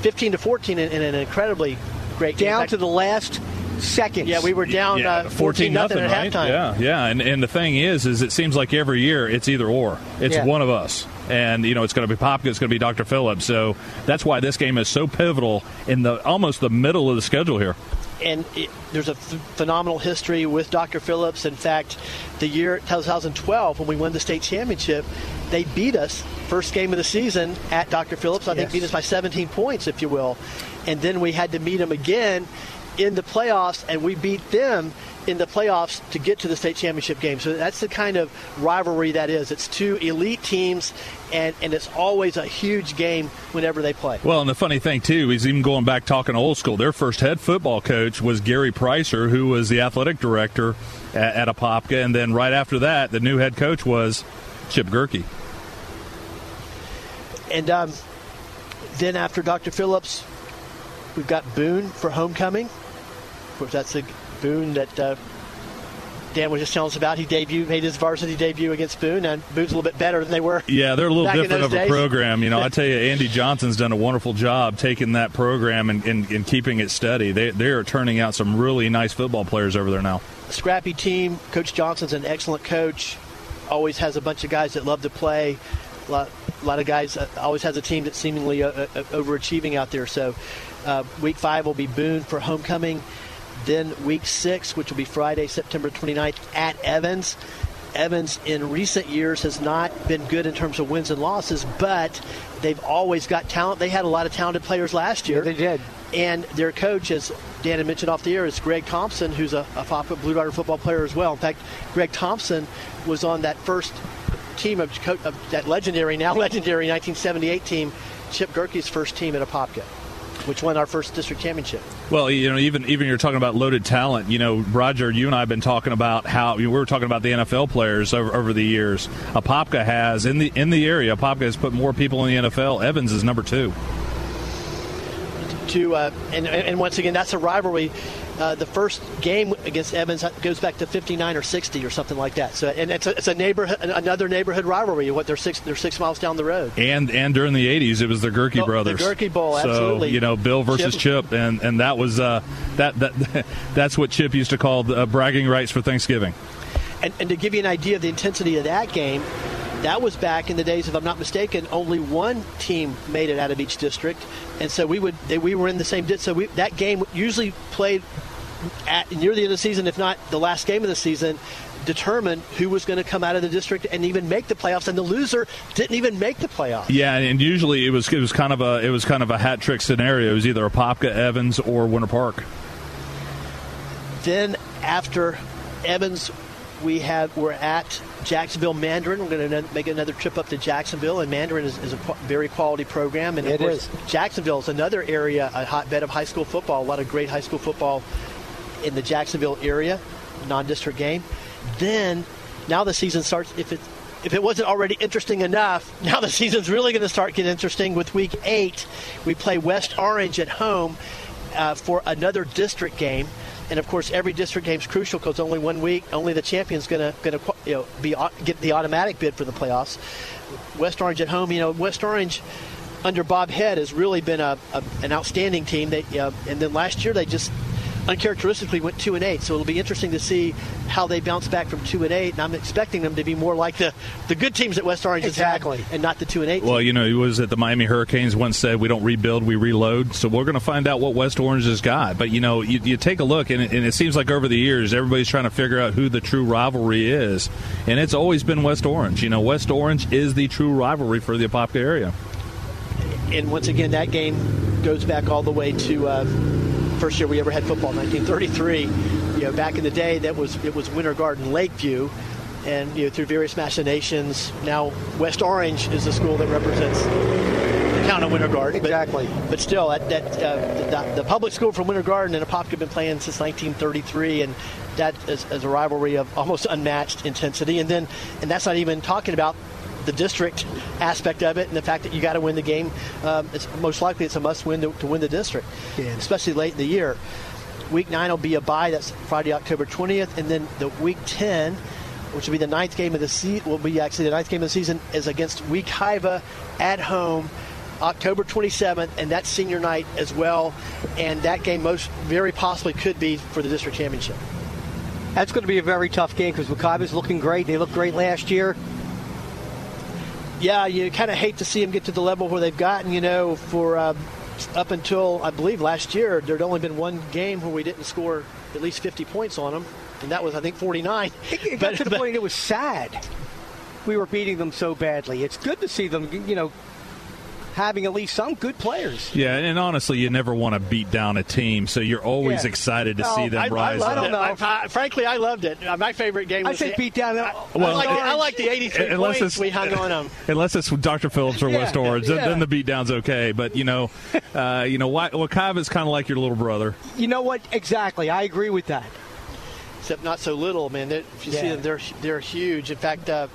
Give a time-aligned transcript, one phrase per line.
[0.02, 1.78] 15 to 14, in, in an incredibly
[2.18, 2.48] great game.
[2.48, 3.40] Down fact, to the last
[3.78, 4.28] seconds.
[4.28, 6.30] yeah, we were down yeah, uh, 14 nothing at right?
[6.32, 6.48] halftime.
[6.48, 7.06] Yeah, yeah.
[7.06, 9.98] And and the thing is, is it seems like every year it's either or.
[10.20, 10.44] It's Yeah.
[10.44, 12.78] one of us, and you know it's going to be Popka, it's going to be
[12.78, 13.04] Dr.
[13.04, 13.44] Phillips.
[13.44, 17.22] So that's why this game is so pivotal in the almost the middle of the
[17.22, 17.76] schedule here.
[18.22, 21.00] and it, there's a phenomenal history with Dr.
[21.00, 21.44] Phillips.
[21.44, 21.98] In fact,
[22.38, 25.04] the year 2012 when we won the state championship,
[25.50, 28.16] they beat us first game of the season at Dr.
[28.16, 28.46] Phillips.
[28.48, 28.72] I think Yes.
[28.72, 30.36] beat us by 17 points, if you will,
[30.86, 32.46] and then we had to meet them again
[32.98, 34.92] in the playoffs, and we beat them
[35.26, 37.38] in the playoffs to get to the state championship game.
[37.38, 38.30] So that's the kind of
[38.62, 39.50] rivalry that is.
[39.50, 40.92] It's two elite teams,
[41.32, 44.18] and, and it's always a huge game whenever they play.
[44.24, 46.76] Well, and the funny thing too is even going back talking old school.
[46.76, 50.74] Their first head football coach was Gary Pricer, who was the athletic director
[51.14, 54.24] at, at Apopka, and then right after that, the new head coach was
[54.70, 55.24] Chip Gerke.
[57.52, 57.92] And um,
[58.96, 59.70] then after Dr.
[59.70, 60.24] Phillips,
[61.16, 62.66] we've got Boone for homecoming.
[62.66, 64.04] Of course, that's the
[64.42, 65.16] Boone that uh,
[66.34, 67.18] Dan was just telling us about.
[67.18, 70.30] He debuted, made his varsity debut against Boone, and Boone's a little bit better than
[70.30, 70.62] they were.
[70.66, 72.42] Yeah, they're a little different of a program.
[72.42, 76.04] You know, I tell you, Andy Johnson's done a wonderful job taking that program and,
[76.04, 77.32] and, and keeping it steady.
[77.32, 80.20] They they are turning out some really nice football players over there now.
[80.48, 81.38] Scrappy team.
[81.50, 83.16] Coach Johnson's an excellent coach.
[83.70, 85.56] Always has a bunch of guys that love to play.
[86.08, 86.30] A lot,
[86.62, 87.16] a lot of guys.
[87.16, 90.06] Uh, always has a team that's seemingly uh, uh, overachieving out there.
[90.06, 90.34] So,
[90.84, 93.02] uh, week five will be Boone for homecoming.
[93.64, 97.36] Then week six, which will be Friday, September 29th, at Evans.
[97.94, 102.20] Evans in recent years has not been good in terms of wins and losses, but
[102.62, 103.78] they've always got talent.
[103.78, 105.42] They had a lot of talented players last year.
[105.42, 105.80] they did.
[106.14, 107.32] And their coach, as
[107.62, 110.78] Dan had mentioned off the air, is Greg Thompson, who's a, a Blue Darter football
[110.78, 111.32] player as well.
[111.32, 111.58] In fact,
[111.94, 112.66] Greg Thompson
[113.06, 113.92] was on that first
[114.56, 114.90] team of,
[115.24, 117.92] of that legendary, now legendary 1978 team,
[118.30, 119.82] Chip Gerke's first team at Apopka,
[120.46, 121.82] which won our first district championship.
[122.10, 124.28] Well, you know, even even you're talking about loaded talent.
[124.28, 127.22] You know, Roger, you and I have been talking about how we were talking about
[127.22, 129.08] the NFL players over, over the years.
[129.32, 131.16] Apopka has in the in the area.
[131.16, 132.84] Apopka has put more people in the NFL.
[132.84, 133.72] Evans is number two.
[135.68, 137.90] to uh, and, and once again that's a rivalry.
[138.42, 142.34] Uh, the first game against Evans goes back to 59 or 60 or something like
[142.34, 142.54] that.
[142.54, 145.10] So, and it's a, it's a neighborhood, another neighborhood rivalry.
[145.12, 146.72] What they're six, they're six miles down the road.
[146.76, 148.98] And and during the 80s, it was the Gerke oh, brothers.
[148.98, 150.10] The Gerke Bowl, so, absolutely.
[150.10, 152.42] you know, Bill versus Chip, Chip and and that was uh,
[152.76, 156.34] that that that's what Chip used to call the, uh, bragging rights for Thanksgiving.
[157.00, 159.22] And, and to give you an idea of the intensity of that game,
[159.82, 163.38] that was back in the days, if I'm not mistaken, only one team made it
[163.38, 164.24] out of each district,
[164.60, 166.04] and so we would we were in the same.
[166.04, 166.22] District.
[166.22, 168.02] So we, that game usually played
[168.86, 171.38] at near the end of the season, if not the last game of the season,
[171.84, 174.88] determine who was going to come out of the district and even make the playoffs,
[174.88, 176.86] and the loser didn't even make the playoffs.
[176.88, 179.38] Yeah, and usually it was it was kind of a it was kind of a
[179.38, 180.30] hat trick scenario.
[180.30, 182.44] It was either a Popka Evans, or Winter Park.
[184.22, 185.38] Then after
[185.84, 186.30] Evans
[186.82, 189.20] we have we're at Jacksonville Mandarin.
[189.20, 191.96] We're going to make another trip up to Jacksonville, and Mandarin is, is a
[192.26, 193.38] very quality program.
[193.38, 194.10] And of it course, is.
[194.10, 196.82] Jacksonville is another area, a hotbed of high school football.
[196.82, 198.02] A lot of great high school football
[198.84, 199.98] in the Jacksonville area,
[200.48, 201.22] non-district game.
[201.78, 202.24] Then,
[202.68, 203.52] now the season starts.
[203.56, 203.80] If it
[204.24, 207.94] if it wasn't already interesting enough, now the season's really going to start getting interesting.
[207.94, 208.86] With Week Eight,
[209.24, 210.96] we play West Orange at home
[211.54, 213.26] uh, for another district game
[213.72, 216.86] and of course every district game is crucial because only one week, only the champion's
[216.86, 218.14] going to going to you know be
[218.44, 219.96] get the automatic bid for the playoffs.
[220.78, 222.42] West Orange at home, you know, West Orange
[223.02, 225.88] under Bob Head has really been a, a an outstanding team.
[225.88, 227.50] They uh, and then last year they just
[228.08, 229.42] uncharacteristically went two and eight.
[229.42, 230.50] So it'll be interesting to see
[230.88, 232.32] how they bounce back from two and eight.
[232.32, 233.94] And I'm expecting them to be more like the,
[234.28, 235.78] the good teams that West Orange exactly.
[235.78, 236.62] has had, and not the two and eight.
[236.62, 236.86] Well, team.
[236.86, 240.14] you know, it was that the Miami Hurricanes once said, "We don't rebuild, we reload."
[240.14, 242.18] So we're going to find out what West Orange has got.
[242.18, 244.48] But you know, you, you take a look, and it, and it seems like over
[244.48, 247.48] the years, everybody's trying to figure out who the true rivalry is,
[247.86, 249.22] and it's always been West Orange.
[249.22, 252.12] You know, West Orange is the true rivalry for the Apopka area.
[253.30, 256.08] And once again, that game goes back all the way to.
[256.08, 256.71] Uh,
[257.02, 258.82] first year we ever had football, 1933.
[258.82, 262.08] You know, back in the day, that was it was Winter Garden Lakeview,
[262.64, 268.04] and you know through various machinations, now West Orange is the school that represents the
[268.06, 268.80] town of Winter Garden.
[268.80, 269.26] Exactly.
[269.26, 272.68] But, but still, that, that uh, the, the, public school from Winter Garden and Apopka
[272.68, 274.54] have been playing since 1933, and
[274.94, 277.80] that is, is a rivalry of almost unmatched intensity.
[277.80, 278.06] And then,
[278.42, 279.56] and that's not even talking about
[280.04, 280.66] the district
[281.00, 282.90] aspect of it and the fact that you got to win the game.
[283.24, 285.66] Um, it's most likely it's a must win to, to win the district,
[285.98, 286.06] yeah.
[286.16, 287.16] especially late in the year.
[287.90, 288.90] Week nine will be a bye.
[288.90, 291.74] That's Friday, October 20th, and then the week 10,
[292.32, 294.62] which will be the ninth game of the season, will be actually the ninth game
[294.62, 296.42] of the season, is against Wekiva
[296.80, 297.50] at home.
[298.00, 300.74] October 27th, and that's senior night as well.
[301.16, 304.34] And that game most very possibly could be for the district championship.
[305.34, 307.68] That's going to be a very tough game because Wekiva's looking great.
[307.68, 308.74] They looked great last year
[310.62, 313.12] yeah, you kind of hate to see them get to the level where they've gotten.
[313.12, 314.14] You know, for uh,
[314.74, 318.44] up until I believe last year, there'd only been one game where we didn't score
[318.74, 319.84] at least 50 points on them,
[320.22, 321.30] and that was I think 49.
[321.50, 323.26] It, it got but, to the but, point it was sad.
[324.06, 325.44] We were beating them so badly.
[325.44, 326.72] It's good to see them, you know,
[327.74, 329.34] having at least some good players.
[329.34, 332.70] Yeah, and honestly, you never want to beat down a team, so you're always yeah.
[332.70, 334.60] excited to see them I, rise I, I don't up.
[334.60, 334.66] know.
[334.66, 335.84] I, frankly, I loved it.
[335.84, 337.38] Uh, my favorite game was I say beat down.
[337.38, 340.30] I, well, like, I like the 83 unless points we hung on them.
[340.48, 341.30] Unless it's Dr.
[341.30, 342.46] Phillips or yeah, West Orange, yeah.
[342.46, 343.52] then the beat down's okay.
[343.52, 344.10] But you know,
[344.54, 346.94] uh, you know, Wekiva is kind of like your little brother.
[347.16, 347.60] You know what?
[347.72, 349.06] Exactly, I agree with that.
[350.00, 351.08] Except not so little, man.
[351.08, 352.90] They're, if you see them, they're they're huge.
[352.90, 353.30] In fact.
[353.30, 353.48] Uh,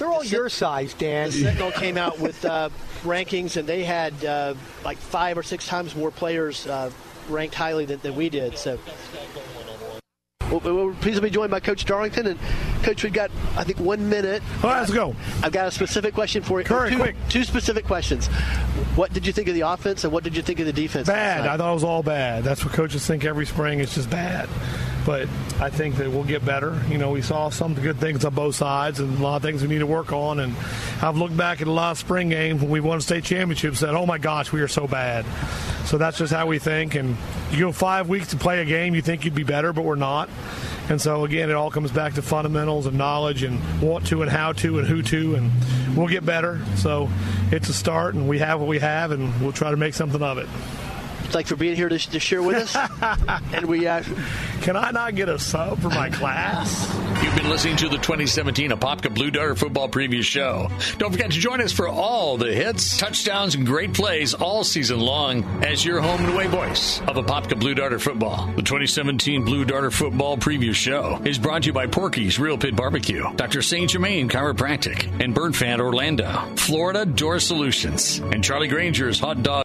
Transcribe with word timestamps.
they're 0.00 0.08
all 0.08 0.22
the 0.22 0.28
your 0.28 0.48
size, 0.48 0.94
Dan. 0.94 1.26
The 1.26 1.42
Sentinel 1.42 1.72
came 1.72 1.96
out 1.96 2.18
with 2.18 2.44
uh, 2.44 2.70
rankings, 3.02 3.56
and 3.56 3.68
they 3.68 3.84
had 3.84 4.24
uh, 4.24 4.54
like 4.84 4.96
five 4.96 5.36
or 5.38 5.42
six 5.42 5.66
times 5.66 5.94
more 5.94 6.10
players 6.10 6.66
uh, 6.66 6.90
ranked 7.28 7.54
highly 7.54 7.84
than, 7.84 8.00
than, 8.00 8.16
we 8.16 8.28
did. 8.30 8.56
So. 8.56 8.78
Well, 10.50 10.60
we're 10.60 10.94
pleased 10.94 11.16
to 11.16 11.22
be 11.22 11.30
joined 11.30 11.50
by 11.52 11.60
Coach 11.60 11.84
Darlington. 11.84 12.26
And, 12.26 12.40
Coach, 12.82 13.04
we've 13.04 13.12
got, 13.12 13.30
I 13.56 13.62
think, 13.62 13.78
one 13.78 14.08
minute. 14.08 14.42
All 14.64 14.70
right, 14.70 14.80
let's 14.80 14.90
go. 14.90 15.14
I've 15.42 15.52
got 15.52 15.68
a 15.68 15.70
specific 15.70 16.14
question 16.14 16.42
for 16.42 16.60
you. 16.60 16.66
Curry, 16.66 16.90
two, 16.90 16.96
quick. 16.96 17.16
Two 17.28 17.44
specific 17.44 17.84
questions. 17.84 18.26
What 18.96 19.12
did 19.12 19.26
you 19.26 19.32
think 19.32 19.48
of 19.48 19.54
the 19.54 19.60
offense, 19.60 20.02
and 20.02 20.12
what 20.12 20.24
did 20.24 20.34
you 20.34 20.42
think 20.42 20.58
of 20.60 20.66
the 20.66 20.72
defense? 20.72 21.06
Bad. 21.06 21.46
I 21.46 21.56
thought 21.56 21.70
it 21.70 21.74
was 21.74 21.84
all 21.84 22.02
bad. 22.02 22.42
That's 22.42 22.64
what 22.64 22.72
coaches 22.74 23.06
think 23.06 23.24
every 23.24 23.46
spring. 23.46 23.80
It's 23.80 23.94
just 23.94 24.10
bad 24.10 24.48
but 25.06 25.28
I 25.60 25.70
think 25.70 25.96
that 25.96 26.10
we'll 26.10 26.24
get 26.24 26.44
better. 26.44 26.80
You 26.88 26.98
know, 26.98 27.10
we 27.10 27.22
saw 27.22 27.48
some 27.48 27.74
good 27.74 27.98
things 27.98 28.24
on 28.24 28.34
both 28.34 28.54
sides 28.54 29.00
and 29.00 29.18
a 29.18 29.22
lot 29.22 29.36
of 29.36 29.42
things 29.42 29.62
we 29.62 29.68
need 29.68 29.78
to 29.78 29.86
work 29.86 30.12
on. 30.12 30.40
And 30.40 30.54
I've 31.02 31.16
looked 31.16 31.36
back 31.36 31.60
at 31.60 31.66
a 31.66 31.72
lot 31.72 31.92
of 31.92 31.98
spring 31.98 32.28
games 32.28 32.60
when 32.60 32.70
we 32.70 32.80
won 32.80 33.00
state 33.00 33.24
championships 33.24 33.82
and 33.82 33.88
said, 33.88 33.94
oh 33.94 34.06
my 34.06 34.18
gosh, 34.18 34.52
we 34.52 34.60
are 34.60 34.68
so 34.68 34.86
bad. 34.86 35.24
So 35.86 35.98
that's 35.98 36.18
just 36.18 36.32
how 36.32 36.46
we 36.46 36.58
think. 36.58 36.94
And 36.94 37.16
you 37.50 37.60
go 37.60 37.72
five 37.72 38.08
weeks 38.08 38.28
to 38.28 38.36
play 38.36 38.60
a 38.60 38.64
game, 38.64 38.94
you 38.94 39.02
think 39.02 39.24
you'd 39.24 39.34
be 39.34 39.44
better, 39.44 39.72
but 39.72 39.84
we're 39.84 39.96
not. 39.96 40.28
And 40.88 41.00
so 41.00 41.24
again, 41.24 41.50
it 41.50 41.54
all 41.54 41.70
comes 41.70 41.92
back 41.92 42.14
to 42.14 42.22
fundamentals 42.22 42.86
and 42.86 42.98
knowledge 42.98 43.42
and 43.42 43.60
what 43.80 44.04
to 44.06 44.22
and 44.22 44.30
how 44.30 44.52
to 44.54 44.80
and 44.80 44.88
who 44.88 45.02
to, 45.02 45.36
and 45.36 45.52
we'll 45.96 46.08
get 46.08 46.26
better. 46.26 46.60
So 46.76 47.08
it's 47.52 47.68
a 47.68 47.72
start, 47.72 48.14
and 48.14 48.28
we 48.28 48.40
have 48.40 48.58
what 48.58 48.68
we 48.68 48.80
have, 48.80 49.12
and 49.12 49.40
we'll 49.40 49.52
try 49.52 49.70
to 49.70 49.76
make 49.76 49.94
something 49.94 50.20
of 50.20 50.38
it. 50.38 50.48
Thanks 51.30 51.48
for 51.48 51.56
being 51.56 51.76
here 51.76 51.88
to, 51.88 51.98
to 51.98 52.20
share 52.20 52.42
with 52.42 52.56
us. 52.56 52.76
and 53.52 53.66
we 53.66 53.86
uh, 53.86 54.02
can 54.62 54.76
I 54.76 54.90
not 54.90 55.14
get 55.14 55.28
a 55.28 55.38
sub 55.38 55.80
for 55.80 55.88
my 55.88 56.10
class? 56.10 56.88
You've 57.22 57.34
been 57.34 57.48
listening 57.48 57.76
to 57.76 57.88
the 57.88 57.96
2017 57.96 58.70
Apopka 58.70 59.14
Blue 59.14 59.30
Darter 59.30 59.54
Football 59.54 59.88
Preview 59.88 60.22
Show. 60.22 60.68
Don't 60.98 61.12
forget 61.12 61.30
to 61.30 61.38
join 61.38 61.60
us 61.60 61.72
for 61.72 61.88
all 61.88 62.36
the 62.36 62.52
hits, 62.52 62.98
touchdowns, 62.98 63.54
and 63.54 63.64
great 63.64 63.94
plays 63.94 64.34
all 64.34 64.64
season 64.64 65.00
long 65.00 65.44
as 65.64 65.84
your 65.84 66.00
home 66.00 66.20
and 66.24 66.34
away 66.34 66.46
voice 66.46 67.00
of 67.02 67.16
Apopka 67.16 67.58
Blue 67.58 67.74
Darter 67.74 67.98
Football. 67.98 68.46
The 68.56 68.62
2017 68.62 69.44
Blue 69.44 69.64
Darter 69.64 69.90
Football 69.90 70.36
Preview 70.36 70.74
Show 70.74 71.20
is 71.24 71.38
brought 71.38 71.62
to 71.62 71.68
you 71.68 71.72
by 71.72 71.86
Porky's 71.86 72.38
Real 72.38 72.58
Pit 72.58 72.74
Barbecue, 72.76 73.24
Dr. 73.36 73.62
St. 73.62 73.90
Germain 73.90 74.28
Chiropractic, 74.28 75.22
and 75.22 75.34
Burn 75.34 75.52
Fat 75.52 75.80
Orlando, 75.80 76.30
Florida 76.56 77.06
Door 77.06 77.40
Solutions, 77.40 78.18
and 78.18 78.42
Charlie 78.42 78.68
Granger's 78.68 79.20
Hot 79.20 79.42
Dog. 79.42 79.64